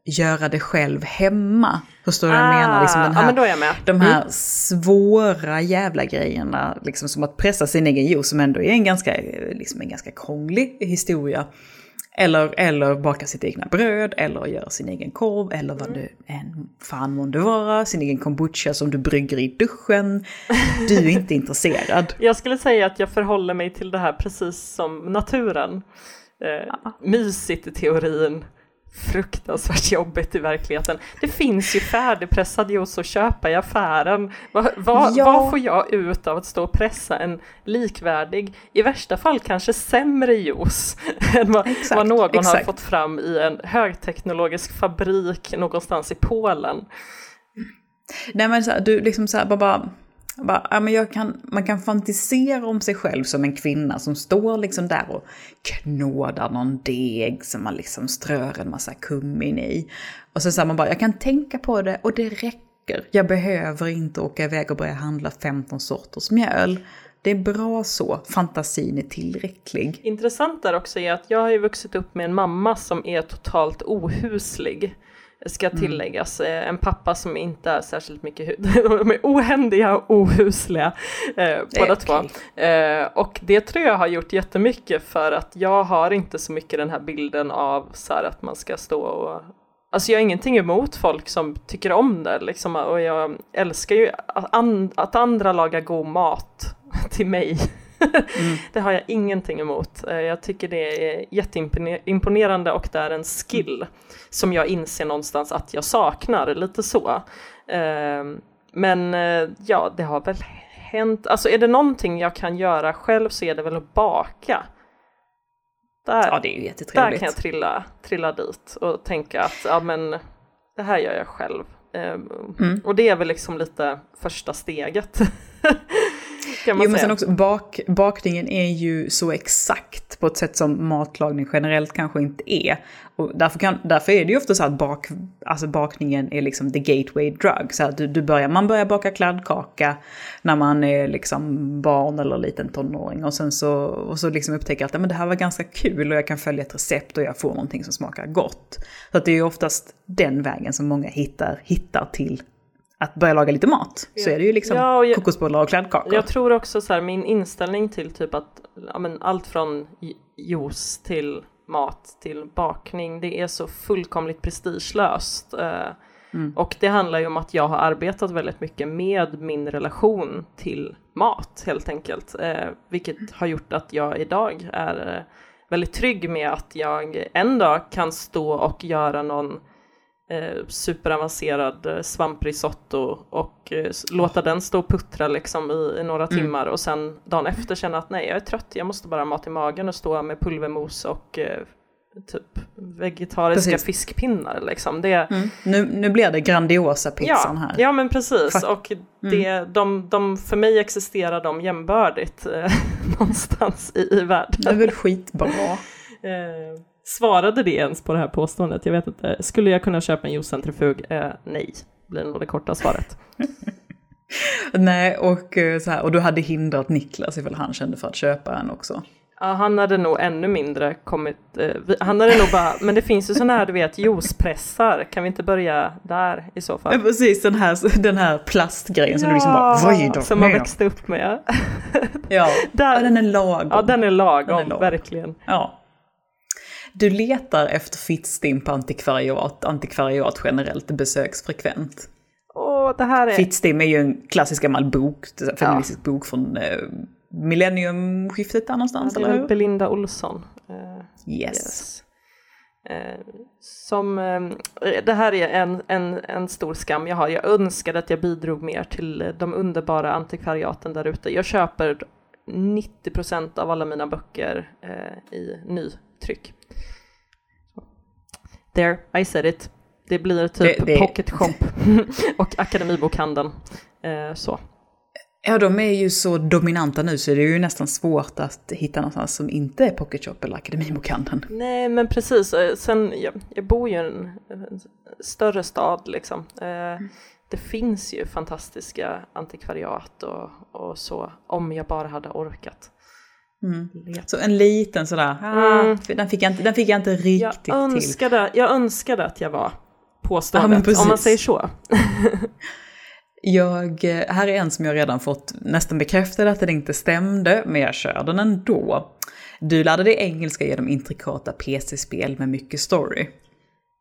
göra 0.06 0.50
det 0.50 0.60
själv 0.60 1.04
hemma. 1.04 1.82
Förstår 2.06 2.28
du 2.28 2.34
vad 2.34 2.44
jag 2.44 2.50
menar? 2.50 2.82
Liksom 2.82 3.02
den 3.02 3.12
Ah, 3.12 3.16
ja, 3.16 3.46
här, 3.46 3.58
men 3.58 3.76
de 3.86 4.02
här 4.02 4.26
svåra 4.30 5.62
jävla 5.62 6.06
grejerna, 6.06 6.78
liksom 6.82 7.10
som 7.10 7.24
att 7.24 7.38
pressa 7.38 7.68
sin 7.68 7.88
egen 7.88 8.06
juice 8.06 8.30
som 8.30 8.40
ändå 8.40 8.62
är 8.62 8.72
en 8.72 8.84
ganska, 8.84 9.16
eh, 9.16 9.58
liksom 9.58 9.82
en 9.82 9.90
ganska 9.90 10.12
krånglig 10.12 10.78
historia. 10.80 11.46
Eller, 12.18 12.54
eller 12.58 12.96
baka 12.96 13.26
sitt 13.26 13.44
egna 13.44 13.66
bröd, 13.72 14.14
eller 14.18 14.46
göra 14.46 14.70
sin 14.70 14.90
egen 14.90 15.12
korv, 15.12 15.52
eller 15.54 15.74
vad 15.74 15.94
det 15.94 16.10
än 16.28 16.70
fan 16.80 17.16
månde 17.16 17.40
vara. 17.40 17.86
Sin 17.86 18.02
egen 18.02 18.18
kombucha 18.18 18.74
som 18.74 18.92
du 18.92 18.98
brygger 18.98 19.40
i 19.40 19.48
duschen. 19.48 20.26
Du 20.88 20.98
är 20.98 21.10
inte 21.10 21.34
intresserad. 21.34 22.14
Jag 22.20 22.36
skulle 22.36 22.58
säga 22.58 22.86
att 22.86 23.00
jag 23.00 23.10
förhåller 23.10 23.54
mig 23.54 23.74
till 23.74 23.92
det 23.92 23.98
här 23.98 24.14
precis 24.14 24.58
som 24.62 24.98
naturen. 24.98 25.82
Eh, 26.44 26.92
Mysigt 27.02 27.68
i 27.68 27.72
teorin, 27.72 28.46
fruktansvärt 28.94 29.92
jobbigt 29.92 30.36
i 30.36 30.40
verkligheten. 30.40 30.98
Det 31.22 31.28
finns 31.28 31.76
ju 31.76 31.80
färdigpressad 31.80 32.72
juice 32.72 32.98
att 32.98 33.06
köpa 33.06 33.50
i 33.50 33.56
affären. 33.56 34.32
Vad, 34.52 34.68
vad, 34.78 35.14
Ja. 35.18 35.26
vad 35.26 35.50
får 35.50 35.60
jag 35.60 35.94
ut 35.94 36.28
av 36.28 36.38
att 36.38 36.46
stå 36.46 36.64
och 36.64 36.72
pressa 36.72 37.18
en 37.20 37.40
likvärdig, 37.66 38.54
i 38.74 38.82
värsta 38.82 39.18
fall 39.18 39.40
kanske 39.40 39.74
sämre 39.74 40.34
juice 40.34 40.98
än 41.36 41.52
vad, 41.52 41.68
Exakt, 41.68 41.96
vad 41.96 42.08
någon 42.08 42.20
har 42.20 42.40
exakt. 42.40 42.66
fått 42.66 42.80
fram 42.80 43.20
i 43.20 43.40
en 43.40 43.60
högteknologisk 43.64 44.80
fabrik 44.80 45.54
någonstans 45.58 46.12
i 46.12 46.16
Polen? 46.16 46.86
Nej 48.34 48.48
men 48.48 48.64
så 48.64 48.72
här, 48.72 48.80
du 48.80 49.00
liksom 49.00 49.28
så 49.28 49.38
här, 49.38 49.46
bara, 49.46 49.58
bara, 49.58 49.90
bara 50.38 50.68
ja, 50.72 50.80
men 50.80 50.94
jag 50.94 51.12
kan, 51.12 51.42
man 51.44 51.64
kan 51.64 51.80
fantisera 51.80 52.66
om 52.66 52.82
sig 52.82 52.96
själv 52.96 53.24
som 53.24 53.44
en 53.44 53.56
kvinna 53.56 54.00
som 54.00 54.16
står 54.16 54.58
liksom 54.58 54.88
där 54.88 55.06
och 55.10 55.26
knådar 55.62 56.50
någon 56.50 56.82
deg 56.84 57.46
som 57.46 57.64
man 57.64 57.76
liksom 57.76 58.08
strör 58.08 58.60
en 58.60 58.70
massa 58.70 58.94
kummin 58.94 59.60
i. 59.60 59.88
Och 60.34 60.42
så 60.42 60.52
säger 60.52 60.66
man 60.66 60.76
bara, 60.76 60.88
jag 60.88 61.00
kan 61.00 61.14
tänka 61.14 61.58
på 61.58 61.82
det 61.82 62.00
och 62.04 62.16
det 62.16 62.30
räcker. 62.30 63.08
Jag 63.12 63.28
behöver 63.28 63.88
inte 63.88 64.22
åka 64.22 64.44
iväg 64.44 64.72
och 64.72 64.78
börja 64.78 64.94
handla 64.94 65.32
15 65.32 65.80
sorters 65.80 66.32
mjöl. 66.32 66.80
Det 67.22 67.32
är 67.32 67.36
bra 67.36 67.84
så, 67.84 68.20
fantasin 68.30 68.98
är 68.98 69.02
tillräcklig. 69.02 70.00
Intressant 70.04 70.64
där 70.64 70.74
också 70.74 71.00
är 71.00 71.14
att 71.14 71.26
jag 71.28 71.40
har 71.40 71.50
ju 71.50 71.58
vuxit 71.58 71.96
upp 71.96 72.16
med 72.16 72.26
en 72.26 72.34
mamma 72.34 72.76
som 72.76 73.06
är 73.06 73.22
totalt 73.22 73.82
ohuslig. 73.82 74.96
Ska 75.46 75.68
Mm. 75.70 75.80
tilläggas. 75.80 76.40
Eh, 76.40 76.68
En 76.68 76.78
pappa 76.78 77.16
som 77.16 77.38
inte 77.38 77.72
är 77.72 77.82
särskilt 77.82 78.24
mycket 78.24 78.48
hu- 78.50 78.98
De 79.00 79.12
är 79.12 79.20
ohändiga 79.24 79.98
och 79.98 80.12
ohusliga 80.12 80.92
eh, 81.38 81.58
båda 81.80 81.96
två. 81.96 82.14
okej. 82.14 82.70
Eh, 82.70 83.08
och 83.16 83.40
det 83.44 83.62
tror 83.62 83.86
jag 83.86 83.98
har 83.98 84.08
gjort 84.08 84.34
jättemycket 84.34 85.04
för 85.04 85.32
att 85.32 85.52
jag 85.54 85.84
har 85.84 86.12
inte 86.12 86.40
så 86.40 86.52
mycket 86.52 86.80
den 86.80 86.90
här 86.90 87.00
bilden 87.00 87.52
av 87.52 87.90
så 87.94 88.14
här 88.14 88.24
att 88.24 88.42
man 88.42 88.56
ska 88.56 88.78
stå 88.78 89.02
och 89.02 89.42
Alltså 89.94 90.12
jag 90.12 90.20
har 90.20 90.22
ingenting 90.22 90.58
emot 90.58 90.96
folk 90.96 91.30
som 91.30 91.56
tycker 91.68 91.92
om 91.92 92.24
det 92.24 92.40
liksom, 92.40 92.76
och 92.76 93.02
jag 93.02 93.36
älskar 93.54 93.96
ju 93.96 94.10
att, 94.28 94.56
an- 94.56 94.92
att 94.96 95.16
andra 95.16 95.52
lagar 95.54 95.82
god 95.82 96.06
mat 96.08 96.76
till 97.12 97.26
mig. 97.28 97.58
det 98.74 98.80
har 98.80 98.92
jag 98.92 99.02
ingenting 99.08 99.60
emot. 99.60 100.04
Eh, 100.08 100.20
Jag 100.22 100.42
tycker 100.42 100.68
det 100.68 101.14
är 101.14 101.26
jätteimponerande 101.32 102.72
och 102.72 102.90
det 102.92 103.00
är 103.00 103.10
en 103.12 103.24
skill 103.24 103.86
som 104.30 104.54
jag 104.54 104.68
inser 104.68 105.06
någonstans 105.06 105.52
att 105.52 105.74
jag 105.74 105.84
saknar, 105.84 106.56
lite 106.56 106.84
så. 106.84 107.22
Eh, 107.68 108.24
Men 108.74 109.14
eh, 109.14 109.50
ja, 109.68 109.94
det 109.98 110.04
har 110.04 110.22
väl 110.22 110.38
hänt, 110.70 111.28
alltså 111.28 111.50
är 111.50 111.58
det 111.58 111.68
någonting 111.68 112.20
jag 112.20 112.36
kan 112.36 112.58
göra 112.58 112.94
själv 112.94 113.30
så 113.30 113.46
är 113.46 113.56
det 113.56 113.62
väl 113.64 113.76
att 113.76 113.94
baka. 113.94 114.64
Där, 116.06 116.28
Ja, 116.28 116.40
det 116.44 116.48
är 116.48 116.54
ju 116.54 116.60
där 116.60 116.68
jättetrevligt. 116.68 117.20
kan 117.20 117.26
jag 117.26 117.36
trilla, 117.36 117.84
trilla 118.02 118.32
dit 118.32 118.78
och 118.82 119.04
tänka 119.04 119.42
att 119.42 119.66
ja, 119.66 119.80
men, 119.80 120.10
det 120.76 120.82
här 120.84 120.98
gör 120.98 121.14
jag 121.14 121.28
själv. 121.28 121.64
Ehm, 121.94 122.30
Mm. 122.60 122.82
Och 122.86 122.96
det 122.96 123.10
är 123.10 123.16
väl 123.16 123.28
liksom 123.28 123.58
lite 123.58 124.00
första 124.22 124.54
steget. 124.54 125.20
Jo, 126.68 126.76
men 126.76 127.00
sen 127.00 127.12
också 127.12 127.32
bak, 127.32 127.80
bakningen 127.88 128.48
är 128.48 128.66
ju 128.66 129.10
så 129.10 129.32
exakt 129.32 130.20
på 130.20 130.28
ett 130.28 130.38
sätt 130.38 130.56
som 130.58 130.88
matlagning 130.88 131.48
generellt 131.54 131.94
kanske 131.94 132.22
inte 132.22 132.54
är. 132.54 132.86
Och 133.16 133.32
därför, 133.36 133.60
kan, 133.60 133.78
därför 133.84 134.12
är 134.12 134.26
det 134.26 134.32
ju 134.32 134.38
ofta 134.38 134.56
så 134.56 134.64
att 134.64 134.78
bak, 134.78 135.08
alltså 135.46 135.68
bakningen 135.68 136.34
är 136.34 136.42
liksom 136.42 136.72
the 136.72 136.80
gateway 136.80 137.32
drug. 137.32 137.74
Så 137.74 137.84
att 137.84 137.98
du, 137.98 138.08
du 138.08 138.22
börjar, 138.22 138.48
man 138.48 138.68
börjar 138.68 138.86
baka 138.86 139.12
kladdkaka 139.12 139.98
när 140.42 140.56
man 140.56 140.84
är 140.84 141.08
liksom 141.08 141.82
barn 141.82 142.20
eller 142.20 142.38
liten 142.38 142.70
tonåring. 142.70 143.26
Och 143.26 143.34
sen 143.34 143.52
så, 143.52 143.74
och 143.84 144.20
så 144.20 144.30
liksom 144.30 144.56
upptäcker 144.56 144.86
att 144.86 144.94
men 144.94 145.10
det 145.10 145.16
här 145.16 145.28
var 145.28 145.36
ganska 145.36 145.64
kul 145.64 146.12
och 146.12 146.18
jag 146.18 146.28
kan 146.28 146.38
följa 146.38 146.64
ett 146.64 146.76
recept 146.76 147.18
och 147.18 147.24
jag 147.24 147.38
får 147.38 147.50
någonting 147.50 147.84
som 147.84 147.94
smakar 147.94 148.26
gott. 148.26 148.80
Så 149.12 149.18
att 149.18 149.26
det 149.26 149.32
är 149.32 149.36
ju 149.36 149.44
oftast 149.44 149.96
den 150.06 150.42
vägen 150.42 150.74
som 150.74 150.88
många 150.88 151.10
hittar, 151.10 151.62
hittar 151.64 152.10
till 152.14 152.42
att 153.02 153.16
börja 153.16 153.34
laga 153.34 153.52
lite 153.52 153.68
mat. 153.68 154.10
Så 154.16 154.30
är 154.30 154.40
det 154.40 154.46
ju 154.46 154.54
liksom 154.54 154.78
Ja, 154.78 154.98
och 154.98 155.06
jag- 155.06 155.16
kokosbollar 155.16 155.62
och 155.62 155.70
kladdkakor. 155.70 156.14
Jag 156.14 156.28
tror 156.28 156.52
också 156.52 156.82
så 156.82 156.94
här, 156.94 157.02
min 157.02 157.24
inställning 157.26 157.90
till 157.90 158.14
typ 158.14 158.36
att 158.36 158.62
ja, 158.94 159.00
men 159.00 159.22
allt 159.22 159.48
från 159.48 159.88
ju- 160.00 160.14
juice 160.38 160.98
till 161.04 161.44
mat 161.68 162.18
till 162.22 162.46
bakning, 162.56 163.22
det 163.22 163.40
är 163.40 163.48
så 163.48 163.68
fullkomligt 163.68 164.42
prestigelöst. 164.42 165.54
Eh, 165.54 165.88
Och 166.56 166.76
det 166.80 166.88
handlar 166.88 167.20
ju 167.20 167.26
om 167.28 167.38
att 167.38 167.54
jag 167.54 167.68
har 167.68 167.78
arbetat 167.78 168.32
väldigt 168.32 168.62
mycket 168.62 168.88
med 168.88 169.42
min 169.42 169.68
relation 169.72 170.46
till 170.56 170.96
mat 171.16 171.64
helt 171.68 171.90
enkelt. 171.90 172.36
Eh, 172.40 172.68
vilket 172.90 173.32
har 173.32 173.48
gjort 173.48 173.74
att 173.74 173.94
jag 173.94 174.18
idag 174.20 174.70
är 174.74 175.16
eh, 175.18 175.24
väldigt 175.70 175.94
trygg 175.94 176.30
med 176.30 176.52
att 176.52 176.72
jag 176.76 177.28
en 177.34 177.58
dag 177.58 177.82
kan 177.92 178.12
stå 178.12 178.52
och 178.54 178.84
göra 178.84 179.24
någon 179.24 179.60
eh, 180.32 180.66
superavancerad 180.68 181.86
eh, 181.86 182.02
svamprisotto 182.02 183.20
och 183.30 183.72
eh, 183.74 183.92
låta 184.12 184.42
den 184.42 184.62
stå 184.62 184.80
och 184.80 184.88
puttra 184.90 185.28
liksom 185.28 185.72
i, 185.72 186.00
i 186.00 186.04
några 186.04 186.28
timmar 186.28 186.66
och 186.66 186.80
sen 186.80 187.20
dagen 187.26 187.48
efter 187.48 187.76
känna 187.76 187.98
att 187.98 188.10
nej 188.10 188.28
jag 188.28 188.36
är 188.36 188.40
trött, 188.40 188.68
jag 188.74 188.88
måste 188.88 189.08
bara 189.08 189.22
ha 189.22 189.26
mat 189.26 189.48
i 189.48 189.50
magen 189.50 189.88
och 189.88 189.96
stå 189.96 190.22
med 190.22 190.40
pulvermos 190.40 191.06
och 191.06 191.40
eh, 191.40 191.60
typ 192.28 192.44
vegetariska 193.00 193.72
Precis. 193.72 193.86
fiskpinnar 193.86 194.62
liksom. 194.62 195.02
Det, 195.02 195.28
Mm. 195.32 195.50
Nu, 195.66 195.86
nu 195.86 196.10
blir 196.10 196.32
det 196.32 196.42
grandiosa 196.42 197.12
pizzan 197.12 197.36
ja, 197.56 197.68
här. 197.68 197.76
ja 197.78 197.92
men 197.92 198.10
precis 198.10 198.54
Fakt- 198.54 198.64
och 198.68 198.92
det, 199.32 199.60
de, 199.74 200.10
de, 200.10 200.38
för 200.38 200.58
mig 200.58 200.80
existerar 200.80 201.44
de 201.44 201.62
jämbördigt 201.62 202.46
eh, 202.46 202.72
någonstans 203.20 203.92
i, 203.96 204.16
i 204.16 204.22
världen. 204.22 204.62
Det 204.62 204.70
är 204.70 204.76
väl 204.76 204.92
skitbra. 204.92 205.48
Eh, 206.24 206.82
svarade 207.18 207.64
det 207.64 207.72
ens 207.76 208.02
på 208.04 208.14
det 208.14 208.20
här 208.20 208.28
påståendet? 208.28 208.86
Jag 208.86 208.94
vet 208.94 209.08
inte. 209.08 209.36
Skulle 209.40 209.70
jag 209.70 209.84
kunna 209.84 210.02
köpa 210.02 210.28
en 210.28 210.34
juicecentrifug? 210.34 211.06
Eh, 211.10 211.26
nej, 211.44 211.74
blir 212.08 212.24
nog 212.24 212.40
det 212.40 212.46
korta 212.46 212.76
svaret. 212.76 213.18
Nej, 214.74 215.18
och, 215.18 215.58
eh, 215.58 215.80
så 215.80 215.92
här, 215.92 216.04
och 216.04 216.12
du 216.12 216.20
hade 216.20 216.42
hindrat 216.42 216.90
Niklas 216.90 217.38
ifall 217.38 217.56
han 217.56 217.74
kände 217.74 217.98
för 217.98 218.08
att 218.08 218.16
köpa 218.16 218.56
en 218.56 218.70
också. 218.72 219.02
Ja, 219.40 219.46
han 219.54 219.78
hade 219.78 219.98
nog 219.98 220.18
ännu 220.20 220.48
mindre 220.48 220.94
kommit, 221.04 221.38
eh, 221.60 221.70
han 222.00 222.20
hade 222.20 222.38
nog 222.38 222.48
bara, 222.52 222.74
men 222.82 222.96
det 222.96 223.02
finns 223.02 223.30
ju 223.30 223.34
sådana 223.34 223.58
här 223.58 223.66
du 223.66 223.74
vet 223.74 223.98
juicepressar, 223.98 225.08
kan 225.12 225.24
vi 225.24 225.28
inte 225.28 225.44
börja 225.44 225.94
där 226.04 226.50
i 226.56 226.62
så 226.62 226.78
fall? 226.78 226.94
Ja, 226.94 227.00
precis, 227.00 227.42
den 227.42 227.56
här, 227.56 228.00
den 228.02 228.18
här 228.18 228.38
plastgrejen 228.38 229.20
som 229.20 229.30
du 229.30 229.34
liksom 229.36 229.54
bara 229.54 229.76
vrider 229.76 230.22
Som 230.22 230.40
man 230.40 230.52
växte 230.52 230.86
upp 230.86 231.08
med. 231.08 231.40
Ja, 232.30 232.48
Där- 232.72 232.94
ja, 232.94 233.00
den 233.00 233.18
är 233.18 233.22
lagom. 233.22 233.68
Ja, 233.72 233.82
den 233.82 234.04
är 234.04 234.12
lagom, 234.12 234.48
Den 234.48 234.58
är 234.58 234.64
lagom. 234.70 234.80
verkligen. 234.80 235.36
Ja. 235.46 235.81
Du 236.94 237.10
letar 237.10 237.68
efter 237.68 237.98
Fittstim 237.98 238.62
på 238.62 238.72
antikvariat, 238.72 239.66
antikvariat 239.66 240.42
generellt 240.44 240.88
besöks 240.88 241.44
frekvent. 241.44 242.10
Åh, 242.54 242.94
det 242.98 243.04
här 243.04 243.28
är... 243.28 243.32
Fittstim 243.32 243.82
är 243.82 243.86
ju 243.86 243.98
en 243.98 244.22
klassisk 244.28 244.64
gammal 244.64 244.86
bok, 244.86 245.26
feministisk 245.58 246.04
bok 246.04 246.26
från 246.26 246.58
eh, 246.58 246.78
millenniumskiftet 247.30 248.68
där 248.68 248.74
någonstans, 248.74 249.14
det 249.14 249.20
eller 249.20 249.34
är 249.34 249.40
hur? 249.40 249.48
Belinda 249.48 249.90
Olsson. 249.90 250.46
Eh, 250.70 251.02
Yes. 251.28 251.54
Yes. 251.54 252.04
Eh, 252.90 253.20
som, 253.60 254.20
eh, 254.20 254.42
det 255.06 255.14
här 255.14 255.34
är 255.34 255.48
en, 255.48 255.82
en, 255.88 256.20
en 256.28 256.48
stor 256.48 256.74
skam 256.74 257.08
jag 257.08 257.16
har. 257.16 257.28
Jag 257.28 257.46
önskade 257.46 258.00
att 258.00 258.10
jag 258.10 258.22
bidrog 258.22 258.64
mer 258.64 258.84
till 258.84 259.34
de 259.40 259.54
underbara 259.54 260.14
antikvariaten 260.14 260.94
där 260.94 261.08
ute. 261.08 261.34
Jag 261.34 261.46
köper 261.46 261.98
90% 262.48 263.60
av 263.60 263.72
alla 263.72 263.86
mina 263.86 264.08
böcker 264.08 264.72
eh, 264.82 265.38
i 265.38 265.60
nytryck. 266.22 266.54
There, 268.76 268.98
I 269.22 269.26
said 269.26 269.46
it. 269.46 269.70
Det 270.08 270.20
blir 270.20 270.48
typ 270.48 270.78
Det- 270.78 270.86
det- 270.86 270.98
Pocket 271.00 271.30
Shop 271.32 271.54
och 272.38 272.56
Akademibokhandeln. 272.60 273.52
Eh, 274.04 274.34
så. 274.34 274.60
Ja, 275.48 275.58
de 275.58 275.80
är 275.80 275.92
ju 275.94 276.10
så 276.10 276.38
dominanta 276.38 277.04
nu 277.04 277.18
så 277.18 277.32
det 277.34 277.42
är 277.42 277.48
ju 277.48 277.60
nästan 277.60 277.88
svårt 277.88 278.40
att 278.40 278.72
hitta 278.72 279.00
någonstans 279.02 279.36
som 279.36 279.50
inte 279.50 279.86
är 279.86 279.90
Pocket 279.92 280.26
Shop 280.26 280.36
eller 280.42 280.56
Akademibokhandeln. 280.56 281.46
Nej, 281.50 281.90
men 281.90 282.08
precis. 282.08 282.54
Eh, 282.54 282.76
Sen, 282.76 283.14
jag, 283.22 283.34
jag 283.50 283.66
bor 283.66 283.90
ju 283.90 283.96
i 283.96 283.98
en, 283.98 284.26
en 284.50 284.80
större 285.20 285.64
stad 285.64 286.02
liksom. 286.06 286.40
Eh, 286.62 287.08
det 287.50 287.58
finns 287.58 288.14
ju 288.14 288.26
fantastiska 288.26 289.22
antikvariat 289.34 290.24
och, 290.24 290.50
och 290.72 290.98
så, 290.98 291.32
om 291.48 291.72
jag 291.72 291.86
bara 291.86 292.08
hade 292.08 292.30
orkat. 292.30 292.92
Leta. 294.06 294.22
Så 294.28 294.38
en 294.38 294.58
liten 294.58 295.08
sådär, 295.08 295.36
Mm. 295.44 295.58
ah, 295.58 295.98
den, 296.08 296.30
fick 296.30 296.42
jag 296.44 296.52
inte, 296.52 296.64
den 296.64 296.74
fick 296.74 296.90
jag 296.90 297.00
inte 297.00 297.16
riktigt 297.16 297.42
Jag 297.42 297.64
till. 297.64 297.74
önskade, 297.74 298.50
jag 298.54 298.72
önskade 298.72 299.26
att 299.26 299.42
jag 299.42 299.50
var 299.50 299.72
Ja, 300.24 300.28
påståendet, 300.28 300.84
precis. 300.86 301.02
om 301.02 301.08
man 301.08 301.18
säger 301.18 301.38
så. 301.38 301.70
Jag, 303.44 304.04
eh, 304.04 304.24
här 304.28 304.48
är 304.48 304.56
en 304.56 304.72
som 304.72 304.86
jag 304.86 304.96
redan 304.96 305.20
fått 305.20 305.54
nästan 305.62 305.98
bekräftad 305.98 306.50
att 306.50 306.60
den 306.60 306.70
inte 306.70 306.94
stämde, 306.94 307.64
men 307.66 307.82
jag 307.82 307.94
kör 307.94 308.24
den 308.24 308.40
ändå. 308.40 309.12
Du 309.60 309.84
lärde 309.84 310.04
dig 310.04 310.16
engelska 310.18 310.66
genom 310.66 310.88
intrikata 310.90 311.52
PC-spel 311.52 312.36
med 312.40 312.50
mycket 312.50 312.80
story. 312.80 313.22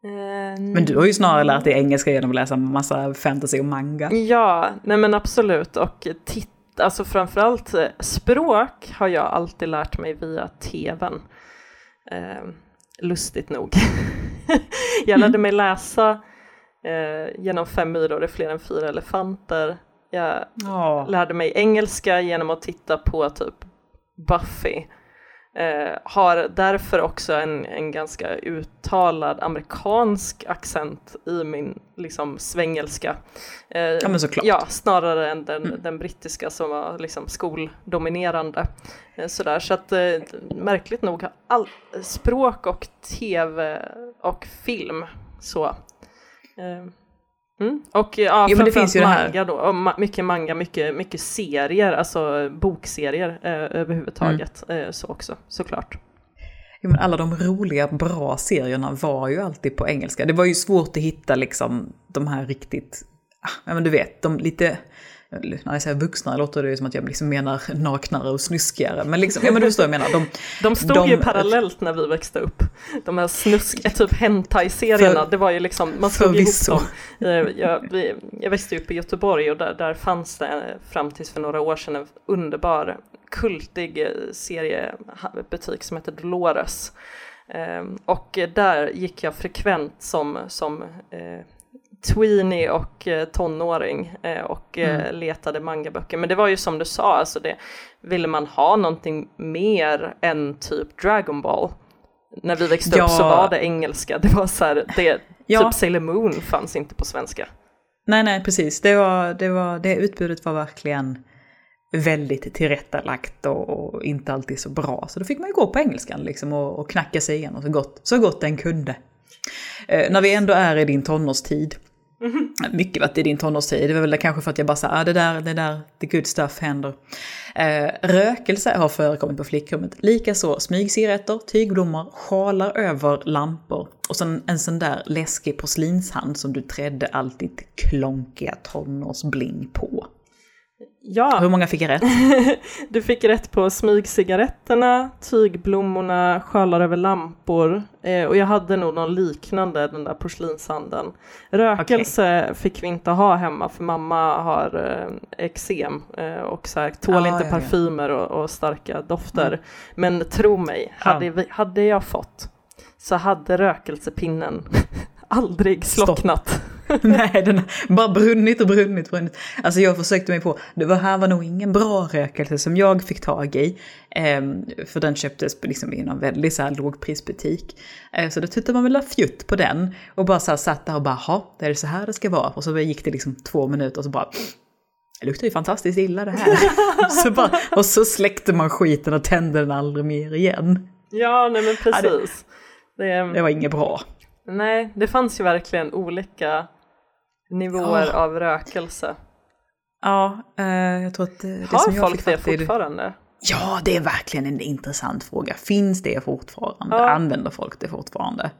Eh, 0.04 0.62
Men 0.62 0.84
du 0.84 0.96
har 0.96 1.04
ju 1.06 1.12
snarare 1.12 1.44
lärt 1.44 1.64
dig 1.64 1.72
engelska 1.72 2.10
genom 2.12 2.30
att 2.30 2.34
läsa 2.34 2.56
massa 2.56 3.14
fantasy 3.14 3.58
och 3.60 3.64
manga. 3.64 4.12
Ja, 4.12 4.68
nej 4.84 4.96
men 4.96 5.14
absolut. 5.14 5.76
Och 5.76 6.06
titta, 6.24 6.50
alltså 6.80 7.04
framförallt 7.04 7.74
eh, 7.74 7.86
språk 8.00 8.92
har 8.98 9.08
jag 9.08 9.24
alltid 9.26 9.68
lärt 9.68 9.98
mig 9.98 10.14
via 10.14 10.48
tvn. 10.48 11.22
Eh, 12.10 12.48
lustigt 13.02 13.50
nog. 13.50 13.72
jag 15.06 15.20
lärde 15.20 15.38
mig 15.38 15.52
läsa 15.52 16.10
eh, 16.84 17.40
genom 17.42 17.66
fem 17.66 17.92
myror 17.92 18.22
är 18.24 18.28
fler 18.28 18.50
än 18.50 18.58
fyra 18.58 18.88
elefanter. 18.88 19.76
Jag 20.10 20.44
Ja. 20.54 21.06
lärde 21.08 21.34
mig 21.34 21.52
engelska 21.54 22.20
genom 22.20 22.50
att 22.50 22.62
titta 22.62 22.98
på 22.98 23.30
typ 23.30 23.54
Buffy. 24.28 24.84
Eh, 25.54 25.98
har 26.04 26.48
därför 26.48 27.00
också 27.00 27.32
en, 27.32 27.66
en 27.66 27.90
ganska 27.90 28.34
uttalad 28.36 29.40
amerikansk 29.40 30.44
accent 30.48 31.16
i 31.26 31.44
min 31.44 31.78
liksom 31.96 32.38
svengelska. 32.38 33.16
Eh, 33.70 33.80
Ja, 33.82 34.08
men 34.08 34.20
såklart. 34.20 34.44
Ja, 34.44 34.64
snarare 34.68 35.30
än 35.30 35.44
den, 35.44 35.80
den 35.82 35.98
brittiska 35.98 36.50
som 36.50 36.70
var 36.70 36.98
liksom 36.98 37.28
skoldominerande. 37.28 38.66
Eh, 39.14 39.26
sådär, 39.26 39.58
så 39.58 39.74
att 39.74 39.92
eh, 39.92 39.98
märkligt 40.54 41.02
nog 41.02 41.22
har 41.22 41.32
all, 41.46 41.68
språk 42.02 42.66
och 42.66 42.88
tv 43.18 43.82
och 44.20 44.46
film 44.64 45.04
så. 45.40 45.76
Mm. 47.60 47.82
Och 47.92 48.18
ja, 48.18 48.46
Jo, 48.50 48.56
men 48.56 48.66
det 48.66 48.72
finns 48.72 48.96
ju 48.96 49.00
det 49.00 49.06
manga 49.06 49.44
då, 49.44 49.54
och 49.54 49.74
ma- 49.74 49.94
mycket 49.98 50.24
manga, 50.24 50.54
mycket, 50.54 50.96
mycket 50.96 51.20
serier, 51.20 51.92
alltså 51.92 52.50
bokserier 52.50 53.38
eh, 53.42 53.80
överhuvudtaget. 53.80 54.64
Mm. 54.68 54.84
Eh, 54.84 54.90
så 54.90 55.06
också, 55.06 55.36
såklart. 55.48 55.98
Jo, 56.82 56.90
men 56.90 56.98
alla 56.98 57.16
de 57.16 57.36
roliga, 57.36 57.88
bra 57.88 58.36
serierna 58.36 58.92
var 58.92 59.28
ju 59.28 59.40
alltid 59.40 59.76
på 59.76 59.88
engelska. 59.88 60.24
Det 60.24 60.32
var 60.32 60.44
ju 60.44 60.54
svårt 60.54 60.88
att 60.88 61.02
hitta 61.02 61.34
liksom 61.34 61.92
de 62.06 62.26
här 62.26 62.46
riktigt, 62.46 63.02
ah, 63.42 63.50
ja 63.64 63.74
men 63.74 63.84
du 63.84 63.90
vet, 63.90 64.22
de 64.22 64.38
lite, 64.38 64.78
när 65.30 65.72
jag 65.72 65.82
säger 65.82 65.96
vuxna 65.96 66.36
låter 66.36 66.62
det 66.62 66.70
ju 66.70 66.76
som 66.76 66.86
att 66.86 66.94
jag 66.94 67.04
liksom 67.04 67.28
menar 67.28 67.62
naknare 67.74 68.30
och 68.30 68.40
snuskigare. 68.40 69.04
Men 69.04 69.20
liksom, 69.20 69.42
ja 69.46 69.52
men 69.52 69.60
du 69.62 69.68
förstår 69.68 69.82
jag 69.84 69.90
menar. 69.90 70.12
De, 70.12 70.26
De 70.62 70.76
stod 70.76 70.94
De- 70.96 71.08
ju 71.08 71.16
parallellt 71.16 71.80
när 71.80 71.92
vi 71.92 72.06
växte 72.06 72.38
upp. 72.38 72.62
De 73.04 73.18
här 73.18 73.28
snusk, 73.28 73.84
eh, 73.84 73.92
typ 73.92 74.12
hentai-serierna, 74.12 75.26
det 75.26 75.36
var 75.36 75.50
ju 75.50 75.60
liksom, 75.60 75.92
man 76.00 76.10
slog 76.10 76.36
ihop 76.36 76.66
dem. 76.66 76.80
Jag, 77.56 77.88
vi, 77.90 78.14
jag 78.40 78.50
växte 78.50 78.76
upp 78.76 78.90
i 78.90 78.94
Göteborg 78.94 79.50
och 79.50 79.56
där, 79.56 79.74
där 79.74 79.94
fanns 79.94 80.38
det 80.38 80.78
fram 80.90 81.10
tills 81.10 81.30
för 81.30 81.40
några 81.40 81.60
år 81.60 81.76
sedan 81.76 81.96
en 81.96 82.06
underbar 82.26 82.98
kultig 83.30 83.98
eh, 84.02 84.08
seriebutik 84.32 85.82
som 85.84 85.96
heter 85.96 86.12
Dolores. 86.12 86.92
Eh, 87.48 87.84
Och 88.04 88.38
där 88.54 88.88
gick 88.88 89.22
jag 89.22 89.34
frekvent 89.34 89.94
som, 89.98 90.38
som 90.48 90.82
eh, 91.10 91.40
tweenie 92.14 92.70
och 92.70 93.08
eh, 93.08 93.24
tonåring 93.24 94.12
eh, 94.22 94.40
och 94.44 94.78
eh, 94.78 95.12
letade 95.12 95.60
mangaböcker. 95.60 96.16
Men 96.16 96.28
det 96.28 96.34
var 96.34 96.48
ju 96.48 96.56
som 96.56 96.78
du 96.78 96.84
sa, 96.84 97.16
alltså 97.16 97.40
det, 97.40 97.56
ville 98.02 98.28
man 98.28 98.46
ha 98.46 98.76
någonting 98.76 99.28
mer 99.36 100.14
än 100.22 100.54
typ 100.58 101.02
Dragon 101.02 101.42
Ball 101.42 101.72
när 102.42 102.56
vi 102.56 102.66
växte 102.66 102.98
Ja. 102.98 103.04
upp 103.04 103.10
så 103.10 103.22
var 103.22 103.48
det 103.50 103.64
engelska. 103.64 104.18
Det 104.18 104.28
var 104.34 104.46
så 104.46 104.64
här, 104.64 104.84
det, 104.96 105.20
Ja. 105.46 105.60
typ 105.64 105.74
Sailor 105.74 106.00
Moon 106.00 106.32
fanns 106.32 106.76
inte 106.76 106.94
på 106.94 107.04
svenska. 107.04 107.48
nej, 108.06 108.22
nej, 108.22 108.44
precis. 108.44 108.80
Det, 108.80 108.94
var, 108.94 109.34
det, 109.34 109.48
var, 109.48 109.78
det 109.78 109.96
utbudet 109.96 110.44
var 110.44 110.52
verkligen 110.52 111.24
väldigt 111.92 112.54
tillrättalagt 112.54 113.46
och, 113.46 113.68
och 113.94 114.04
inte 114.04 114.32
alltid 114.32 114.60
så 114.60 114.70
bra. 114.70 115.06
Så 115.08 115.18
då 115.18 115.24
fick 115.24 115.38
man 115.38 115.48
ju 115.48 115.52
gå 115.54 115.66
på 115.66 115.78
engelskan 115.78 116.20
liksom 116.20 116.52
och, 116.52 116.78
och 116.78 116.90
knacka 116.90 117.20
sig 117.20 117.36
igenom 117.36 117.62
så 117.62 117.68
gott, 117.68 118.00
så 118.02 118.18
gott 118.18 118.40
den 118.40 118.56
kunde. 118.56 118.96
Eh, 119.88 120.10
när 120.12 120.20
vi 120.20 120.34
ändå 120.34 120.52
är 120.52 120.76
i 120.76 120.84
din 120.84 121.02
tonårstid, 121.02 121.74
Mm-hmm. 122.20 122.76
mycket 122.76 123.02
varit 123.02 123.18
i 123.18 123.22
din 123.22 123.38
tonårstid, 123.38 123.90
det 123.90 123.94
var 123.94 124.00
väl 124.00 124.16
kanske 124.16 124.42
för 124.42 124.50
att 124.50 124.58
jag 124.58 124.66
bara 124.66 124.76
sa, 124.76 124.88
ah, 124.90 125.04
det 125.04 125.12
där, 125.12 125.40
det 125.40 125.54
där, 125.54 125.80
the 126.00 126.06
good 126.06 126.26
stuff 126.26 126.58
händer. 126.58 126.94
Eh, 127.54 127.90
rökelse 128.02 128.74
har 128.76 128.88
förekommit 128.88 129.36
på 129.36 129.44
flickrummet, 129.44 130.02
likaså 130.02 130.60
smygcigaretter, 130.60 131.38
tygblommor, 131.46 132.10
sjalar 132.12 132.78
över 132.78 133.22
lampor 133.24 133.88
och 134.08 134.16
sen 134.16 134.42
en 134.46 134.58
sån 134.58 134.78
där 134.78 135.02
läskig 135.06 135.58
porslinshand 135.58 136.36
som 136.36 136.52
du 136.52 136.62
trädde 136.62 137.06
allt 137.06 137.38
ditt 137.38 137.66
klonkiga 137.74 138.54
tonårsbling 138.62 139.70
på. 139.72 140.06
Ja, 141.02 141.38
Hur 141.40 141.48
många 141.48 141.66
fick 141.66 141.80
jag 141.80 141.88
rätt? 141.88 142.02
du 142.88 143.02
fick 143.02 143.24
rätt 143.24 143.50
på 143.50 143.70
smygcigaretterna, 143.70 145.10
tygblommorna, 145.20 146.42
skölar 146.46 146.80
över 146.80 146.96
lampor 146.96 147.82
eh, 148.02 148.24
och 148.24 148.36
jag 148.36 148.46
hade 148.46 148.76
nog 148.76 148.94
någon 148.94 149.14
liknande, 149.14 149.88
den 149.88 150.04
där 150.04 150.14
porslinshandeln. 150.14 151.12
Rökelse 151.50 152.54
fick 152.54 152.82
vi 152.82 152.86
inte 152.86 153.10
ha 153.10 153.34
hemma 153.34 153.68
för 153.68 153.84
mamma 153.84 154.42
har 154.42 154.98
eh, 155.38 155.44
eksem 155.46 156.02
eh, 156.16 156.34
och 156.34 156.68
så 156.68 156.80
här, 156.80 156.90
tål 156.90 157.14
Ah, 157.14 157.28
inte 157.28 157.44
ja, 157.44 157.44
ja. 157.44 157.50
parfymer 157.50 158.08
och, 158.08 158.42
och 158.42 158.50
starka 158.50 159.02
dofter. 159.02 159.60
Men 159.94 160.24
tro 160.30 160.56
mig, 160.56 160.94
hade, 160.98 161.30
vi, 161.30 161.46
hade 161.50 161.82
jag 161.82 162.04
fått 162.04 162.48
så 162.98 163.16
hade 163.16 163.56
rökelsepinnen 163.56 164.64
aldrig 165.28 165.84
slocknat. 165.84 166.62
Nej, 167.02 167.42
den 167.44 167.58
har 167.58 167.94
bara 167.96 168.08
brunnit 168.08 168.60
och 168.60 168.66
brunnit, 168.66 169.10
brunnit. 169.10 169.36
Alltså 169.62 169.80
jag 169.80 169.96
försökte 169.96 170.32
mig 170.32 170.40
på, 170.40 170.58
det 170.74 170.84
var, 170.84 170.96
här 170.96 171.18
var 171.18 171.28
nog 171.28 171.44
ingen 171.44 171.72
bra 171.72 172.08
rökelse 172.12 172.58
som 172.58 172.76
jag 172.76 173.02
fick 173.02 173.20
tag 173.20 173.56
i. 173.56 173.78
Ehm, 174.10 174.64
för 174.86 175.00
den 175.00 175.14
köptes 175.14 175.56
liksom 175.62 175.92
i 175.92 176.02
någon 176.02 176.18
väldigt 176.18 176.54
så 176.54 176.62
här 176.62 176.70
lågprisbutik. 176.70 177.76
Ehm, 178.12 178.30
så 178.30 178.40
då 178.40 178.46
tyckte 178.46 178.72
man 178.72 178.82
väl 178.84 179.02
fjutt 179.02 179.46
på 179.46 179.56
den. 179.56 179.94
Och 180.14 180.24
bara 180.24 180.40
så 180.40 180.50
här 180.52 180.56
satt 180.56 180.86
där 180.86 180.94
och 180.94 181.02
bara, 181.02 181.14
ha, 181.14 181.56
det 181.58 181.66
är 181.66 181.74
så 181.74 181.86
här 181.86 182.06
det 182.06 182.12
ska 182.12 182.30
vara. 182.30 182.48
Och 182.48 182.64
så 182.64 182.78
gick 182.78 183.04
det 183.04 183.10
liksom 183.10 183.34
två 183.34 183.68
minuter 183.68 183.98
och 183.98 184.04
så 184.04 184.10
bara, 184.10 184.28
det 185.20 185.26
luktar 185.26 185.44
ju 185.44 185.50
fantastiskt 185.50 185.98
illa 185.98 186.24
det 186.24 186.30
här. 186.30 186.56
så 187.24 187.30
bara, 187.30 187.50
och 187.76 187.86
så 187.86 188.04
släckte 188.04 188.52
man 188.52 188.70
skiten 188.70 189.14
och 189.14 189.24
tände 189.24 189.60
den 189.60 189.70
aldrig 189.70 190.04
mer 190.04 190.34
igen. 190.34 190.88
Ja, 191.10 191.48
nej 191.52 191.62
men 191.62 191.76
Ja, 191.84 192.00
det- 192.02 192.08
precis. 192.10 192.44
Det, 192.96 193.32
Det 193.34 193.42
var 193.42 193.48
inget 193.48 193.70
bra. 193.70 194.00
Nej, 194.46 194.92
det 194.96 195.06
fanns 195.06 195.40
ju 195.40 195.44
verkligen 195.44 195.94
olika 195.94 196.66
nivåer 197.50 198.06
Ja. 198.12 198.18
av 198.18 198.32
rökelse. 198.40 199.14
Ja, 200.02 200.38
eh, 200.58 200.64
jag 201.02 201.14
tror 201.14 201.24
att 201.26 201.38
det, 201.40 201.56
det 201.56 201.66
Har 201.70 201.78
som 201.78 201.94
jag 201.94 202.08
folk 202.10 202.24
det 202.24 202.38
fortfarande? 202.38 203.12
Ja, 203.50 203.80
det 203.84 203.96
är 203.96 204.00
verkligen 204.00 204.46
en 204.46 204.60
intressant 204.60 205.24
fråga. 205.24 205.54
Finns 205.54 206.02
det 206.02 206.24
fortfarande? 206.24 206.96
Ja. 206.96 207.10
Använder 207.10 207.50
folk 207.50 207.80
det 207.80 207.88
fortfarande? 207.88 208.50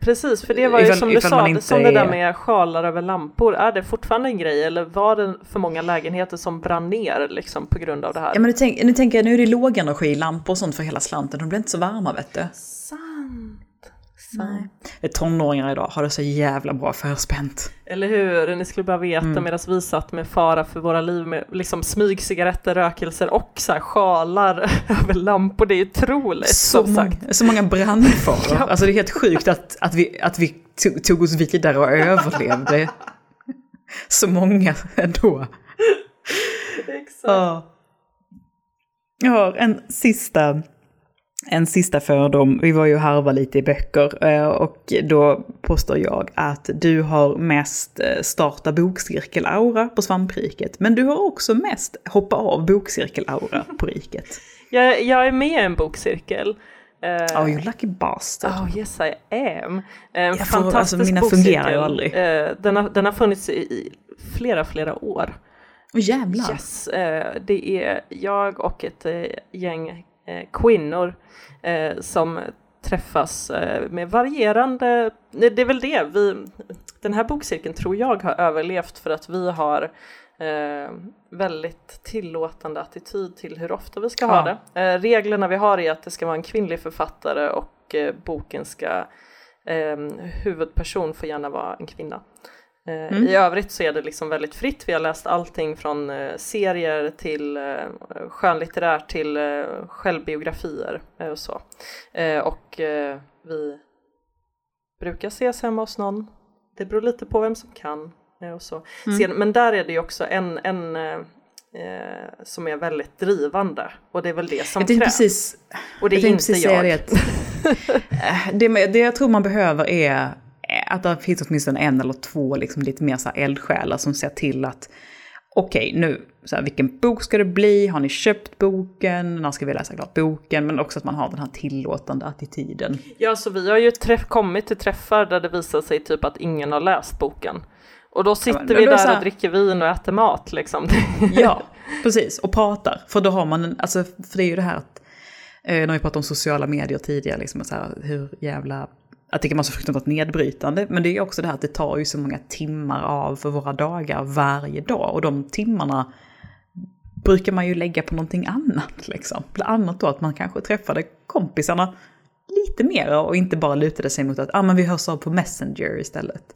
Precis, 0.00 0.44
för 0.46 0.54
det 0.54 0.68
var 0.68 0.80
ju 0.80 0.86
Ifall- 0.86 0.96
som 0.98 1.08
du 1.08 1.20
sa, 1.20 1.48
inte 1.48 1.62
som 1.62 1.82
det 1.82 1.90
där 1.90 2.04
är- 2.04 2.10
med 2.10 2.36
sjalar 2.36 2.84
över 2.84 3.02
lampor, 3.02 3.54
är 3.54 3.72
det 3.72 3.82
fortfarande 3.82 4.28
en 4.28 4.38
grej 4.38 4.64
eller 4.64 4.84
var 4.84 5.16
det 5.16 5.34
för 5.44 5.58
många 5.58 5.82
lägenheter 5.82 6.36
som 6.36 6.60
brann 6.60 6.90
ner 6.90 7.26
liksom 7.30 7.66
på 7.66 7.78
grund 7.78 8.04
av 8.04 8.12
det 8.14 8.20
här? 8.20 8.30
Ja 8.34 8.40
men 8.40 8.48
nu, 8.48 8.52
tänk, 8.52 8.82
nu 8.82 8.92
tänker 8.92 9.18
jag, 9.18 9.24
nu 9.24 9.34
är 9.34 9.38
det 9.38 9.46
lågenergilampor 9.46 10.52
och 10.52 10.58
sånt 10.58 10.74
för 10.74 10.82
hela 10.82 11.00
slanten, 11.00 11.38
de 11.40 11.48
blir 11.48 11.56
inte 11.58 11.70
så 11.70 11.78
varma 11.78 12.12
vet 12.12 12.34
du. 12.34 12.40
Sant. 12.52 13.60
Nej. 14.32 14.68
Tonåringar 15.14 15.72
idag 15.72 15.88
har 15.92 16.02
det 16.02 16.10
så 16.10 16.22
jävla 16.22 16.74
bra 16.74 16.92
förspänt. 16.92 17.72
Eller 17.86 18.08
hur? 18.08 18.56
Ni 18.56 18.64
skulle 18.64 18.84
bara 18.84 18.98
veta 18.98 19.26
Mm. 19.26 19.44
medan 19.44 19.58
vi 19.68 19.80
satt 19.80 20.12
med 20.12 20.26
fara 20.26 20.64
för 20.64 20.80
våra 20.80 21.00
liv 21.00 21.26
med 21.26 21.44
liksom 21.52 21.82
smygcigaretter, 21.82 22.74
rökelser 22.74 23.34
och 23.34 23.52
så 23.56 23.72
här 23.72 23.80
sjalar 23.80 24.70
över 24.88 25.14
lampor. 25.14 25.66
Det 25.66 25.74
är 25.74 25.86
otroligt 25.86 26.48
Så, 26.48 26.84
som 26.84 26.92
många, 26.94 27.12
så 27.30 27.44
många 27.44 27.62
brandfaror. 27.62 28.58
Ja. 28.60 28.66
Alltså 28.70 28.86
det 28.86 28.92
är 28.92 28.94
helt 28.94 29.10
sjukt 29.10 29.48
att, 29.48 29.76
att 29.80 29.94
vi, 29.94 30.20
att 30.20 30.38
vi 30.38 30.54
tog, 30.82 31.04
tog 31.04 31.22
oss 31.22 31.34
vidare 31.34 31.78
och 31.78 31.90
överlevde. 31.92 32.88
Så 34.08 34.28
många 34.28 34.74
ändå. 34.94 35.38
Exakt. 36.88 37.22
Ja. 37.22 37.72
Jag 39.22 39.30
har 39.30 39.52
en 39.52 39.80
sista, 39.88 40.62
en 41.50 41.66
sista 41.66 42.00
fördom. 42.00 42.58
Vi 42.62 42.72
var 42.72 42.86
ju 42.86 42.96
harva 42.96 43.32
lite 43.32 43.58
i 43.58 43.62
böcker 43.62 44.24
eh, 44.26 44.46
och 44.46 44.92
då 45.02 45.44
påstår 45.62 45.98
jag 45.98 46.30
att 46.34 46.70
du 46.74 47.02
har 47.02 47.36
mest 47.36 48.00
eh, 48.00 48.22
starta 48.22 48.72
bokcirkel-aura 48.72 49.88
på 49.88 50.02
svampriket. 50.02 50.80
Men 50.80 50.94
du 50.94 51.02
har 51.04 51.26
också 51.26 51.54
mest 51.54 51.96
hoppa 52.08 52.36
av 52.36 52.66
bokcirkel-aura 52.66 53.64
på 53.78 53.86
riket. 53.86 54.26
Jag, 54.70 55.02
jag 55.02 55.26
är 55.26 55.32
med 55.32 55.48
i 55.48 55.54
en 55.54 55.74
bokcirkel. 55.74 56.56
Eh, 57.02 57.42
Oh, 57.42 57.50
you 57.50 57.60
lucky 57.60 57.86
bastard. 57.86 58.50
Oh 58.52 58.78
yes 58.78 59.00
I 59.00 59.34
am. 59.64 59.82
En 60.12 60.36
får- 60.36 60.44
fantastisk 60.44 61.00
alltså, 61.00 61.14
mina 61.14 61.20
bokcirkel. 61.20 61.44
fungerar 61.44 61.70
ju 61.70 61.76
aldrig. 61.76 62.14
Eh, 62.14 62.48
den, 62.58 62.76
har, 62.76 62.90
den 62.90 63.04
har 63.04 63.12
funnits 63.12 63.48
i, 63.48 63.52
i 63.52 63.92
flera, 64.34 64.64
flera 64.64 65.04
år. 65.04 65.34
Åh 65.94 66.00
jävlar. 66.00 66.50
Yes, 66.52 66.88
eh, 66.88 67.34
det 67.46 67.68
är 67.70 68.00
jag 68.08 68.60
och 68.60 68.84
ett 68.84 69.06
gäng 69.52 70.04
kvinnor 70.52 71.14
eh, 71.62 72.00
som 72.00 72.40
träffas 72.82 73.50
eh, 73.50 73.90
med 73.90 74.10
varierande, 74.10 75.10
det 75.30 75.58
är 75.58 75.64
väl 75.64 75.80
det, 75.80 76.04
vi, 76.04 76.44
den 77.02 77.14
här 77.14 77.24
bokcirkeln 77.24 77.74
tror 77.74 77.96
jag 77.96 78.22
har 78.22 78.40
överlevt 78.40 78.98
för 78.98 79.10
att 79.10 79.28
vi 79.28 79.50
har 79.50 79.82
eh, 80.38 80.90
väldigt 81.30 82.00
tillåtande 82.02 82.80
attityd 82.80 83.36
till 83.36 83.58
hur 83.58 83.72
ofta 83.72 84.00
vi 84.00 84.10
ska 84.10 84.24
Ja. 84.26 84.30
ha 84.30 84.58
det. 84.74 84.80
Eh, 84.80 85.00
reglerna 85.00 85.48
vi 85.48 85.56
har 85.56 85.78
är 85.78 85.92
att 85.92 86.02
det 86.02 86.10
ska 86.10 86.26
vara 86.26 86.36
en 86.36 86.42
kvinnlig 86.42 86.80
författare 86.80 87.48
och 87.48 87.94
eh, 87.94 88.14
boken 88.24 88.64
ska, 88.64 89.04
eh, 89.66 89.96
huvudperson 90.44 91.14
får 91.14 91.28
gärna 91.28 91.48
vara 91.48 91.76
en 91.78 91.86
kvinna. 91.86 92.20
Eh, 92.86 92.92
Mm. 93.16 93.28
I 93.28 93.34
övrigt 93.34 93.70
så 93.70 93.82
är 93.82 93.92
det 93.92 94.02
liksom 94.02 94.28
väldigt 94.28 94.54
fritt. 94.54 94.88
Vi 94.88 94.92
har 94.92 95.00
läst 95.00 95.26
allting 95.26 95.76
från 95.76 96.10
eh, 96.10 96.36
serier 96.36 97.10
till 97.10 97.56
eh, 97.56 97.62
skönlitterärt 98.28 99.08
till 99.10 99.38
självbiografier 99.88 101.00
och 101.32 101.38
så. 101.38 101.52
Och 102.44 102.80
vi 103.48 103.78
brukar 105.00 105.28
ses 105.28 105.62
hemma 105.62 105.82
hos 105.82 105.98
någon. 105.98 106.26
Det 106.78 106.84
beror 106.86 107.00
lite 107.02 107.26
på 107.26 107.40
vem 107.40 107.54
som 107.54 107.70
kan 107.74 108.12
och 108.54 108.62
så. 108.62 108.82
Mm. 109.06 109.18
Sen, 109.18 109.30
men 109.30 109.52
där 109.52 109.72
är 109.72 109.84
det 109.84 109.92
ju 109.92 109.98
också 109.98 110.24
en, 110.30 110.58
en 110.64 110.96
eh, 110.96 111.18
som 112.44 112.68
är 112.68 112.76
väldigt 112.76 113.18
drivande 113.18 113.90
och 114.12 114.22
det 114.22 114.28
är 114.28 114.32
väl 114.32 114.46
det 114.46 114.66
som 114.66 114.80
Jag 114.82 114.88
krävs. 114.88 115.00
precis, 115.04 115.56
och 116.02 116.10
det 116.10 116.16
är 116.16 116.20
jag 116.20 116.30
inte 116.30 116.52
jag. 116.52 117.00
det 118.52 118.68
det, 118.86 118.98
jag 118.98 119.14
tror 119.16 119.28
man 119.28 119.42
behöver 119.42 119.90
är 119.90 120.28
att 120.86 121.02
det 121.02 121.16
finns 121.16 121.42
åtminstone 121.48 121.80
en 121.80 122.00
eller 122.00 122.12
två 122.12 122.56
liksom 122.56 122.82
lite 122.82 123.04
mer 123.04 123.16
så 123.16 123.28
här 123.28 123.38
eldsjälar 123.38 123.96
som 123.96 124.14
ser 124.14 124.28
till 124.28 124.64
att 124.64 124.88
okej 125.56 125.92
nu, 125.96 126.22
så 126.44 126.56
här, 126.56 126.62
vilken 126.62 126.98
bok 126.98 127.22
ska 127.22 127.38
det 127.38 127.44
bli? 127.44 127.86
Har 127.86 128.00
ni 128.00 128.08
köpt 128.08 128.58
boken? 128.58 129.36
När 129.36 129.50
ska 129.50 129.66
vi 129.66 129.74
läsa 129.74 129.94
klart 129.94 130.14
boken? 130.14 130.66
Men 130.66 130.80
också 130.80 130.98
att 130.98 131.04
man 131.04 131.14
har 131.14 131.30
den 131.30 131.38
här 131.38 131.46
tillåtande 131.52 132.26
attityden. 132.26 132.98
Ja, 133.18 133.36
så 133.36 133.50
vi 133.50 133.70
har 133.70 133.78
ju 133.78 133.90
träff- 133.90 134.26
kommit 134.28 134.66
till 134.66 134.76
träffar 134.76 135.26
där 135.26 135.40
det 135.40 135.48
visar 135.48 135.80
sig 135.82 136.04
typ 136.04 136.24
att 136.24 136.36
ingen 136.36 136.72
har 136.72 136.80
läst 136.80 137.18
boken. 137.18 137.56
Och 138.10 138.24
då 138.24 138.34
sitter 138.34 138.58
men 138.58 138.76
vi 138.76 138.86
där 138.86 138.96
här- 138.96 139.14
och 139.16 139.20
dricker 139.20 139.48
vin 139.50 139.82
och 139.82 139.88
äter 139.88 140.12
mat 140.12 140.52
liksom. 140.52 140.88
Ja, 141.34 141.62
precis. 142.02 142.38
Och 142.38 142.52
pratar. 142.52 143.00
För 143.08 143.20
då 143.20 143.30
har 143.30 143.46
man 143.46 143.64
en, 143.64 143.76
alltså 143.78 144.04
för 144.04 144.36
det 144.36 144.42
är 144.42 144.48
ju 144.48 144.56
det 144.56 144.62
här 144.62 144.76
att, 144.76 145.02
eh, 145.64 145.74
när 145.74 145.92
vi 145.92 145.98
pratade 145.98 146.18
om 146.18 146.22
sociala 146.22 146.66
medier 146.66 146.98
tidigare, 146.98 147.38
liksom 147.38 147.64
så 147.64 147.74
här, 147.74 147.98
hur 148.02 148.28
jävla, 148.40 148.88
jag 149.30 149.42
tycker 149.42 149.56
man 149.56 149.60
är 149.60 149.64
så 149.64 149.72
fruktansvärt 149.72 150.06
nedbrytande, 150.06 150.86
men 150.90 151.02
det 151.02 151.16
är 151.16 151.20
också 151.20 151.42
det 151.42 151.48
här 151.48 151.54
att 151.54 151.60
det 151.60 151.74
tar 151.74 151.96
ju 151.98 152.04
så 152.04 152.18
många 152.18 152.38
timmar 152.48 153.02
av 153.02 153.36
för 153.36 153.50
våra 153.50 153.72
dagar 153.72 154.22
varje 154.24 154.80
dag, 154.80 155.14
och 155.14 155.20
de 155.20 155.44
timmarna 155.44 156.12
brukar 157.24 157.52
man 157.52 157.66
ju 157.66 157.74
lägga 157.74 158.02
på 158.02 158.14
någonting 158.14 158.46
annat 158.46 159.08
liksom. 159.08 159.42
Bland 159.52 159.70
annat 159.82 160.00
då 160.00 160.06
att 160.06 160.20
man 160.20 160.34
kanske 160.34 160.60
träffade 160.60 161.02
kompisarna 161.26 161.94
lite 162.48 162.84
mer 162.84 163.18
och 163.18 163.36
inte 163.36 163.56
bara 163.56 163.74
lutade 163.74 164.10
sig 164.10 164.24
mot 164.24 164.38
att 164.38 164.50
ah, 164.52 164.62
men 164.62 164.76
vi 164.76 164.82
hörs 164.82 165.08
av 165.08 165.16
på 165.16 165.30
Messenger 165.30 166.00
istället. 166.00 166.54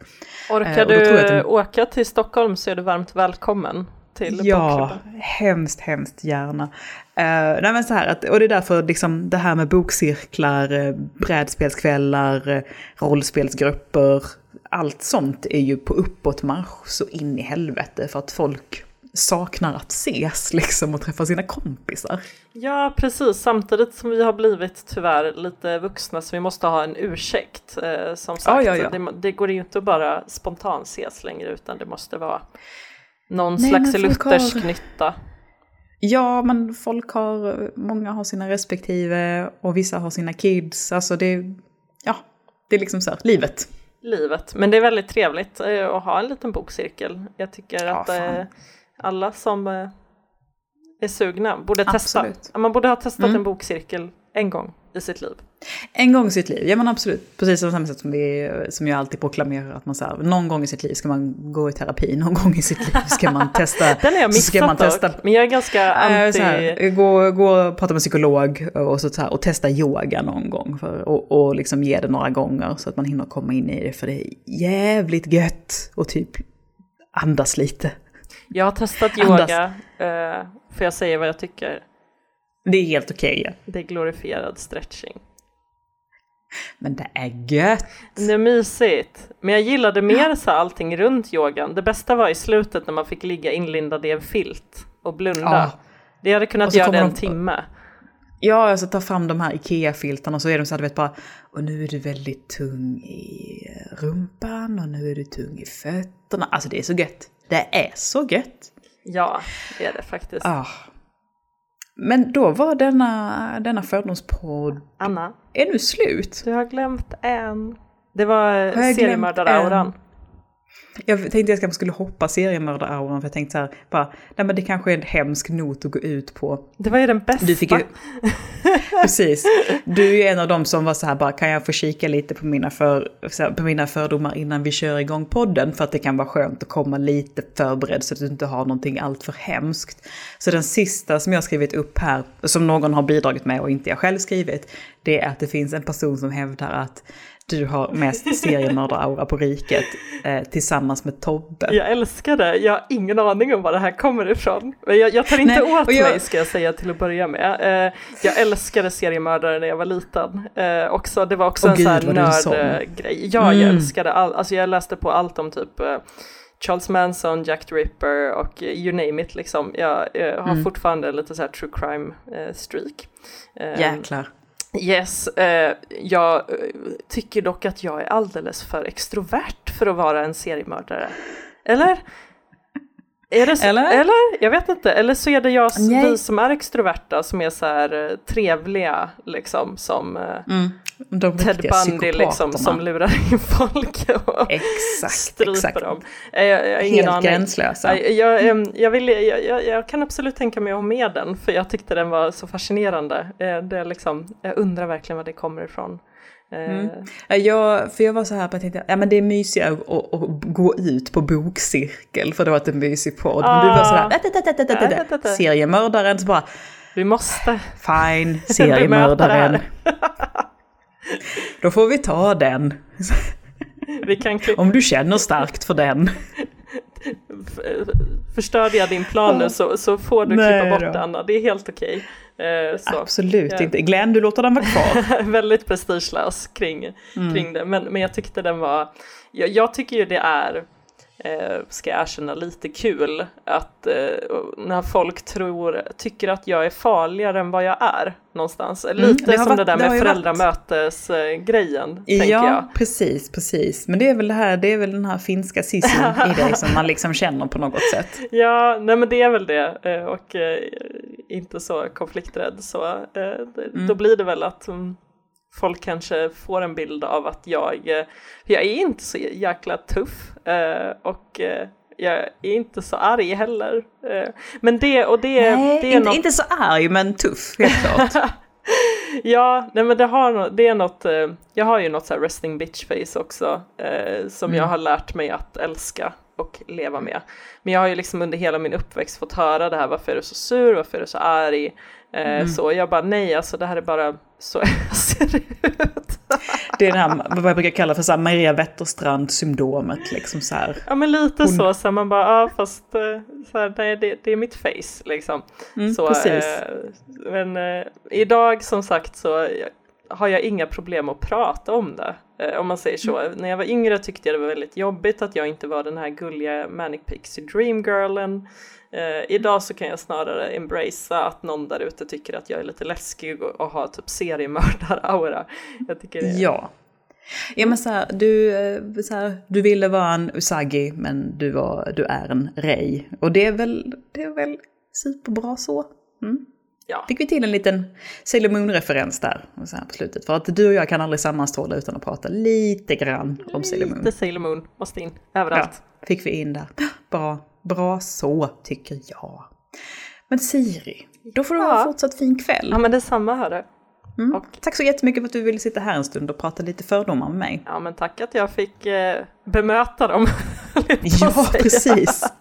Orkar 0.51 0.81
Eh, 0.81 0.87
du 0.89 1.05
den- 1.05 1.47
åka 1.47 1.87
till 1.87 2.07
Stockholm 2.07 2.57
så 2.57 2.71
är 2.71 2.77
du 2.77 2.83
varmt 2.83 3.17
välkommen 3.17 3.87
till 4.15 4.41
Ja, 4.43 4.91
hemskt, 5.19 5.81
hemskt 5.81 6.25
gärna. 6.25 6.65
Uh, 6.65 7.63
nej 7.63 7.73
men 7.73 7.85
så 7.85 7.95
här, 7.95 8.07
att, 8.07 8.25
och 8.25 8.39
det 8.39 8.45
är 8.45 8.49
därför 8.49 8.83
liksom 8.83 9.31
det 9.31 9.37
här 9.37 9.55
med 9.55 9.69
bokcirklar, 9.69 10.73
eh, 10.73 10.95
brädspelskvällar, 10.95 12.49
eh, 12.49 12.63
rollspelsgrupper, 12.97 14.23
allt 14.71 15.03
sånt 15.03 15.47
är 15.51 15.61
ju 15.61 15.77
på 15.77 15.95
uppåtmarsch 15.95 16.87
så 16.87 17.09
in 17.09 17.39
i 17.39 17.43
helvete 17.43 18.09
för 18.09 18.19
att 18.19 18.31
folk 18.31 18.85
saknar 19.13 19.75
att 19.75 19.93
ses 19.93 20.55
liksom 20.55 20.95
och 20.95 21.01
träffa 21.01 21.27
sina 21.27 21.43
kompisar. 21.43 22.21
Ja, 22.53 22.95
precis. 22.97 23.37
Samtidigt 23.37 23.95
som 23.95 24.11
vi 24.11 24.23
har 24.23 24.33
blivit 24.33 24.87
tyvärr 24.87 25.33
lite 25.33 25.79
vuxna 25.79 26.23
så 26.23 26.37
vi 26.37 26.41
måste 26.41 26.67
ha 26.67 26.85
en 26.85 26.97
ursäkt. 26.97 27.79
Eh, 27.83 28.15
som 28.15 28.37
sagt, 28.37 28.67
Ja, 28.67 28.77
ja, 28.77 28.77
ja. 28.77 28.91
Det, 28.91 29.13
det 29.21 29.33
går 29.33 29.51
ju 29.51 29.59
inte 29.59 29.79
att 29.79 29.85
bara 29.85 30.25
spontant 30.27 30.87
ses 30.87 31.25
längre 31.25 31.49
utan 31.49 31.79
det 31.79 31.87
måste 31.87 32.19
vara 32.19 32.43
någon 33.31 33.55
Nej, 33.61 33.71
slags 33.71 33.93
folk 33.93 34.23
har- 34.23 34.31
luthersk 34.33 34.65
nytta. 34.65 35.15
Ja, 36.01 36.43
men 36.43 36.75
folk 36.75 37.11
har, 37.11 37.71
många 37.77 38.11
har 38.13 38.25
sina 38.25 38.49
respektive 38.49 39.51
och 39.61 39.77
vissa 39.77 39.99
har 39.99 40.11
sina 40.11 40.33
kids. 40.33 40.93
Alltså 40.93 41.17
det, 41.17 41.43
ja, 42.05 42.17
det 42.71 42.77
är 42.77 42.81
liksom 42.81 43.01
så 43.01 43.11
här, 43.11 43.19
livet. 43.25 43.69
livet. 44.03 44.55
Men 44.55 44.71
det 44.71 44.77
är 44.77 44.81
väldigt 44.81 45.09
trevligt 45.09 45.61
eh, 45.61 45.89
att 45.89 46.05
ha 46.05 46.19
en 46.21 46.27
liten 46.29 46.53
bokcirkel. 46.53 47.25
Jag 47.37 47.53
tycker 47.53 47.85
Ja, 47.87 47.97
att 48.01 48.07
fan. 48.07 48.37
eh, 48.37 48.47
alla 48.99 49.33
som 49.33 49.67
eh, 49.67 49.89
är 51.01 51.09
sugna 51.09 51.57
borde 51.59 51.85
Absolut. 51.87 52.35
testa. 52.43 52.59
Man 52.59 52.73
borde 52.73 52.89
ha 52.89 52.97
testat 52.97 53.25
Mm. 53.25 53.37
en 53.37 53.43
bokcirkel 53.45 54.09
en 54.35 54.51
gång 54.51 54.75
i 54.95 55.01
sitt 55.01 55.21
liv. 55.21 55.31
En 55.93 56.13
gång 56.13 56.27
i 56.27 56.31
sitt 56.31 56.49
liv, 56.49 56.69
ja 56.69 56.77
men 56.77 56.89
absolut. 56.89 57.37
Precis 57.37 57.63
på 57.63 57.71
samma 57.71 57.87
sätt 57.87 57.99
som, 57.99 58.11
vi, 58.11 58.51
som 58.69 58.87
jag 58.87 58.99
alltid 58.99 59.21
proklamerar 59.21 59.75
att 59.75 59.87
man 59.87 59.95
så 59.95 60.05
här, 60.05 60.17
någon 60.17 60.49
gång 60.49 60.63
i 60.63 60.67
sitt 60.67 60.83
liv 60.83 60.95
ska 60.95 61.09
man 61.09 61.53
gå 61.53 61.71
i 61.71 61.73
terapi, 61.73 62.17
någon 62.17 62.35
gång 62.35 62.55
i 62.55 62.63
sitt 62.63 62.79
liv 62.79 62.97
ska 63.09 63.31
man 63.31 63.53
testa. 63.53 63.85
Den 64.03 64.13
har 64.15 64.21
jag 64.21 64.35
så 64.35 64.43
ska 64.43 64.57
missat 64.57 64.67
man 64.67 64.77
testa 64.77 65.09
dock, 65.09 65.25
men 65.25 65.33
jag 65.33 65.45
är 65.45 65.49
ganska 65.49 65.93
anti... 65.93 66.41
här, 66.41 66.91
gå, 66.91 67.31
gå 67.31 67.51
och 67.51 67.77
prata 67.77 67.95
med 67.95 68.01
psykolog 68.01 68.69
och, 68.75 69.01
så, 69.01 69.11
så 69.11 69.23
här, 69.23 69.33
och 69.33 69.43
testa 69.43 69.71
yoga 69.71 70.23
någon 70.23 70.51
gång. 70.51 70.79
För, 70.79 71.09
och, 71.09 71.33
och 71.33 71.55
liksom 71.55 71.83
ge 71.83 72.01
det 72.01 72.09
några 72.09 72.31
gånger 72.31 72.75
så 72.79 72.89
att 72.89 72.97
man 72.97 73.05
hinner 73.05 73.25
komma 73.25 73.53
in 73.53 73.71
i 73.71 73.85
det. 73.85 73.93
För 73.93 74.07
det 74.07 74.21
är 74.21 74.33
jävligt 74.47 75.33
gött 75.33 75.91
och 75.95 76.09
typ 76.09 76.31
andas 77.13 77.57
lite. 77.57 77.93
Jag 78.49 78.65
har 78.65 78.73
testat 78.73 79.13
Andas. 79.21 79.51
yoga, 79.51 79.65
eh, 79.99 80.47
för 80.77 80.85
jag 80.85 80.95
säger 80.95 81.19
vad 81.19 81.29
jag 81.29 81.39
tycker. 81.39 81.83
Det 82.65 82.79
är 82.79 82.85
helt 82.85 83.11
okej. 83.11 83.43
ja. 83.47 83.53
Det 83.65 83.79
är 83.79 83.83
glorifierad 83.83 84.59
stretching. 84.59 85.21
Men 86.79 86.97
det 86.97 87.07
är 87.15 87.53
gött. 87.53 87.87
Det 88.17 88.33
är 88.33 88.39
mysigt. 88.39 89.29
Men 89.41 89.53
jag 89.53 89.63
gillade 89.63 90.03
mer 90.03 90.35
så 90.35 90.51
allting 90.51 90.97
runt 90.97 91.35
yogan. 91.35 91.75
Det 91.75 91.83
bästa 91.83 92.15
var 92.15 92.29
i 92.29 92.35
slutet 92.35 92.87
när 92.87 92.95
man 92.95 93.07
fick 93.07 93.23
ligga 93.23 93.53
inlindad 93.53 94.07
i 94.07 94.11
en 94.11 94.21
filt 94.21 94.87
och 95.03 95.17
blunda. 95.17 95.41
Ja. 95.41 95.73
Det 96.23 96.33
hade 96.33 96.47
kunnat 96.47 96.75
göra 96.75 96.91
det 96.91 96.99
en 96.99 97.11
de- 97.11 97.17
timme. 97.17 97.65
Ja, 98.41 98.71
alltså 98.71 98.87
ta 98.87 99.01
fram 99.01 99.27
de 99.27 99.41
här 99.41 99.55
IKEA-filtarna 99.55 100.35
och 100.35 100.43
så 100.43 100.49
är 100.49 100.59
de 100.59 100.67
så 100.67 100.75
här, 100.75 100.79
du 100.79 100.83
vet 100.83 100.95
bara, 100.95 101.15
och 101.53 101.65
nu 101.65 101.85
är 101.85 101.89
du 101.89 101.99
väldigt 101.99 102.49
tung 102.49 102.97
i 102.99 103.67
rumpan 104.01 104.79
och 104.79 104.89
nu 104.89 105.11
är 105.11 105.15
du 105.15 105.25
tung 105.25 105.59
i 105.59 105.67
fötterna. 105.67 106.49
Alltså 106.51 106.69
det 106.69 106.79
är 106.79 106.83
så 106.83 106.93
gött. 106.93 107.27
Det 107.49 107.69
är 107.73 107.93
så 107.95 108.27
gött. 108.31 108.73
Ja, 109.05 109.41
det 109.79 109.85
är 109.87 109.93
det 109.93 110.03
faktiskt. 110.03 110.47
Ah. 110.47 110.67
Men 112.03 112.33
då 112.33 112.51
var 112.51 112.75
denna, 112.75 113.61
denna 113.61 113.83
fördomspodd, 113.83 114.81
Anna, 114.99 115.33
är 115.53 115.67
nu 115.73 115.79
slut? 115.79 116.43
du 116.45 116.53
har 116.53 116.65
glömt 116.65 117.15
en. 117.23 117.77
Det 118.13 118.25
var 118.25 118.73
seriemördarauran. 118.95 119.93
Jag 121.05 121.31
tänkte 121.31 121.53
att 121.53 121.63
jag 121.63 121.75
skulle 121.75 121.93
hoppa 121.93 122.29
seriemördarauran 122.29 123.21
för 123.21 123.29
jag 123.29 123.33
tänkte 123.33 123.53
så 123.53 123.59
här, 123.59 123.71
bara, 123.91 124.13
nej 124.37 124.47
men 124.47 124.57
det 124.57 124.63
kanske 124.63 124.93
är 124.93 124.95
en 124.95 125.03
hemsk 125.03 125.49
not 125.49 125.85
att 125.85 125.91
gå 125.91 125.99
ut 125.99 126.35
på. 126.35 126.65
Det 126.77 126.91
var 126.91 126.99
ju 126.99 127.07
den 127.07 127.19
bästa. 127.19 127.47
Du 127.47 127.57
fick 127.57 127.73
ju, 127.73 127.79
precis. 129.03 129.45
Du 129.85 130.09
är 130.09 130.13
ju 130.13 130.23
en 130.23 130.39
av 130.39 130.49
dem 130.49 130.65
som 130.65 130.85
var 130.85 130.95
så 130.95 131.07
här, 131.07 131.15
bara 131.15 131.33
kan 131.33 131.49
jag 131.49 131.67
få 131.67 131.73
kika 131.73 132.09
lite 132.09 132.35
på 132.35 132.47
mina, 132.47 132.71
för, 132.71 133.53
på 133.57 133.63
mina 133.63 133.87
fördomar 133.87 134.37
innan 134.37 134.63
vi 134.63 134.71
kör 134.71 134.99
igång 134.99 135.25
podden? 135.25 135.73
För 135.73 135.85
att 135.85 135.93
det 135.93 135.99
kan 135.99 136.17
vara 136.17 136.29
skönt 136.29 136.63
att 136.63 136.69
komma 136.69 136.99
lite 136.99 137.43
förberedd 137.55 138.05
så 138.05 138.15
att 138.15 138.21
du 138.21 138.27
inte 138.27 138.47
har 138.47 138.65
någonting 138.65 138.99
alltför 138.99 139.33
hemskt. 139.33 140.07
Så 140.39 140.51
den 140.51 140.63
sista 140.63 141.21
som 141.21 141.33
jag 141.33 141.45
skrivit 141.45 141.75
upp 141.75 141.99
här, 141.99 142.23
som 142.43 142.67
någon 142.67 142.95
har 142.95 143.03
bidragit 143.03 143.45
med 143.45 143.61
och 143.61 143.71
inte 143.71 143.91
jag 143.91 143.99
själv 143.99 144.19
skrivit, 144.19 144.71
det 145.03 145.21
är 145.21 145.29
att 145.29 145.39
det 145.39 145.47
finns 145.47 145.73
en 145.73 145.83
person 145.83 146.19
som 146.19 146.31
hävdar 146.31 146.71
att 146.71 147.03
du 147.51 147.67
har 147.67 147.93
mest 147.93 148.37
seriemördaraura 148.37 149.27
på 149.27 149.37
riket 149.37 149.85
eh, 150.25 150.43
tillsammans 150.43 151.05
med 151.05 151.21
Tobbe. 151.21 151.75
Jag 151.75 151.91
älskar 151.91 152.37
det, 152.37 152.57
jag 152.57 152.73
har 152.73 152.87
ingen 152.89 153.19
aning 153.19 153.55
om 153.55 153.63
var 153.63 153.73
det 153.73 153.79
här 153.79 153.99
kommer 153.99 154.31
ifrån. 154.31 154.75
Jag, 154.87 155.15
jag 155.15 155.27
tar 155.27 155.39
inte 155.39 155.63
Nej, 155.63 155.81
åt 155.81 155.93
jag... 155.93 156.11
mig 156.11 156.21
ska 156.21 156.39
jag 156.39 156.47
säga 156.47 156.73
till 156.73 156.91
att 156.91 156.99
börja 156.99 157.27
med. 157.27 157.87
Eh, 157.87 157.93
jag 158.23 158.41
älskade 158.41 158.91
seriemördare 158.91 159.59
när 159.59 159.67
jag 159.67 159.77
var 159.77 159.85
liten. 159.85 160.49
Eh, 160.55 160.87
också, 160.91 161.27
det 161.27 161.37
var 161.37 161.47
också 161.47 161.67
oh, 161.67 161.71
en 161.71 161.77
sån 161.77 161.87
här 161.87 162.03
nördgrej. 162.13 163.29
Ja, 163.33 163.43
mm. 163.43 163.61
jag 163.61 163.71
älskade 163.71 164.13
all, 164.13 164.35
alltså 164.35 164.55
jag 164.55 164.69
läste 164.69 164.97
på 164.97 165.11
allt 165.11 165.39
om 165.39 165.51
typ 165.51 165.81
eh, 165.81 165.97
Charles 166.61 166.89
Manson, 166.89 167.43
Jack 167.43 167.65
the 167.65 167.75
Ripper 167.75 168.33
och 168.33 168.63
you 168.63 168.93
name 168.93 169.23
it 169.23 169.35
liksom. 169.35 169.75
Jag, 169.75 170.09
jag 170.15 170.43
har 170.43 170.53
mm. 170.53 170.65
fortfarande 170.65 171.13
lite 171.13 171.35
så 171.35 171.43
här 171.43 171.49
true 171.49 171.71
crime 171.75 172.15
eh, 172.33 172.55
streak. 172.55 173.09
Eh, 173.57 173.81
Jäklar. 173.81 174.29
Yes, 174.79 175.29
eh, 175.29 175.77
jag 176.01 176.37
eh, 176.37 176.57
tycker 177.09 177.43
dock 177.43 177.65
att 177.65 177.85
jag 177.85 178.03
är 178.03 178.07
alldeles 178.07 178.63
för 178.63 178.85
extrovert 178.85 179.71
för 179.79 179.87
att 179.87 179.97
vara 179.97 180.25
en 180.25 180.35
seriemördare. 180.35 181.09
Eller? 181.65 181.99
Så, 183.33 183.67
eller? 183.67 184.01
eller? 184.01 184.15
Jag 184.41 184.51
vet 184.51 184.69
inte. 184.69 184.93
Eller 184.93 185.15
så 185.15 185.31
är 185.31 185.41
det 185.41 185.51
jag, 185.51 185.71
vi 185.79 186.19
som 186.19 186.39
är 186.39 186.51
extroverta 186.51 187.23
som 187.23 187.41
är 187.41 187.51
så 187.51 187.67
här 187.67 188.11
eh, 188.11 188.17
trevliga 188.17 189.11
liksom 189.25 189.77
som 189.77 190.17
eh, 190.17 190.23
mm. 190.23 190.71
De 191.09 191.39
Ted 191.39 191.67
Bundy 191.71 192.13
liksom 192.13 192.53
som 192.53 192.81
lurar 192.81 193.33
in 193.33 193.39
folk 193.39 194.11
och 194.27 194.51
exakt, 194.53 195.13
stryper 195.13 195.53
exakt. 195.53 195.81
dem. 195.81 196.01
Jag, 196.33 196.45
jag, 196.45 196.69
jag 196.69 196.83
Helt 196.83 197.09
aning. 197.09 197.31
gränslösa. 197.31 197.99
Jag, 197.99 198.45
jag, 198.45 198.69
jag, 198.75 198.91
vill, 198.91 199.09
jag, 199.67 199.89
kan 199.89 200.03
absolut 200.03 200.37
tänka 200.37 200.61
mig 200.61 200.73
att 200.73 200.77
ha 200.77 200.83
med 200.83 201.13
den 201.15 201.37
för 201.37 201.53
jag 201.53 201.71
tyckte 201.71 201.95
den 201.95 202.11
var 202.11 202.31
så 202.31 202.47
fascinerande. 202.47 203.27
Det 203.63 203.85
liksom, 203.85 204.27
jag 204.43 204.59
undrar 204.59 204.87
verkligen 204.87 205.17
var 205.17 205.25
det 205.25 205.33
kommer 205.33 205.65
ifrån. 205.65 205.99
Mm. 206.53 206.89
Jag, 207.29 207.93
för 207.93 208.05
jag 208.05 208.13
var 208.13 208.25
så 208.25 208.35
här, 208.35 208.49
jag 208.53 208.61
tänkte, 208.61 208.85
ja 208.89 208.97
men 208.97 209.09
det 209.09 209.17
är 209.17 209.23
mysigare 209.23 209.73
att, 209.73 210.15
att, 210.15 210.45
gå 210.45 210.75
ut 210.79 211.13
på 211.13 211.21
bokcirkel 211.21 212.35
för 212.35 212.45
det 212.45 212.51
var 212.51 212.57
ett 212.57 212.75
mysig 212.75 213.19
podd. 213.19 213.45
Men 213.45 213.67
du 213.67 213.69
var 213.69 213.85
så 213.85 213.95
här, 213.95 215.37
seriemördaren, 215.37 216.19
så 216.19 216.27
bara... 216.27 216.43
Vi 216.95 217.05
måste. 217.05 217.61
Fine, 217.77 218.41
seriemördaren. 218.49 219.59
Då 221.63 221.71
får 221.71 221.87
vi 221.87 221.99
ta 221.99 222.35
den. 222.35 222.75
Vi 224.07 224.17
kan 224.17 224.41
Om 224.57 224.73
du 224.73 224.83
känner 224.83 225.19
starkt 225.19 225.65
för 225.65 225.75
den. 225.75 226.11
Förstörde 228.35 228.77
jag 228.77 228.89
din 228.89 229.05
plan 229.05 229.39
nu 229.39 229.51
så, 229.51 229.77
så 229.77 229.99
får 229.99 230.27
du 230.27 230.37
Nej 230.37 230.61
klippa 230.61 230.79
bort 230.79 230.95
då. 230.95 230.99
Anna, 230.99 231.23
det 231.23 231.33
är 231.33 231.41
helt 231.41 231.69
okej. 231.69 232.05
Eh, 232.39 232.97
Absolut 233.01 233.53
ja. 233.53 233.63
inte. 233.63 233.81
Glenn, 233.81 234.13
du 234.13 234.21
låter 234.21 234.43
den 234.43 234.55
vara 234.55 234.65
kvar. 234.65 235.23
Väldigt 235.31 235.67
prestigelös 235.67 236.47
kring, 236.47 236.93
mm. 237.17 237.35
kring 237.35 237.53
det, 237.53 237.65
men, 237.65 237.85
men 237.85 238.03
jag 238.03 238.15
tyckte 238.15 238.43
den 238.43 238.59
var, 238.59 238.89
jag, 239.33 239.49
jag 239.49 239.75
tycker 239.75 239.97
ju 239.97 240.05
det 240.05 240.17
är 240.17 240.65
eh, 241.25 241.59
ska 241.69 241.91
jag 241.91 242.01
erkänna, 242.01 242.35
lite 242.35 242.69
kul 242.69 243.27
att 243.45 243.87
eh, 243.87 243.95
när 244.57 244.83
folk 244.83 245.23
tror, 245.23 245.83
tycker 245.97 246.29
att 246.29 246.47
jag 246.47 246.67
är 246.67 246.71
farligare 246.71 247.41
än 247.41 247.51
vad 247.51 247.65
jag 247.65 247.77
är 247.81 248.15
någonstans. 248.33 248.85
Mm, 248.85 248.97
lite 248.97 249.39
som 249.39 249.45
varit, 249.45 249.57
det 249.57 249.65
där 249.65 249.77
med 249.77 249.99
föräldramötesgrejen, 250.01 251.91
eh, 251.91 252.19
tänker 252.19 252.27
ja, 252.27 252.47
jag. 252.47 252.75
precis, 252.75 253.31
precis. 253.31 253.89
Men 253.89 253.99
det 253.99 254.09
är 254.09 254.15
väl 254.15 254.29
det 254.29 254.35
här, 254.35 254.57
det 254.57 254.73
är 254.73 254.79
väl 254.79 254.93
den 254.93 255.05
här 255.05 255.19
finska 255.19 255.63
sissin 255.63 256.05
i 256.31 256.43
dig 256.43 256.57
som 256.57 256.75
man 256.75 256.87
liksom 256.87 257.15
känner 257.15 257.47
på 257.47 257.59
något 257.59 257.91
sätt. 257.95 258.21
Ja, 258.31 258.79
nej 258.81 258.97
men 258.97 259.09
det 259.09 259.23
är 259.23 259.31
väl 259.31 259.47
det. 259.47 259.79
Eh, 259.83 260.05
och 260.05 260.37
eh, 260.37 260.59
inte 261.29 261.61
så 261.61 261.87
konflikträdd 261.95 262.65
så 262.65 262.85
eh, 262.87 263.23
mm. 263.75 263.87
då 263.87 263.95
blir 263.95 264.17
det 264.17 264.25
väl 264.25 264.43
att 264.43 264.69
um, 264.69 264.97
folk 265.53 265.81
kanske 265.81 266.31
får 266.31 266.63
en 266.63 266.75
bild 266.75 267.05
av 267.05 267.27
att 267.27 267.43
jag, 267.45 267.89
eh, 267.89 268.05
jag 268.45 268.63
är 268.63 268.75
inte 268.75 269.05
så 269.05 269.19
jäkla 269.19 269.77
tuff 269.77 270.47
eh, 270.47 270.93
och 271.03 271.41
eh, 271.41 271.69
jag 271.97 272.19
är 272.19 272.31
inte 272.43 272.83
så 272.83 272.97
arg 272.97 273.35
heller. 273.35 273.85
Men 274.61 274.79
det 274.79 275.05
och 275.07 275.21
det, 275.21 275.57
nej, 275.57 275.81
det 275.81 275.87
är 275.87 275.97
inte, 275.97 276.09
något... 276.09 276.17
inte 276.17 276.33
så 276.33 276.43
arg 276.49 276.89
men 276.89 277.15
tuff, 277.15 277.55
helt 277.59 277.85
klart. 277.85 278.31
ja, 279.25 279.71
nej 279.75 279.85
men 279.85 279.97
det, 279.97 280.05
har, 280.05 280.51
det 280.51 280.67
är 280.67 280.75
något, 280.75 281.05
jag 281.55 281.65
har 281.65 281.79
ju 281.79 281.89
något 281.89 282.07
så 282.07 282.15
här 282.15 282.21
resting 282.21 282.59
bitch 282.59 282.85
face 282.85 283.21
också 283.21 283.63
som 284.29 284.51
mm. 284.51 284.59
jag 284.59 284.67
har 284.67 284.79
lärt 284.79 285.15
mig 285.15 285.31
att 285.31 285.57
älska 285.57 286.13
och 286.37 286.63
leva 286.69 287.01
med. 287.01 287.21
Men 287.63 287.75
jag 287.75 287.81
har 287.81 287.89
ju 287.89 287.95
liksom 287.95 288.23
under 288.23 288.39
hela 288.39 288.59
min 288.59 288.73
uppväxt 288.73 289.19
fått 289.19 289.33
höra 289.33 289.71
det 289.71 289.77
här, 289.77 289.89
varför 289.89 290.13
är 290.13 290.17
du 290.17 290.23
så 290.23 290.35
sur, 290.35 290.75
varför 290.75 290.99
är 290.99 291.01
du 291.01 291.07
så 291.07 291.19
arg? 291.19 291.73
Mm. 292.13 292.49
Så 292.49 292.73
jag 292.73 292.91
bara 292.91 293.03
nej, 293.03 293.35
alltså 293.35 293.57
det 293.57 293.67
här 293.67 293.77
är 293.77 293.81
bara 293.81 294.15
så 294.39 294.59
jag 294.89 294.97
ser 294.97 295.37
ut. 295.37 296.21
Det 296.79 296.87
är 296.87 296.93
det 296.93 296.99
här, 296.99 297.41
vad 297.41 297.51
jag 297.51 297.57
brukar 297.57 297.71
kalla 297.71 297.95
för 297.95 298.03
så 298.03 298.13
här 298.13 298.19
Maria 298.19 298.53
Wetterstrand-syndromet. 298.53 300.13
Liksom 300.13 300.41
så 300.41 300.55
här. 300.55 300.77
Ja 300.87 300.95
men 300.95 301.13
lite 301.13 301.43
Hon... 301.43 301.49
så, 301.49 301.75
så 301.75 301.89
här, 301.89 301.93
man 301.93 302.09
bara, 302.09 302.23
ja 302.23 302.51
fast 302.57 302.95
eh, 302.95 303.01
så 303.53 303.59
här, 303.59 303.75
nej, 303.77 303.97
det, 303.97 304.19
det 304.25 304.33
är 304.33 304.37
mitt 304.37 304.55
face 304.55 305.03
liksom. 305.05 305.43
Mm, 305.77 305.95
så, 305.95 306.09
precis. 306.09 306.45
Eh, 306.45 306.69
men 307.33 307.57
eh, 307.57 307.87
idag 308.11 308.65
som 308.65 308.83
sagt 308.83 309.17
så 309.17 309.49
har 310.11 310.29
jag 310.29 310.41
inga 310.41 310.67
problem 310.67 311.09
att 311.09 311.21
prata 311.21 311.73
om 311.73 311.97
det. 311.97 312.15
Eh, 312.39 312.61
om 312.61 312.67
man 312.67 312.79
säger 312.79 312.97
så. 312.99 313.19
Mm. 313.19 313.39
När 313.39 313.49
jag 313.49 313.57
var 313.57 313.65
yngre 313.65 313.99
tyckte 313.99 314.29
jag 314.29 314.35
det 314.35 314.41
var 314.41 314.49
väldigt 314.49 314.77
jobbigt 314.77 315.23
att 315.23 315.37
jag 315.37 315.49
inte 315.49 315.67
var 315.67 315.85
den 315.85 315.99
här 315.99 316.09
gulliga 316.09 316.69
Manic 316.69 317.01
Pixie 317.07 317.45
Dreamgirlen. 317.45 318.49
Eh, 318.93 319.35
idag 319.35 319.63
så 319.63 319.75
kan 319.75 319.89
jag 319.89 319.99
snarare 319.99 320.49
embracea 320.49 321.19
att 321.19 321.43
någon 321.43 321.69
där 321.69 321.81
ute 321.81 322.07
tycker 322.07 322.37
att 322.37 322.51
jag 322.51 322.61
är 322.61 322.65
lite 322.65 322.85
läskig 322.85 323.43
och, 323.43 323.61
och 323.61 323.71
har 323.71 323.87
typ 323.87 324.09
seriemördar-aura. 324.09 325.45
Jag 325.89 326.01
tycker 326.01 326.23
det. 326.23 326.29
Ja. 326.29 326.71
Ja 327.57 327.67
men 327.67 327.79
så 327.79 327.89
här, 327.89 328.07
du, 328.13 328.57
eh, 328.57 329.03
så 329.03 329.15
här, 329.15 329.37
du 329.49 329.63
ville 329.63 329.89
vara 329.89 330.15
en 330.15 330.31
Usagi 330.35 330.93
men 330.97 331.39
du, 331.39 331.51
var, 331.51 331.93
du 331.97 332.05
är 332.05 332.29
en 332.29 332.51
Rei. 332.57 333.09
Och 333.21 333.33
det 333.33 333.47
är 333.47 333.53
väl, 333.53 333.95
det 334.13 334.23
är 334.23 334.35
väl 334.35 334.59
superbra 334.93 335.57
så. 335.57 335.85
Mm. 336.23 336.47
Ja. 336.91 337.05
Fick 337.09 337.21
vi 337.21 337.27
till 337.27 337.45
en 337.45 337.51
liten 337.51 337.85
Sailor 338.25 338.51
Moon-referens 338.51 339.21
där 339.21 339.45
så 339.65 339.77
här 339.77 339.85
på 339.85 339.95
slutet. 339.95 340.25
För 340.25 340.35
att 340.35 340.57
du 340.57 340.69
och 340.69 340.75
jag 340.75 340.89
kan 340.89 341.01
aldrig 341.01 341.21
sammanstråla 341.21 341.77
utan 341.77 341.97
att 341.97 342.05
prata 342.05 342.29
lite 342.29 342.97
grann 342.97 343.43
om 343.53 343.63
Sailor 343.65 343.87
Moon. 343.87 343.99
Lite 343.99 344.13
Sailor 344.13 344.41
Moon, 344.41 344.67
måste 344.81 345.01
in 345.01 345.11
överallt. 345.35 345.83
Ja, 346.01 346.07
fick 346.07 346.27
vi 346.27 346.31
in 346.31 346.53
där. 346.53 346.67
Bra. 347.11 347.39
Bra 347.63 348.01
så, 348.01 348.51
tycker 348.65 348.99
jag. 349.07 349.45
Men 350.29 350.39
Siri, 350.39 351.07
då 351.35 351.45
får 351.45 351.55
du 351.55 351.61
ha 351.61 351.79
en 351.79 351.85
fortsatt 351.85 352.15
fin 352.15 352.39
kväll. 352.39 352.69
Ja, 352.71 352.79
men 352.79 352.91
detsamma 352.91 353.35
hörru. 353.35 353.63
Mm. 354.21 354.35
Och... 354.35 354.45
Tack 354.61 354.77
så 354.77 354.83
jättemycket 354.83 355.23
för 355.23 355.27
att 355.27 355.33
du 355.33 355.43
ville 355.43 355.59
sitta 355.59 355.81
här 355.81 355.95
en 355.95 356.05
stund 356.05 356.31
och 356.31 356.39
prata 356.39 356.63
lite 356.63 356.85
fördomar 356.85 357.29
med 357.29 357.39
mig. 357.39 357.63
Ja, 357.67 357.81
men 357.81 357.95
tack 357.95 358.21
att 358.21 358.35
jag 358.35 358.51
fick 358.51 358.87
eh, 358.87 359.25
bemöta 359.45 360.09
dem. 360.09 360.27
ja, 361.03 361.47
precis. 361.53 362.25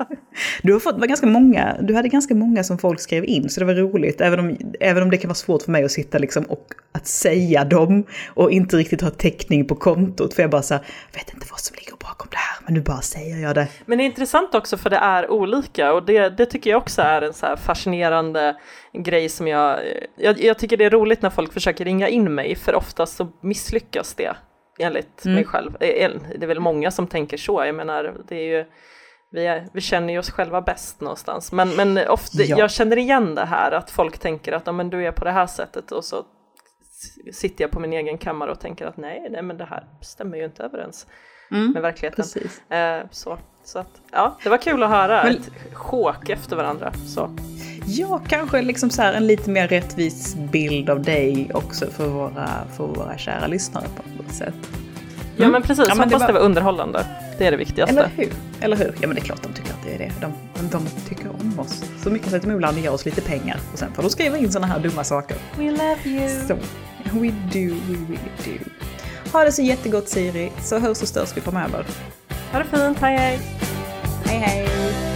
Du, 0.61 0.73
har 0.73 0.79
fått, 0.79 0.99
var 0.99 1.07
ganska 1.07 1.27
många, 1.27 1.77
du 1.81 1.95
hade 1.95 2.09
ganska 2.09 2.35
många 2.35 2.63
som 2.63 2.77
folk 2.77 2.99
skrev 2.99 3.25
in, 3.25 3.49
så 3.49 3.59
det 3.59 3.65
var 3.65 3.73
roligt. 3.73 4.21
Även 4.21 4.39
om, 4.39 4.57
även 4.79 5.03
om 5.03 5.09
det 5.09 5.17
kan 5.17 5.27
vara 5.27 5.35
svårt 5.35 5.61
för 5.61 5.71
mig 5.71 5.83
att 5.83 5.91
sitta 5.91 6.17
liksom 6.17 6.43
och 6.43 6.65
att 6.91 7.07
säga 7.07 7.63
dem 7.63 8.03
och 8.27 8.51
inte 8.51 8.77
riktigt 8.77 9.01
ha 9.01 9.09
täckning 9.09 9.67
på 9.67 9.75
kontot. 9.75 10.33
För 10.33 10.43
jag 10.43 10.51
bara 10.51 10.61
så 10.61 10.73
här, 10.73 10.83
vet 11.13 11.33
inte 11.33 11.47
vad 11.49 11.59
som 11.59 11.75
ligger 11.75 11.91
bakom 11.91 12.27
det 12.31 12.37
här, 12.37 12.57
men 12.65 12.73
nu 12.73 12.81
bara 12.81 13.01
säger 13.01 13.37
jag 13.37 13.55
det. 13.55 13.67
Men 13.85 13.97
det 13.97 14.03
är 14.03 14.05
intressant 14.05 14.55
också 14.55 14.77
för 14.77 14.89
det 14.89 14.97
är 14.97 15.31
olika 15.31 15.93
och 15.93 16.05
det, 16.05 16.29
det 16.29 16.45
tycker 16.45 16.69
jag 16.69 16.77
också 16.77 17.01
är 17.01 17.21
en 17.21 17.33
så 17.33 17.57
fascinerande 17.57 18.55
grej 18.93 19.29
som 19.29 19.47
jag, 19.47 19.79
jag, 20.15 20.41
jag 20.41 20.59
tycker 20.59 20.77
det 20.77 20.85
är 20.85 20.89
roligt 20.89 21.21
när 21.21 21.29
folk 21.29 21.53
försöker 21.53 21.85
ringa 21.85 22.07
in 22.07 22.35
mig, 22.35 22.55
för 22.55 22.75
oftast 22.75 23.17
så 23.17 23.27
misslyckas 23.41 24.13
det 24.13 24.35
enligt 24.79 25.25
mm. 25.25 25.35
mig 25.35 25.45
själv. 25.45 25.75
Eh, 25.79 26.11
det 26.37 26.43
är 26.43 26.47
väl 26.47 26.59
många 26.59 26.91
som 26.91 27.07
tänker 27.07 27.37
så, 27.37 27.65
jag 27.65 27.75
menar 27.75 28.15
det 28.27 28.35
är 28.35 28.57
ju 28.57 28.65
vi, 29.31 29.45
är, 29.45 29.67
vi 29.73 29.81
känner 29.81 30.13
ju 30.13 30.19
oss 30.19 30.31
själva 30.31 30.61
bäst 30.61 31.01
någonstans. 31.01 31.51
Men, 31.51 31.69
men 31.75 32.07
ofta, 32.07 32.43
ja. 32.43 32.57
jag 32.57 32.71
känner 32.71 32.97
igen 32.97 33.35
det 33.35 33.45
här 33.45 33.71
att 33.71 33.91
folk 33.91 34.17
tänker 34.17 34.51
att 34.51 34.75
men 34.75 34.89
du 34.89 35.05
är 35.05 35.11
på 35.11 35.25
det 35.25 35.31
här 35.31 35.47
sättet 35.47 35.91
och 35.91 36.05
så 36.05 36.25
sitter 37.33 37.63
jag 37.63 37.71
på 37.71 37.79
min 37.79 37.93
egen 37.93 38.17
kammare 38.17 38.51
och 38.51 38.59
tänker 38.59 38.85
att 38.85 38.97
nej, 38.97 39.27
nej 39.29 39.41
men 39.41 39.57
det 39.57 39.65
här 39.65 39.83
stämmer 40.01 40.37
ju 40.37 40.45
inte 40.45 40.63
överens 40.63 41.07
mm, 41.51 41.71
med 41.71 41.81
verkligheten. 41.81 42.25
Eh, 42.69 42.99
så, 43.11 43.37
så 43.63 43.79
att, 43.79 44.01
ja, 44.11 44.37
det 44.43 44.49
var 44.49 44.57
kul 44.57 44.83
att 44.83 44.89
höra 44.89 45.23
men, 45.23 45.35
ett 45.35 45.73
chok 45.73 46.29
efter 46.29 46.55
varandra. 46.55 46.93
Så. 46.93 47.35
Ja, 47.91 48.21
kanske 48.27 48.61
liksom 48.61 48.89
så 48.89 49.01
en 49.01 49.27
lite 49.27 49.49
mer 49.49 49.67
rättvis 49.67 50.35
bild 50.35 50.89
av 50.89 51.01
dig 51.01 51.51
också 51.53 51.85
för 51.91 52.07
våra, 52.07 52.49
för 52.77 52.87
våra 52.87 53.17
kära 53.17 53.47
lyssnare 53.47 53.85
på 53.95 54.23
något 54.23 54.33
sätt. 54.33 54.53
Mm. 54.53 54.71
Ja 55.35 55.49
men 55.49 55.61
precis, 55.61 55.85
ja, 55.87 55.95
men 55.95 56.03
hoppas 56.03 56.11
det 56.11 56.19
var... 56.19 56.27
det 56.27 56.33
var 56.33 56.45
underhållande. 56.45 57.05
Det 57.37 57.45
är 57.45 57.51
det 57.51 57.57
viktigaste. 57.57 57.95
Eller 57.95 58.09
hur? 58.15 58.33
Eller 58.61 58.77
hur? 58.77 58.95
Ja 59.01 59.07
men 59.07 59.15
det 59.15 59.21
är 59.21 59.25
klart 59.25 59.43
de 59.43 59.53
tycker 59.53 59.71
att 59.73 59.83
det 59.85 59.93
är 59.93 59.97
det. 59.97 60.11
De, 60.21 60.33
de 60.71 60.87
tycker 61.09 61.29
om 61.29 61.59
oss 61.59 61.83
så 62.03 62.09
mycket 62.09 62.29
så 62.29 62.35
att 62.35 62.41
de 62.41 62.51
ibland 62.51 62.77
ger 62.77 62.93
oss 62.93 63.05
lite 63.05 63.21
pengar. 63.21 63.59
Och 63.73 63.79
sen 63.79 63.93
får 63.93 64.03
de 64.03 64.09
skriva 64.09 64.37
in 64.37 64.51
sådana 64.51 64.67
här 64.73 64.79
dumma 64.79 65.03
saker. 65.03 65.37
We 65.57 65.71
love 65.71 65.97
you! 66.05 66.29
Så, 66.47 66.53
we 67.11 67.31
do, 67.53 67.75
we 67.87 67.95
really 68.07 68.17
do. 68.45 68.69
Ha 69.33 69.43
det 69.43 69.51
så 69.51 69.61
jättegott 69.61 70.09
Siri, 70.09 70.51
så 70.61 70.79
hörs 70.79 71.01
och 71.01 71.07
störs 71.07 71.37
vi 71.37 71.41
framöver. 71.41 71.85
Ha 72.51 72.59
det 72.59 72.65
fint, 72.65 72.97
hej 72.99 73.17
hej! 73.17 73.39
Hej 74.25 74.37
hej! 74.37 75.08